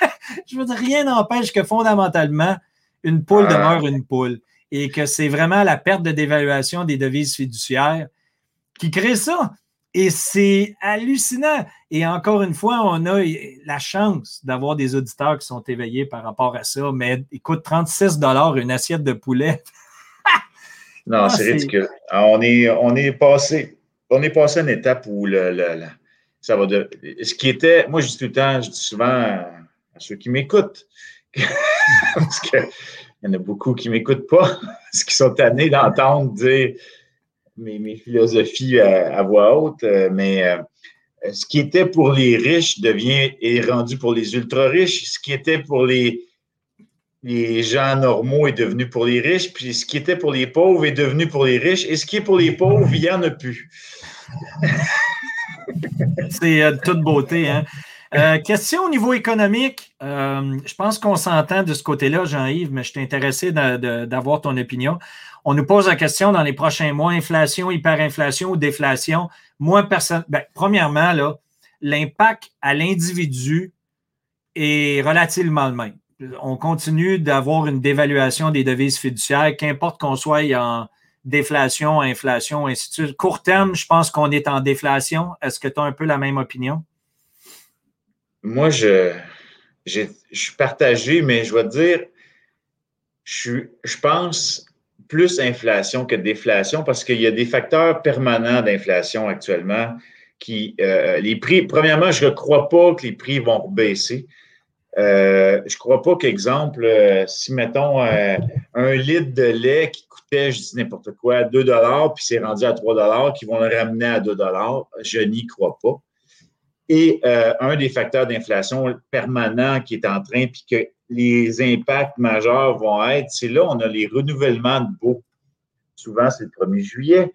je 0.50 0.56
veux 0.56 0.64
dire, 0.64 0.76
rien 0.76 1.04
n'empêche 1.04 1.52
que 1.52 1.62
fondamentalement, 1.62 2.56
une 3.02 3.24
poule 3.24 3.46
ah. 3.48 3.52
demeure 3.52 3.86
une 3.86 4.04
poule 4.04 4.40
et 4.70 4.90
que 4.90 5.06
c'est 5.06 5.28
vraiment 5.28 5.64
la 5.64 5.76
perte 5.76 6.02
de 6.02 6.12
dévaluation 6.12 6.84
des 6.84 6.96
devises 6.96 7.34
fiduciaires 7.34 8.08
qui 8.78 8.90
crée 8.90 9.16
ça. 9.16 9.52
Et 9.92 10.10
c'est 10.10 10.76
hallucinant. 10.80 11.66
Et 11.90 12.06
encore 12.06 12.42
une 12.42 12.54
fois, 12.54 12.82
on 12.84 13.04
a 13.06 13.24
la 13.64 13.78
chance 13.80 14.44
d'avoir 14.44 14.76
des 14.76 14.94
auditeurs 14.94 15.38
qui 15.38 15.46
sont 15.46 15.62
éveillés 15.62 16.06
par 16.06 16.22
rapport 16.22 16.54
à 16.54 16.62
ça. 16.62 16.92
Mais 16.94 17.24
écoute, 17.32 17.64
36 17.64 18.20
une 18.56 18.70
assiette 18.70 19.02
de 19.02 19.12
poulet. 19.12 19.62
non, 21.06 21.24
ah, 21.24 21.28
c'est 21.28 21.52
ridicule. 21.52 21.88
Ah, 22.08 22.26
on 22.26 22.40
est, 22.40 22.70
on 22.70 22.94
est 22.94 23.12
passé. 23.12 23.78
On 24.10 24.22
est 24.22 24.30
passé 24.30 24.60
à 24.60 24.62
une 24.62 24.68
étape 24.68 25.06
où 25.08 25.26
le, 25.26 25.84
ça 26.40 26.54
va 26.56 26.66
de. 26.66 26.88
Ce 27.22 27.34
qui 27.34 27.48
était. 27.48 27.88
Moi, 27.88 28.00
je 28.00 28.08
dis 28.08 28.18
tout 28.18 28.24
le 28.24 28.32
temps, 28.32 28.62
je 28.62 28.70
dis 28.70 28.80
souvent 28.80 29.10
à 29.10 29.98
ceux 29.98 30.16
qui 30.16 30.30
m'écoutent. 30.30 30.86
parce 32.14 32.40
que 32.40 32.58
il 33.22 33.26
y 33.26 33.30
en 33.30 33.34
a 33.34 33.38
beaucoup 33.38 33.74
qui 33.74 33.88
ne 33.88 33.94
m'écoutent 33.94 34.28
pas, 34.28 34.58
parce 34.92 35.04
qu'ils 35.04 35.14
sont 35.14 35.34
tannés 35.34 35.70
d'entendre 35.70 36.32
dire 36.32 36.74
mes, 37.56 37.96
philosophies 37.96 38.80
à, 38.80 39.22
voix 39.22 39.56
haute. 39.56 39.82
Euh, 39.84 40.08
mais 40.10 40.42
euh, 40.42 40.58
ce 41.32 41.44
qui 41.44 41.58
était 41.58 41.86
pour 41.86 42.12
les 42.12 42.36
riches 42.36 42.80
devient 42.80 43.32
est 43.40 43.60
rendu 43.70 43.98
pour 43.98 44.14
les 44.14 44.34
ultra 44.34 44.68
riches. 44.68 45.04
Ce 45.04 45.18
qui 45.18 45.32
était 45.32 45.58
pour 45.58 45.84
les, 45.84 46.22
les 47.22 47.62
gens 47.62 47.96
normaux 47.96 48.46
est 48.46 48.52
devenu 48.52 48.88
pour 48.88 49.04
les 49.04 49.20
riches. 49.20 49.52
Puis 49.52 49.74
ce 49.74 49.84
qui 49.84 49.98
était 49.98 50.16
pour 50.16 50.32
les 50.32 50.46
pauvres 50.46 50.86
est 50.86 50.92
devenu 50.92 51.26
pour 51.28 51.44
les 51.44 51.58
riches. 51.58 51.84
Et 51.86 51.96
ce 51.96 52.06
qui 52.06 52.16
est 52.16 52.22
pour 52.22 52.38
les 52.38 52.52
pauvres, 52.52 52.88
il 52.92 53.00
n'y 53.00 53.10
en 53.10 53.22
a 53.22 53.30
plus. 53.30 53.68
C'est 56.30 56.62
euh, 56.62 56.76
toute 56.82 57.00
beauté. 57.00 57.48
Hein? 57.48 57.64
Euh, 58.14 58.38
question 58.38 58.84
au 58.84 58.88
niveau 58.88 59.12
économique. 59.12 59.94
Euh, 60.02 60.58
je 60.64 60.74
pense 60.74 60.98
qu'on 60.98 61.14
s'entend 61.14 61.62
de 61.62 61.74
ce 61.74 61.82
côté-là, 61.82 62.24
Jean-Yves, 62.24 62.72
mais 62.72 62.82
je 62.82 62.90
suis 62.90 63.00
intéressé 63.00 63.52
d'avoir 63.52 64.40
ton 64.40 64.56
opinion. 64.56 64.98
On 65.44 65.54
nous 65.54 65.64
pose 65.64 65.86
la 65.86 65.96
question 65.96 66.32
dans 66.32 66.42
les 66.42 66.52
prochains 66.52 66.92
mois, 66.92 67.12
inflation, 67.12 67.70
hyperinflation 67.70 68.50
ou 68.50 68.56
déflation. 68.56 69.28
Moi, 69.58 69.84
personne, 69.84 70.24
ben, 70.28 70.42
premièrement, 70.54 71.12
l'impact 71.80 72.50
à 72.60 72.74
l'individu 72.74 73.72
est 74.56 75.02
relativement 75.02 75.68
le 75.68 75.74
même. 75.74 75.96
On 76.42 76.56
continue 76.56 77.18
d'avoir 77.18 77.66
une 77.66 77.80
dévaluation 77.80 78.50
des 78.50 78.64
devises 78.64 78.98
fiduciaires, 78.98 79.56
qu'importe 79.56 80.00
qu'on 80.00 80.16
soit 80.16 80.42
en 80.54 80.88
déflation, 81.24 82.00
inflation, 82.00 82.66
ainsi 82.66 82.88
de 82.88 83.06
suite. 83.06 83.16
Court 83.16 83.42
terme, 83.42 83.74
je 83.74 83.86
pense 83.86 84.10
qu'on 84.10 84.30
est 84.30 84.48
en 84.48 84.60
déflation. 84.60 85.34
Est-ce 85.40 85.60
que 85.60 85.68
tu 85.68 85.80
as 85.80 85.84
un 85.84 85.92
peu 85.92 86.04
la 86.04 86.18
même 86.18 86.36
opinion? 86.38 86.84
Moi, 88.42 88.70
je, 88.70 89.12
je, 89.86 90.02
suis 90.32 90.56
partagé, 90.56 91.22
mais 91.22 91.44
je 91.44 91.54
vais 91.54 91.64
te 91.64 91.68
dire, 91.68 92.00
je, 93.24 93.58
je 93.84 93.98
pense 93.98 94.66
plus 95.08 95.40
inflation 95.40 96.06
que 96.06 96.14
déflation 96.14 96.84
parce 96.84 97.04
qu'il 97.04 97.20
y 97.20 97.26
a 97.26 97.32
des 97.32 97.44
facteurs 97.44 98.00
permanents 98.00 98.62
d'inflation 98.62 99.28
actuellement 99.28 99.96
qui, 100.38 100.74
euh, 100.80 101.18
les 101.18 101.36
prix, 101.36 101.62
premièrement, 101.62 102.12
je 102.12 102.26
ne 102.26 102.30
crois 102.30 102.68
pas 102.68 102.94
que 102.94 103.02
les 103.02 103.12
prix 103.12 103.40
vont 103.40 103.68
baisser. 103.68 104.26
Euh, 104.98 105.60
je 105.66 105.74
ne 105.74 105.78
crois 105.78 106.00
pas 106.02 106.16
qu'exemple, 106.16 106.84
euh, 106.84 107.26
si 107.26 107.52
mettons 107.52 108.00
un 108.00 108.94
litre 108.94 109.34
de 109.34 109.44
lait 109.44 109.90
qui 109.92 110.06
coûtait, 110.08 110.50
je 110.50 110.58
dis 110.58 110.76
n'importe 110.76 111.12
quoi, 111.12 111.44
2 111.44 111.64
puis 111.64 112.24
c'est 112.24 112.38
rendu 112.38 112.64
à 112.64 112.72
3 112.72 113.32
qu'ils 113.34 113.48
vont 113.48 113.60
le 113.60 113.76
ramener 113.76 114.06
à 114.06 114.20
2 114.20 114.36
je 115.02 115.20
n'y 115.20 115.46
crois 115.46 115.78
pas. 115.80 116.00
Et 116.92 117.20
un 117.22 117.76
des 117.76 117.88
facteurs 117.88 118.26
d'inflation 118.26 118.96
permanent 119.12 119.80
qui 119.80 119.94
est 119.94 120.04
en 120.04 120.20
train, 120.20 120.46
puis 120.48 120.64
que 120.68 120.88
les 121.08 121.62
impacts 121.62 122.18
majeurs 122.18 122.78
vont 122.78 123.04
être, 123.04 123.30
c'est 123.30 123.48
là, 123.48 123.64
on 123.68 123.78
a 123.78 123.86
les 123.86 124.08
renouvellements 124.08 124.80
de 124.80 124.88
baux. 125.00 125.22
Souvent, 125.94 126.30
c'est 126.30 126.44
le 126.44 126.66
1er 126.66 126.82
juillet. 126.82 127.32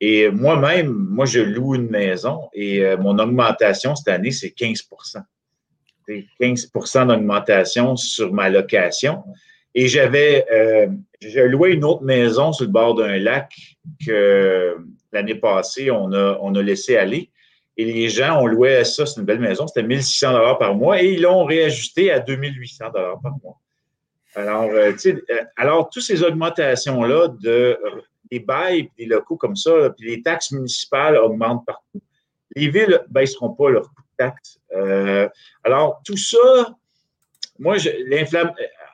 Et 0.00 0.30
moi-même, 0.30 0.88
moi, 0.88 1.24
je 1.24 1.40
loue 1.40 1.74
une 1.74 1.88
maison 1.88 2.48
et 2.52 2.84
euh, 2.84 2.96
mon 2.98 3.18
augmentation 3.18 3.94
cette 3.94 4.08
année, 4.08 4.30
c'est 4.30 4.50
15 4.50 4.82
C'est 6.06 6.26
15% 6.40 7.06
d'augmentation 7.06 7.96
sur 7.96 8.32
ma 8.32 8.50
location. 8.50 9.24
Et 9.74 9.88
j'avais, 9.88 10.46
euh, 10.52 10.88
j'ai 11.20 11.48
loué 11.48 11.72
une 11.72 11.84
autre 11.84 12.02
maison 12.02 12.52
sur 12.52 12.66
le 12.66 12.70
bord 12.70 12.94
d'un 12.94 13.18
lac 13.18 13.52
que 14.06 14.76
l'année 15.12 15.34
passée, 15.36 15.90
on 15.90 16.12
a, 16.12 16.38
on 16.42 16.54
a 16.54 16.62
laissé 16.62 16.96
aller. 16.96 17.30
Et 17.76 17.84
les 17.84 18.08
gens 18.08 18.40
ont 18.40 18.46
loué 18.46 18.84
ça, 18.84 19.04
c'est 19.04 19.18
une 19.18 19.26
belle 19.26 19.40
maison, 19.40 19.66
c'était 19.66 19.86
1600 19.86 20.32
dollars 20.32 20.58
par 20.58 20.74
mois 20.74 21.02
et 21.02 21.12
ils 21.14 21.22
l'ont 21.22 21.44
réajusté 21.44 22.12
à 22.12 22.20
2800 22.20 22.90
dollars 22.94 23.20
par 23.20 23.32
mois. 23.42 23.58
Alors, 24.36 24.64
euh, 24.64 24.92
alors, 25.56 25.90
toutes 25.90 26.02
ces 26.02 26.22
augmentations-là 26.22 27.28
de 27.40 27.78
des 28.30 28.40
bails, 28.40 28.90
des 28.98 29.06
locaux 29.06 29.36
comme 29.36 29.56
ça, 29.56 29.90
puis 29.96 30.10
les 30.10 30.22
taxes 30.22 30.50
municipales 30.50 31.16
augmentent 31.16 31.64
partout. 31.64 32.00
Les 32.56 32.68
villes 32.68 33.00
ne 33.06 33.12
baisseront 33.12 33.50
pas 33.50 33.70
leurs 33.70 33.88
coûts 33.94 34.02
de 34.02 34.16
taxes. 34.16 34.58
Euh, 34.74 35.28
alors, 35.62 36.00
tout 36.04 36.16
ça, 36.16 36.74
moi, 37.58 37.76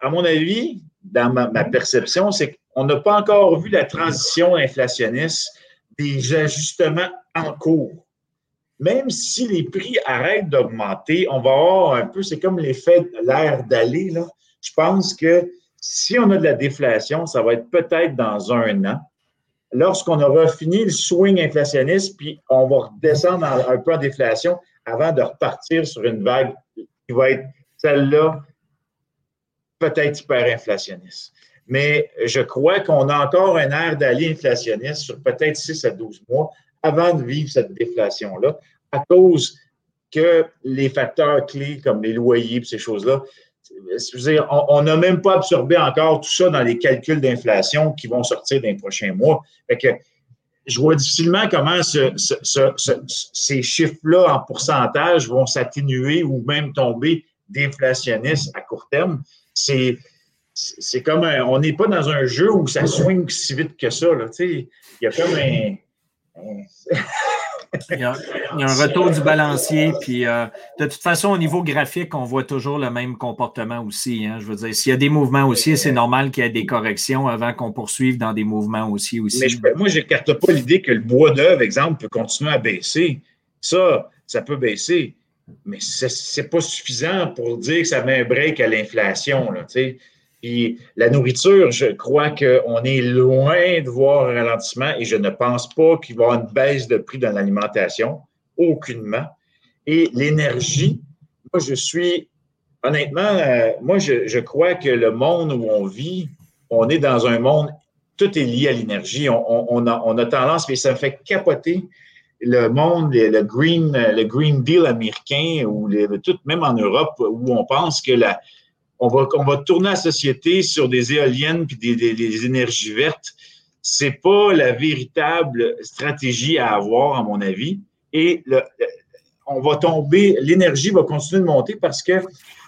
à 0.02 0.10
mon 0.10 0.24
avis, 0.24 0.82
dans 1.02 1.32
ma, 1.32 1.64
perception, 1.64 2.30
c'est 2.30 2.58
qu'on 2.74 2.84
n'a 2.84 2.96
pas 2.96 3.20
encore 3.20 3.58
vu 3.58 3.70
la 3.70 3.84
transition 3.84 4.56
inflationniste 4.56 5.50
des 5.98 6.34
ajustements 6.34 7.10
en 7.34 7.52
cours. 7.54 8.06
Même 8.80 9.10
si 9.10 9.46
les 9.46 9.62
prix 9.64 9.98
arrêtent 10.06 10.48
d'augmenter, 10.48 11.26
on 11.30 11.40
va 11.40 11.50
avoir 11.50 11.94
un 11.94 12.06
peu, 12.06 12.22
c'est 12.22 12.40
comme 12.40 12.58
l'effet 12.58 13.06
l'air 13.22 13.62
d'aller. 13.64 14.12
Je 14.62 14.72
pense 14.74 15.14
que 15.14 15.50
si 15.76 16.18
on 16.18 16.30
a 16.30 16.38
de 16.38 16.44
la 16.44 16.54
déflation, 16.54 17.26
ça 17.26 17.42
va 17.42 17.54
être 17.54 17.70
peut-être 17.70 18.16
dans 18.16 18.52
un 18.52 18.84
an 18.86 19.00
lorsqu'on 19.72 20.20
aura 20.20 20.48
fini 20.48 20.84
le 20.84 20.90
swing 20.90 21.40
inflationniste, 21.40 22.16
puis 22.16 22.40
on 22.48 22.66
va 22.66 22.88
redescendre 22.88 23.44
un 23.44 23.78
peu 23.78 23.94
en 23.94 23.98
déflation 23.98 24.58
avant 24.84 25.12
de 25.12 25.22
repartir 25.22 25.86
sur 25.86 26.02
une 26.04 26.24
vague 26.24 26.54
qui 26.74 27.14
va 27.14 27.30
être 27.30 27.44
celle-là, 27.76 28.40
peut-être 29.78 30.20
hyperinflationniste. 30.20 31.32
Mais 31.66 32.10
je 32.24 32.40
crois 32.40 32.80
qu'on 32.80 33.08
a 33.08 33.26
encore 33.26 33.56
un 33.56 33.70
air 33.70 33.96
d'aller 33.96 34.32
inflationniste 34.32 35.02
sur 35.02 35.22
peut-être 35.22 35.56
6 35.56 35.84
à 35.84 35.90
12 35.90 36.24
mois 36.28 36.50
avant 36.82 37.14
de 37.14 37.24
vivre 37.24 37.50
cette 37.50 37.72
déflation-là, 37.74 38.58
à 38.92 39.04
cause 39.08 39.56
que 40.10 40.44
les 40.64 40.88
facteurs 40.88 41.46
clés 41.46 41.80
comme 41.82 42.02
les 42.02 42.12
loyers 42.12 42.58
et 42.58 42.64
ces 42.64 42.78
choses-là 42.78 43.22
on 44.50 44.82
n'a 44.82 44.96
même 44.96 45.20
pas 45.20 45.36
absorbé 45.36 45.76
encore 45.76 46.20
tout 46.20 46.30
ça 46.30 46.50
dans 46.50 46.62
les 46.62 46.78
calculs 46.78 47.20
d'inflation 47.20 47.92
qui 47.92 48.06
vont 48.06 48.22
sortir 48.22 48.60
dans 48.60 48.68
les 48.68 48.76
prochains 48.76 49.12
mois. 49.12 49.42
que 49.68 49.88
je 50.66 50.80
vois 50.80 50.94
difficilement 50.94 51.48
comment 51.48 51.80
ces 51.82 53.62
chiffres-là 53.62 54.34
en 54.34 54.40
pourcentage 54.40 55.28
vont 55.28 55.46
s'atténuer 55.46 56.22
ou 56.22 56.44
même 56.46 56.72
tomber 56.72 57.24
déflationnistes 57.48 58.54
à 58.54 58.60
court 58.60 58.86
terme. 58.90 59.22
C'est, 59.54 59.98
comme 61.04 61.24
on 61.24 61.58
n'est 61.58 61.72
pas 61.72 61.86
dans 61.86 62.08
un 62.08 62.26
jeu 62.26 62.52
où 62.52 62.66
ça 62.66 62.86
swing 62.86 63.28
si 63.28 63.54
vite 63.54 63.76
que 63.76 63.90
ça. 63.90 64.08
il 64.40 64.68
y 65.00 65.06
a 65.06 65.10
comme 65.10 65.34
un 65.34 65.76
il, 67.90 67.98
y 67.98 68.04
a, 68.04 68.14
un 68.52 68.74
retour 68.74 69.10
du 69.10 69.20
balancier. 69.20 69.92
Puis, 70.00 70.26
euh, 70.26 70.46
de 70.78 70.86
toute 70.86 71.02
façon, 71.02 71.30
au 71.30 71.38
niveau 71.38 71.62
graphique, 71.62 72.14
on 72.14 72.24
voit 72.24 72.44
toujours 72.44 72.78
le 72.78 72.90
même 72.90 73.16
comportement 73.16 73.80
aussi. 73.80 74.26
Hein. 74.26 74.38
je 74.40 74.46
veux 74.46 74.56
dire, 74.56 74.74
s'il 74.74 74.90
y 74.90 74.92
a 74.92 74.96
des 74.96 75.08
mouvements 75.08 75.46
aussi, 75.46 75.76
c'est 75.76 75.92
normal 75.92 76.30
qu'il 76.30 76.44
y 76.44 76.46
ait 76.46 76.50
des 76.50 76.66
corrections 76.66 77.28
avant 77.28 77.52
qu'on 77.52 77.72
poursuive 77.72 78.18
dans 78.18 78.32
des 78.32 78.44
mouvements 78.44 78.88
aussi. 78.90 79.20
aussi. 79.20 79.60
Mais 79.62 79.72
moi, 79.74 79.88
je 79.88 79.98
n'écarte 79.98 80.32
pas 80.34 80.52
l'idée 80.52 80.80
que 80.82 80.92
le 80.92 81.00
bois 81.00 81.30
d'œuvre, 81.30 81.62
exemple, 81.62 82.00
peut 82.00 82.08
continuer 82.08 82.52
à 82.52 82.58
baisser. 82.58 83.20
Ça, 83.60 84.10
ça 84.26 84.42
peut 84.42 84.56
baisser. 84.56 85.14
Mais 85.64 85.78
ce 85.80 86.40
n'est 86.40 86.48
pas 86.48 86.60
suffisant 86.60 87.28
pour 87.34 87.58
dire 87.58 87.78
que 87.78 87.88
ça 87.88 88.04
met 88.04 88.20
un 88.20 88.24
break 88.24 88.60
à 88.60 88.68
l'inflation. 88.68 89.48
Puis 90.42 90.78
la 90.96 91.10
nourriture, 91.10 91.70
je 91.70 91.86
crois 91.86 92.30
qu'on 92.30 92.82
est 92.82 93.02
loin 93.02 93.82
de 93.82 93.90
voir 93.90 94.28
un 94.28 94.34
ralentissement 94.34 94.92
et 94.98 95.04
je 95.04 95.16
ne 95.16 95.28
pense 95.28 95.68
pas 95.74 95.98
qu'il 95.98 96.16
va 96.16 96.22
y 96.22 96.26
avoir 96.26 96.40
une 96.40 96.52
baisse 96.52 96.88
de 96.88 96.96
prix 96.96 97.18
dans 97.18 97.32
l'alimentation, 97.32 98.20
aucunement. 98.56 99.26
Et 99.86 100.10
l'énergie, 100.14 101.00
moi, 101.52 101.60
je 101.60 101.74
suis, 101.74 102.28
honnêtement, 102.82 103.20
euh, 103.20 103.72
moi, 103.82 103.98
je, 103.98 104.38
crois 104.38 104.74
que 104.74 104.88
le 104.88 105.10
monde 105.10 105.52
où 105.52 105.66
on 105.68 105.84
vit, 105.86 106.28
on 106.70 106.88
est 106.88 106.98
dans 106.98 107.26
un 107.26 107.38
monde, 107.38 107.70
tout 108.16 108.38
est 108.38 108.44
lié 108.44 108.68
à 108.68 108.72
l'énergie. 108.72 109.28
On, 109.28 109.86
a, 109.86 110.26
tendance, 110.26 110.68
mais 110.68 110.76
ça 110.76 110.94
fait 110.94 111.18
capoter 111.24 111.84
le 112.40 112.68
monde, 112.68 113.12
le, 113.12 113.42
green, 113.42 113.92
le 113.92 114.24
Green 114.24 114.62
Deal 114.62 114.86
américain, 114.86 115.64
ou 115.66 115.90
tout, 116.18 116.38
même 116.46 116.62
en 116.62 116.72
Europe, 116.72 117.14
où 117.18 117.52
on 117.54 117.64
pense 117.64 118.00
que 118.00 118.12
la, 118.12 118.40
on 119.00 119.08
va, 119.44 119.56
tourner 119.64 119.90
la 119.90 119.96
société 119.96 120.62
sur 120.62 120.88
des 120.88 121.14
éoliennes 121.14 121.66
puis 121.66 121.76
des, 121.76 122.44
énergies 122.44 122.92
vertes. 122.92 123.32
C'est 123.80 124.20
pas 124.22 124.52
la 124.52 124.72
véritable 124.72 125.76
stratégie 125.80 126.58
à 126.58 126.74
avoir, 126.74 127.18
à 127.18 127.22
mon 127.22 127.40
avis. 127.40 127.80
Et 128.12 128.44
on 129.46 129.60
va 129.62 129.76
tomber, 129.76 130.36
l'énergie 130.42 130.90
va 130.90 131.02
continuer 131.02 131.40
de 131.40 131.46
monter 131.46 131.76
parce 131.76 132.02
que 132.02 132.22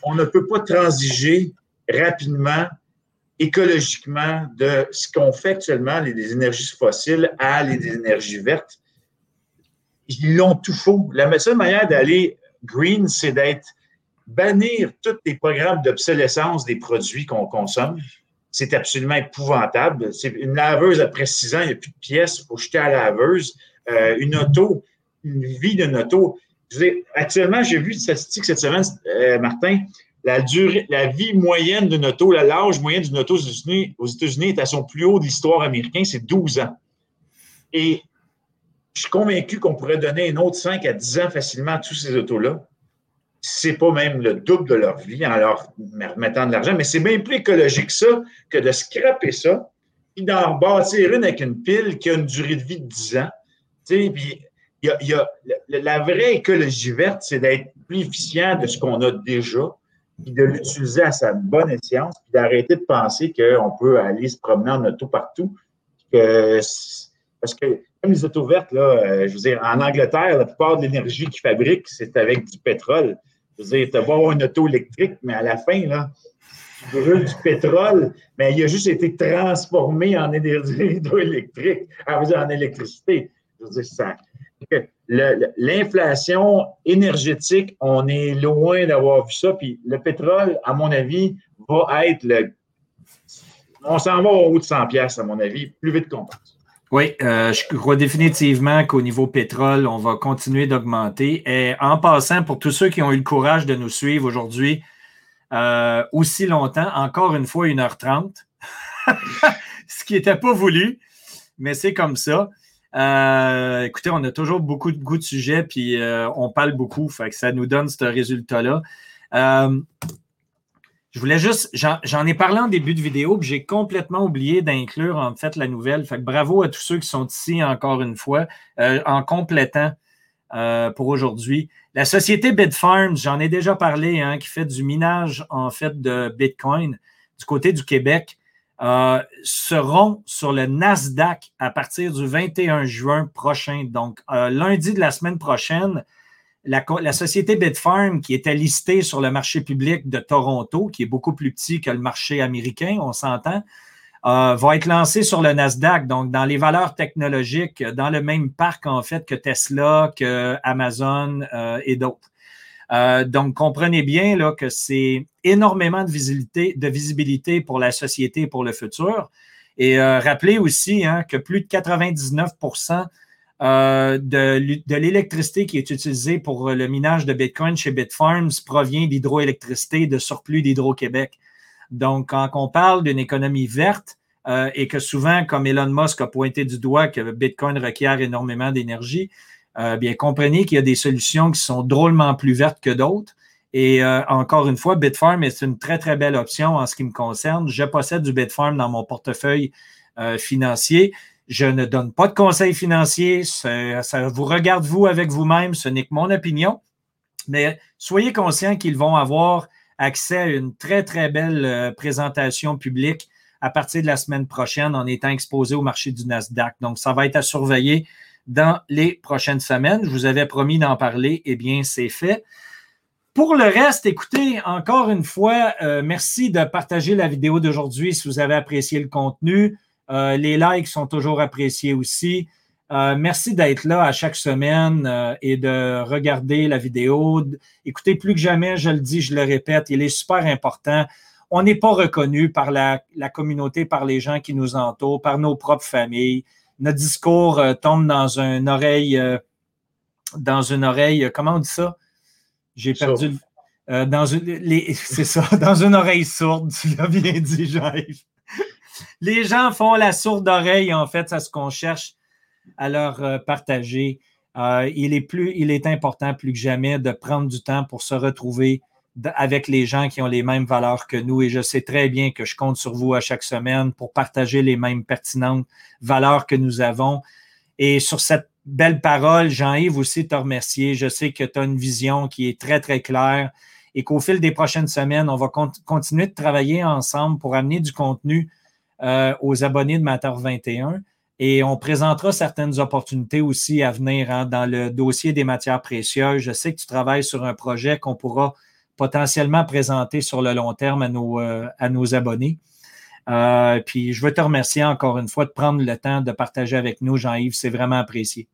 on 0.04 0.14
ne 0.14 0.24
peut 0.24 0.46
pas 0.46 0.60
transiger 0.60 1.52
rapidement, 1.88 2.66
écologiquement, 3.38 4.46
de 4.56 4.86
ce 4.90 5.12
qu'on 5.12 5.32
fait 5.32 5.50
actuellement, 5.50 6.00
les, 6.00 6.32
énergies 6.32 6.74
fossiles, 6.76 7.30
à 7.38 7.62
les 7.62 7.86
énergies 7.88 8.38
vertes. 8.38 8.78
Ils 10.08 10.36
l'ont 10.36 10.54
tout 10.54 10.72
faux. 10.72 11.10
La 11.12 11.38
seule 11.38 11.56
manière 11.56 11.86
d'aller 11.86 12.38
green, 12.64 13.06
c'est 13.06 13.32
d'être 13.32 13.66
bannir 14.26 14.92
tous 15.02 15.16
les 15.24 15.36
programmes 15.36 15.82
d'obsolescence 15.82 16.64
des 16.64 16.76
produits 16.76 17.26
qu'on 17.26 17.46
consomme, 17.46 17.98
c'est 18.50 18.74
absolument 18.74 19.14
épouvantable. 19.14 20.12
C'est 20.12 20.28
une 20.28 20.54
laveuse 20.54 21.00
après 21.00 21.26
six 21.26 21.54
ans, 21.54 21.60
il 21.62 21.68
n'y 21.68 21.72
a 21.72 21.76
plus 21.76 21.90
de 21.90 21.98
pièces, 22.00 22.44
faut 22.46 22.56
jeter 22.56 22.78
à 22.78 22.90
la 22.90 23.10
laveuse. 23.10 23.56
Euh, 23.90 24.16
une 24.20 24.36
auto, 24.36 24.84
une 25.24 25.44
vie 25.44 25.74
d'une 25.74 25.96
auto. 25.96 26.38
actuellement, 27.14 27.62
j'ai 27.62 27.78
vu 27.78 27.92
une 27.92 27.98
statistique 27.98 28.44
cette 28.44 28.60
semaine, 28.60 28.84
euh, 29.06 29.38
Martin, 29.38 29.80
la, 30.24 30.40
durée, 30.40 30.86
la 30.88 31.08
vie 31.08 31.34
moyenne 31.34 31.88
d'une 31.88 32.06
auto, 32.06 32.30
l'âge 32.30 32.80
moyen 32.80 33.00
d'une 33.00 33.18
auto 33.18 33.36
aux 33.36 34.06
États-Unis 34.06 34.50
est 34.50 34.58
à 34.60 34.66
son 34.66 34.84
plus 34.84 35.04
haut 35.04 35.18
de 35.18 35.24
l'histoire 35.24 35.62
américaine, 35.62 36.04
c'est 36.04 36.24
12 36.24 36.60
ans. 36.60 36.76
Et 37.72 38.02
je 38.94 39.00
suis 39.00 39.10
convaincu 39.10 39.58
qu'on 39.58 39.74
pourrait 39.74 39.98
donner 39.98 40.30
un 40.30 40.36
autre 40.36 40.56
5 40.56 40.84
à 40.86 40.92
10 40.92 41.18
ans 41.20 41.30
facilement 41.30 41.72
à 41.72 41.78
tous 41.78 41.94
ces 41.94 42.14
autos-là 42.14 42.68
c'est 43.42 43.74
pas 43.74 43.90
même 43.90 44.20
le 44.20 44.34
double 44.34 44.68
de 44.68 44.76
leur 44.76 44.98
vie 44.98 45.26
en 45.26 45.36
leur 45.36 45.72
remettant 45.78 46.46
de 46.46 46.52
l'argent, 46.52 46.74
mais 46.76 46.84
c'est 46.84 47.00
bien 47.00 47.18
plus 47.18 47.36
écologique 47.36 47.90
ça 47.90 48.22
que 48.48 48.58
de 48.58 48.70
scraper 48.70 49.32
ça 49.32 49.68
et 50.16 50.22
d'en 50.22 50.54
bâtir 50.54 51.12
une 51.12 51.24
avec 51.24 51.40
une 51.40 51.60
pile 51.60 51.98
qui 51.98 52.10
a 52.10 52.14
une 52.14 52.26
durée 52.26 52.56
de 52.56 52.62
vie 52.62 52.80
de 52.80 52.86
10 52.86 53.16
ans. 53.18 53.30
Puis, 53.88 54.42
il 54.82 55.08
y 55.08 55.14
a, 55.14 55.28
la 55.68 55.98
vraie 56.00 56.34
écologie 56.34 56.92
verte, 56.92 57.22
c'est 57.22 57.40
d'être 57.40 57.72
plus 57.88 58.02
efficient 58.02 58.58
de 58.58 58.66
ce 58.66 58.78
qu'on 58.78 59.00
a 59.00 59.10
déjà, 59.10 59.74
puis 60.22 60.32
de 60.32 60.44
l'utiliser 60.44 61.02
à 61.02 61.12
sa 61.12 61.32
bonne 61.32 61.70
escience, 61.70 62.14
puis 62.22 62.32
d'arrêter 62.32 62.76
de 62.76 62.84
penser 62.86 63.32
qu'on 63.32 63.72
peut 63.78 63.98
aller 63.98 64.28
se 64.28 64.38
promener 64.38 64.70
en 64.70 64.84
auto 64.84 65.08
partout. 65.08 65.56
parce 66.12 67.54
que 67.60 67.80
comme 68.02 68.12
les 68.12 68.24
autos 68.24 68.44
vertes, 68.44 68.72
là, 68.72 68.98
euh, 69.04 69.28
je 69.28 69.32
veux 69.32 69.38
dire, 69.38 69.60
en 69.62 69.80
Angleterre, 69.80 70.38
la 70.38 70.44
plupart 70.44 70.76
de 70.76 70.82
l'énergie 70.82 71.26
qu'ils 71.26 71.40
fabriquent, 71.40 71.88
c'est 71.88 72.16
avec 72.16 72.44
du 72.44 72.58
pétrole. 72.58 73.16
Je 73.58 73.64
veux 73.64 73.70
dire, 73.70 73.86
tu 73.86 73.92
vas 73.92 74.14
avoir 74.14 74.32
une 74.32 74.42
auto 74.42 74.68
électrique, 74.68 75.14
mais 75.22 75.34
à 75.34 75.42
la 75.42 75.56
fin, 75.56 75.86
là, 75.86 76.10
brûle 76.92 77.24
du 77.24 77.34
pétrole, 77.42 78.12
mais 78.38 78.52
il 78.54 78.64
a 78.64 78.66
juste 78.66 78.86
été 78.86 79.14
transformé 79.16 80.16
en 80.18 80.32
énergie 80.32 80.96
hydroélectrique, 80.96 81.88
en 82.06 82.48
électricité. 82.48 83.30
Je 83.60 83.64
veux 83.66 83.70
dire, 83.70 83.84
ça, 83.84 84.16
L'inflation 85.08 86.66
énergétique, 86.84 87.76
on 87.80 88.06
est 88.06 88.34
loin 88.34 88.86
d'avoir 88.86 89.26
vu 89.26 89.32
ça. 89.32 89.52
Puis 89.52 89.80
le 89.84 89.98
pétrole, 90.00 90.58
à 90.64 90.72
mon 90.72 90.90
avis, 90.90 91.36
va 91.68 92.06
être 92.06 92.22
le. 92.24 92.54
On 93.84 93.98
s'en 93.98 94.22
va 94.22 94.30
au 94.30 94.52
haut 94.52 94.58
de 94.58 94.64
100 94.64 94.86
pièces 94.86 95.18
à 95.18 95.24
mon 95.24 95.38
avis, 95.40 95.66
plus 95.80 95.90
vite 95.90 96.08
qu'on 96.08 96.24
pense. 96.24 96.51
Oui, 96.92 97.14
euh, 97.22 97.54
je 97.54 97.74
crois 97.74 97.96
définitivement 97.96 98.84
qu'au 98.84 99.00
niveau 99.00 99.26
pétrole, 99.26 99.86
on 99.86 99.96
va 99.96 100.16
continuer 100.16 100.66
d'augmenter. 100.66 101.42
Et 101.46 101.74
en 101.80 101.96
passant, 101.96 102.42
pour 102.42 102.58
tous 102.58 102.70
ceux 102.70 102.90
qui 102.90 103.00
ont 103.00 103.10
eu 103.12 103.16
le 103.16 103.22
courage 103.22 103.64
de 103.64 103.74
nous 103.74 103.88
suivre 103.88 104.26
aujourd'hui 104.26 104.82
euh, 105.54 106.04
aussi 106.12 106.46
longtemps, 106.46 106.94
encore 106.94 107.34
une 107.34 107.46
fois, 107.46 107.66
1h30, 107.66 108.34
ce 109.88 110.04
qui 110.04 110.12
n'était 110.12 110.36
pas 110.36 110.52
voulu, 110.52 110.98
mais 111.56 111.72
c'est 111.72 111.94
comme 111.94 112.16
ça. 112.16 112.50
Euh, 112.94 113.84
écoutez, 113.84 114.10
on 114.10 114.22
a 114.22 114.30
toujours 114.30 114.60
beaucoup 114.60 114.92
de 114.92 115.02
goût 115.02 115.16
de 115.16 115.22
sujet, 115.22 115.62
puis 115.62 115.98
on 116.36 116.50
parle 116.50 116.72
beaucoup, 116.72 117.08
fait 117.08 117.30
que 117.30 117.36
ça 117.36 117.52
nous 117.52 117.64
donne 117.64 117.88
ce 117.88 118.04
résultat-là. 118.04 118.82
Euh, 121.12 121.18
je 121.18 121.20
voulais 121.20 121.38
juste, 121.38 121.70
j'en 121.74 122.26
ai 122.26 122.34
parlé 122.34 122.58
en 122.58 122.68
début 122.68 122.94
de 122.94 123.00
vidéo, 123.00 123.38
puis 123.38 123.48
j'ai 123.48 123.64
complètement 123.64 124.24
oublié 124.24 124.62
d'inclure 124.62 125.16
en 125.16 125.34
fait 125.36 125.56
la 125.56 125.68
nouvelle. 125.68 126.04
Fait 126.04 126.16
que 126.16 126.22
bravo 126.22 126.62
à 126.62 126.68
tous 126.68 126.80
ceux 126.80 126.98
qui 126.98 127.08
sont 127.08 127.26
ici 127.26 127.62
encore 127.62 128.02
une 128.02 128.16
fois, 128.16 128.46
en 128.78 129.22
complétant 129.22 129.92
pour 130.96 131.08
aujourd'hui. 131.08 131.68
La 131.94 132.04
société 132.04 132.52
Bitfarms, 132.52 133.16
j'en 133.16 133.40
ai 133.40 133.48
déjà 133.48 133.76
parlé, 133.76 134.20
hein, 134.20 134.38
qui 134.38 134.48
fait 134.48 134.64
du 134.64 134.82
minage 134.82 135.46
en 135.50 135.70
fait 135.70 136.00
de 136.00 136.34
Bitcoin 136.36 136.98
du 137.38 137.44
côté 137.44 137.72
du 137.72 137.84
Québec. 137.84 138.38
Euh, 138.82 139.22
seront 139.44 140.24
sur 140.26 140.52
le 140.52 140.66
Nasdaq 140.66 141.52
à 141.60 141.70
partir 141.70 142.12
du 142.12 142.26
21 142.26 142.84
juin 142.84 143.30
prochain. 143.32 143.84
Donc, 143.88 144.20
euh, 144.32 144.50
lundi 144.50 144.92
de 144.92 144.98
la 144.98 145.12
semaine 145.12 145.38
prochaine, 145.38 146.04
la, 146.64 147.12
société 147.12 147.56
Bitfarm, 147.56 148.20
qui 148.20 148.34
était 148.34 148.54
listée 148.54 149.02
sur 149.02 149.20
le 149.20 149.30
marché 149.30 149.60
public 149.62 150.08
de 150.08 150.18
Toronto, 150.18 150.88
qui 150.88 151.02
est 151.02 151.06
beaucoup 151.06 151.32
plus 151.34 151.52
petit 151.52 151.80
que 151.80 151.90
le 151.90 151.98
marché 151.98 152.40
américain, 152.40 152.98
on 153.00 153.12
s'entend, 153.12 153.62
euh, 154.24 154.54
va 154.54 154.76
être 154.76 154.86
lancée 154.86 155.22
sur 155.22 155.42
le 155.42 155.52
Nasdaq, 155.52 156.06
donc 156.06 156.30
dans 156.30 156.44
les 156.44 156.56
valeurs 156.56 156.94
technologiques, 156.94 157.82
dans 157.82 158.10
le 158.10 158.22
même 158.22 158.50
parc 158.50 158.86
en 158.86 159.02
fait 159.02 159.26
que 159.26 159.34
Tesla, 159.34 160.12
que 160.16 160.56
Amazon 160.62 161.40
et 161.84 161.96
d'autres. 161.96 162.32
Euh, 162.92 163.24
donc, 163.24 163.54
comprenez 163.54 164.02
bien 164.02 164.36
là, 164.36 164.52
que 164.52 164.68
c'est 164.68 165.26
énormément 165.44 166.04
de 166.04 166.10
visibilité, 166.10 167.60
pour 167.62 167.78
la 167.78 167.90
société 167.90 168.46
pour 168.46 168.64
le 168.64 168.72
futur. 168.72 169.30
Et 169.78 169.98
euh, 169.98 170.18
rappelez 170.20 170.58
aussi 170.58 171.06
hein, 171.06 171.24
que 171.26 171.38
plus 171.38 171.62
de 171.62 171.66
99 171.66 172.50
euh, 173.62 174.18
de, 174.18 174.94
l'électricité 174.94 175.66
qui 175.66 175.78
est 175.78 175.90
utilisée 175.90 176.38
pour 176.38 176.70
le 176.70 176.86
minage 176.88 177.26
de 177.26 177.32
Bitcoin 177.32 177.76
chez 177.76 177.92
Bitfarms 177.92 178.50
provient 178.66 179.06
d'hydroélectricité, 179.06 180.06
de 180.06 180.18
surplus 180.18 180.62
d'Hydro-Québec. 180.62 181.38
Donc, 181.90 182.30
quand 182.30 182.50
on 182.54 182.68
parle 182.68 183.04
d'une 183.04 183.18
économie 183.18 183.66
verte, 183.66 184.18
et 184.74 184.88
que 184.88 184.98
souvent, 184.98 185.44
comme 185.44 185.68
Elon 185.68 185.90
Musk 185.92 186.20
a 186.20 186.26
pointé 186.26 186.64
du 186.64 186.80
doigt 186.80 187.06
que 187.06 187.30
Bitcoin 187.30 187.78
requiert 187.78 188.20
énormément 188.20 188.72
d'énergie, 188.72 189.30
euh, 189.78 189.96
bien, 189.96 190.14
comprenez 190.14 190.64
qu'il 190.64 190.76
y 190.76 190.78
a 190.78 190.82
des 190.82 190.94
solutions 190.94 191.50
qui 191.50 191.60
sont 191.60 191.82
drôlement 191.82 192.34
plus 192.34 192.52
vertes 192.52 192.80
que 192.80 192.90
d'autres. 192.90 193.34
Et 193.72 194.04
euh, 194.04 194.22
encore 194.28 194.68
une 194.68 194.76
fois, 194.76 194.96
Bitfarm 194.96 195.42
est 195.44 195.62
une 195.62 195.78
très, 195.78 195.98
très 195.98 196.16
belle 196.16 196.36
option 196.36 196.76
en 196.76 196.86
ce 196.86 196.94
qui 196.94 197.04
me 197.04 197.12
concerne. 197.12 197.68
Je 197.68 197.84
possède 197.84 198.22
du 198.22 198.32
Bitfarm 198.32 198.76
dans 198.76 198.90
mon 198.90 199.04
portefeuille 199.04 199.72
euh, 200.18 200.36
financier. 200.36 201.12
Je 201.48 201.66
ne 201.66 201.84
donne 201.84 202.12
pas 202.12 202.28
de 202.28 202.34
conseils 202.34 202.74
financiers. 202.74 203.44
Ça, 203.44 204.28
vous 204.28 204.44
regarde 204.44 204.84
vous 204.84 205.06
avec 205.06 205.30
vous-même. 205.30 205.74
Ce 205.74 205.88
n'est 205.88 206.04
que 206.04 206.14
mon 206.14 206.30
opinion. 206.30 206.80
Mais 207.48 207.78
soyez 207.98 208.32
conscients 208.32 208.76
qu'ils 208.76 208.96
vont 208.96 209.16
avoir 209.16 209.68
accès 209.98 210.38
à 210.38 210.46
une 210.46 210.74
très, 210.74 211.02
très 211.02 211.28
belle 211.28 211.94
présentation 211.96 212.78
publique 212.78 213.28
à 213.60 213.70
partir 213.70 214.02
de 214.02 214.06
la 214.06 214.16
semaine 214.16 214.46
prochaine 214.46 214.94
en 214.94 215.06
étant 215.06 215.28
exposé 215.28 215.74
au 215.74 215.82
marché 215.82 216.10
du 216.12 216.26
Nasdaq. 216.26 216.74
Donc, 216.80 216.98
ça 216.98 217.12
va 217.12 217.26
être 217.26 217.36
à 217.36 217.42
surveiller 217.42 218.06
dans 218.46 218.80
les 218.88 219.12
prochaines 219.14 219.60
semaines. 219.60 220.00
Je 220.02 220.10
vous 220.10 220.26
avais 220.26 220.46
promis 220.46 220.78
d'en 220.78 220.96
parler, 220.96 221.42
eh 221.44 221.56
bien, 221.56 221.82
c'est 221.84 222.08
fait. 222.08 222.44
Pour 223.34 223.54
le 223.54 223.64
reste, 223.64 224.04
écoutez, 224.04 224.60
encore 224.66 225.08
une 225.10 225.24
fois, 225.24 225.74
euh, 225.80 226.02
merci 226.04 226.50
de 226.50 226.64
partager 226.64 227.14
la 227.14 227.28
vidéo 227.28 227.60
d'aujourd'hui 227.60 228.14
si 228.14 228.28
vous 228.28 228.40
avez 228.40 228.54
apprécié 228.54 229.00
le 229.00 229.08
contenu. 229.08 229.78
Euh, 230.10 230.36
les 230.36 230.56
likes 230.56 230.88
sont 230.88 231.06
toujours 231.06 231.40
appréciés 231.40 231.94
aussi. 231.94 232.48
Euh, 232.90 233.16
merci 233.16 233.54
d'être 233.54 233.84
là 233.84 234.02
à 234.02 234.12
chaque 234.12 234.36
semaine 234.36 235.36
et 235.40 235.56
de 235.56 236.02
regarder 236.02 236.68
la 236.68 236.78
vidéo. 236.78 237.44
Écoutez, 237.84 238.16
plus 238.16 238.34
que 238.34 238.40
jamais, 238.40 238.76
je 238.76 238.90
le 238.90 239.00
dis, 239.00 239.22
je 239.22 239.34
le 239.34 239.42
répète, 239.42 239.88
il 239.88 240.02
est 240.02 240.10
super 240.10 240.44
important. 240.44 241.06
On 241.50 241.62
n'est 241.62 241.74
pas 241.74 241.92
reconnu 241.92 242.50
par 242.52 242.70
la, 242.70 243.02
la 243.16 243.30
communauté, 243.30 243.84
par 243.84 244.04
les 244.04 244.20
gens 244.20 244.40
qui 244.40 244.54
nous 244.54 244.76
entourent, 244.76 245.22
par 245.22 245.38
nos 245.38 245.56
propres 245.56 245.84
familles 245.84 246.44
notre 246.82 246.98
discours 246.98 247.58
euh, 247.58 247.74
tombe 247.74 248.06
dans 248.06 248.38
une 248.38 248.68
oreille, 248.68 249.16
euh, 249.16 249.38
dans 250.36 250.62
une 250.62 250.84
oreille, 250.84 251.30
comment 251.32 251.54
on 251.54 251.58
dit 251.60 251.68
ça? 251.68 251.96
J'ai 252.74 252.92
perdu. 252.92 253.36
Euh, 253.88 254.04
dans 254.04 254.26
une, 254.26 254.60
c'est 254.94 255.24
ça, 255.24 255.48
dans 255.60 255.76
une 255.76 255.94
oreille 255.94 256.24
sourde, 256.24 256.72
tu 256.72 256.88
l'as 256.96 257.06
bien 257.06 257.40
dit, 257.40 257.66
Jean-Yves. 257.66 258.22
Les 259.20 259.44
gens 259.44 259.72
font 259.72 259.94
la 259.94 260.12
sourde 260.12 260.48
oreille, 260.48 260.92
en 260.92 261.06
fait, 261.06 261.28
c'est 261.28 261.40
ce 261.40 261.50
qu'on 261.50 261.70
cherche 261.70 262.14
à 262.76 262.88
leur 262.88 263.44
partager. 263.44 264.20
il, 264.56 265.14
est 265.14 265.20
plus, 265.20 265.52
il 265.56 265.70
est 265.70 265.86
important 265.86 266.34
plus 266.34 266.52
que 266.52 266.58
jamais 266.58 266.98
de 266.98 267.12
prendre 267.12 267.48
du 267.48 267.62
temps 267.62 267.84
pour 267.84 268.02
se 268.02 268.14
retrouver 268.14 268.82
avec 269.34 269.68
les 269.68 269.86
gens 269.86 270.08
qui 270.08 270.22
ont 270.22 270.26
les 270.26 270.42
mêmes 270.42 270.64
valeurs 270.64 271.06
que 271.06 271.16
nous. 271.16 271.42
Et 271.42 271.48
je 271.48 271.60
sais 271.60 271.82
très 271.82 272.08
bien 272.08 272.30
que 272.30 272.44
je 272.44 272.56
compte 272.56 272.76
sur 272.76 272.94
vous 272.94 273.14
à 273.14 273.20
chaque 273.20 273.42
semaine 273.42 273.92
pour 273.92 274.12
partager 274.12 274.62
les 274.62 274.76
mêmes 274.76 275.04
pertinentes 275.04 275.66
valeurs 276.00 276.46
que 276.46 276.54
nous 276.54 276.80
avons. 276.80 277.20
Et 277.78 278.00
sur 278.00 278.20
cette 278.20 278.48
belle 278.64 279.00
parole, 279.00 279.48
Jean-Yves 279.48 279.98
aussi 279.98 280.26
te 280.26 280.34
remercier. 280.34 280.94
Je 280.94 281.08
sais 281.08 281.32
que 281.32 281.44
tu 281.44 281.58
as 281.58 281.64
une 281.64 281.76
vision 281.76 282.28
qui 282.28 282.48
est 282.48 282.60
très, 282.60 282.80
très 282.80 283.00
claire 283.00 283.50
et 283.94 284.04
qu'au 284.04 284.20
fil 284.20 284.40
des 284.40 284.52
prochaines 284.52 284.86
semaines, 284.86 285.28
on 285.28 285.36
va 285.36 285.50
continuer 285.84 286.26
de 286.26 286.34
travailler 286.34 286.82
ensemble 286.82 287.38
pour 287.38 287.54
amener 287.54 287.80
du 287.80 287.92
contenu 287.92 288.50
euh, 289.02 289.34
aux 289.40 289.64
abonnés 289.64 289.98
de 289.98 290.04
Matter 290.04 290.32
21. 290.36 291.02
Et 291.38 291.62
on 291.62 291.76
présentera 291.76 292.30
certaines 292.30 292.78
opportunités 292.78 293.40
aussi 293.40 293.82
à 293.82 293.90
venir 293.90 294.30
hein, 294.30 294.46
dans 294.46 294.70
le 294.70 294.90
dossier 294.90 295.32
des 295.32 295.44
matières 295.44 295.82
précieuses. 295.82 296.42
Je 296.42 296.52
sais 296.52 296.72
que 296.72 296.80
tu 296.80 296.86
travailles 296.86 297.24
sur 297.24 297.44
un 297.44 297.54
projet 297.54 297.98
qu'on 297.98 298.14
pourra 298.14 298.54
potentiellement 298.96 299.64
présenter 299.64 300.20
sur 300.20 300.42
le 300.42 300.52
long 300.52 300.74
terme 300.74 301.02
à 301.02 301.08
nos, 301.08 301.40
euh, 301.40 301.66
à 301.78 301.88
nos 301.88 302.14
abonnés. 302.14 302.58
Euh, 303.28 303.80
puis 303.84 304.12
je 304.12 304.22
veux 304.24 304.32
te 304.32 304.40
remercier 304.40 304.84
encore 304.84 305.18
une 305.18 305.28
fois 305.28 305.44
de 305.44 305.50
prendre 305.50 305.82
le 305.82 305.96
temps 305.96 306.20
de 306.20 306.32
partager 306.32 306.76
avec 306.76 307.00
nous, 307.00 307.16
Jean-Yves. 307.16 307.54
C'est 307.54 307.70
vraiment 307.70 307.98
apprécié. 307.98 308.48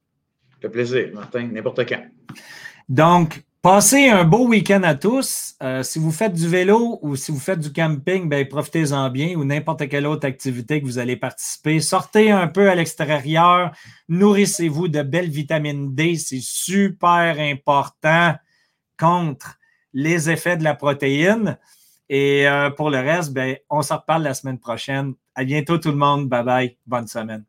Ça 0.52 0.56
fait 0.62 0.68
plaisir, 0.68 1.10
Martin, 1.14 1.48
n'importe 1.52 1.86
quand. 1.86 2.02
Donc, 2.88 3.42
passez 3.62 4.08
un 4.08 4.24
beau 4.24 4.46
week-end 4.46 4.82
à 4.82 4.94
tous. 4.94 5.54
Euh, 5.62 5.82
si 5.82 5.98
vous 5.98 6.12
faites 6.12 6.32
du 6.32 6.48
vélo 6.48 6.98
ou 7.02 7.16
si 7.16 7.32
vous 7.32 7.38
faites 7.38 7.60
du 7.60 7.72
camping, 7.72 8.28
ben, 8.28 8.46
profitez-en 8.46 9.10
bien 9.10 9.36
ou 9.36 9.44
n'importe 9.44 9.88
quelle 9.88 10.06
autre 10.06 10.26
activité 10.26 10.80
que 10.80 10.86
vous 10.86 10.98
allez 10.98 11.16
participer. 11.16 11.80
Sortez 11.80 12.30
un 12.30 12.48
peu 12.48 12.70
à 12.70 12.74
l'extérieur. 12.74 13.72
Nourrissez-vous 14.08 14.88
de 14.88 15.02
belles 15.02 15.30
vitamines 15.30 15.94
D. 15.94 16.16
C'est 16.16 16.42
super 16.42 17.38
important 17.38 18.34
contre 18.98 19.58
les 19.92 20.30
effets 20.30 20.56
de 20.56 20.64
la 20.64 20.74
protéine. 20.74 21.58
Et 22.08 22.48
euh, 22.48 22.70
pour 22.70 22.90
le 22.90 22.98
reste, 22.98 23.32
ben, 23.32 23.56
on 23.68 23.82
s'en 23.82 23.98
reparle 23.98 24.22
la 24.22 24.34
semaine 24.34 24.58
prochaine. 24.58 25.14
À 25.34 25.44
bientôt 25.44 25.78
tout 25.78 25.90
le 25.90 25.96
monde. 25.96 26.28
Bye 26.28 26.44
bye. 26.44 26.76
Bonne 26.86 27.06
semaine. 27.06 27.44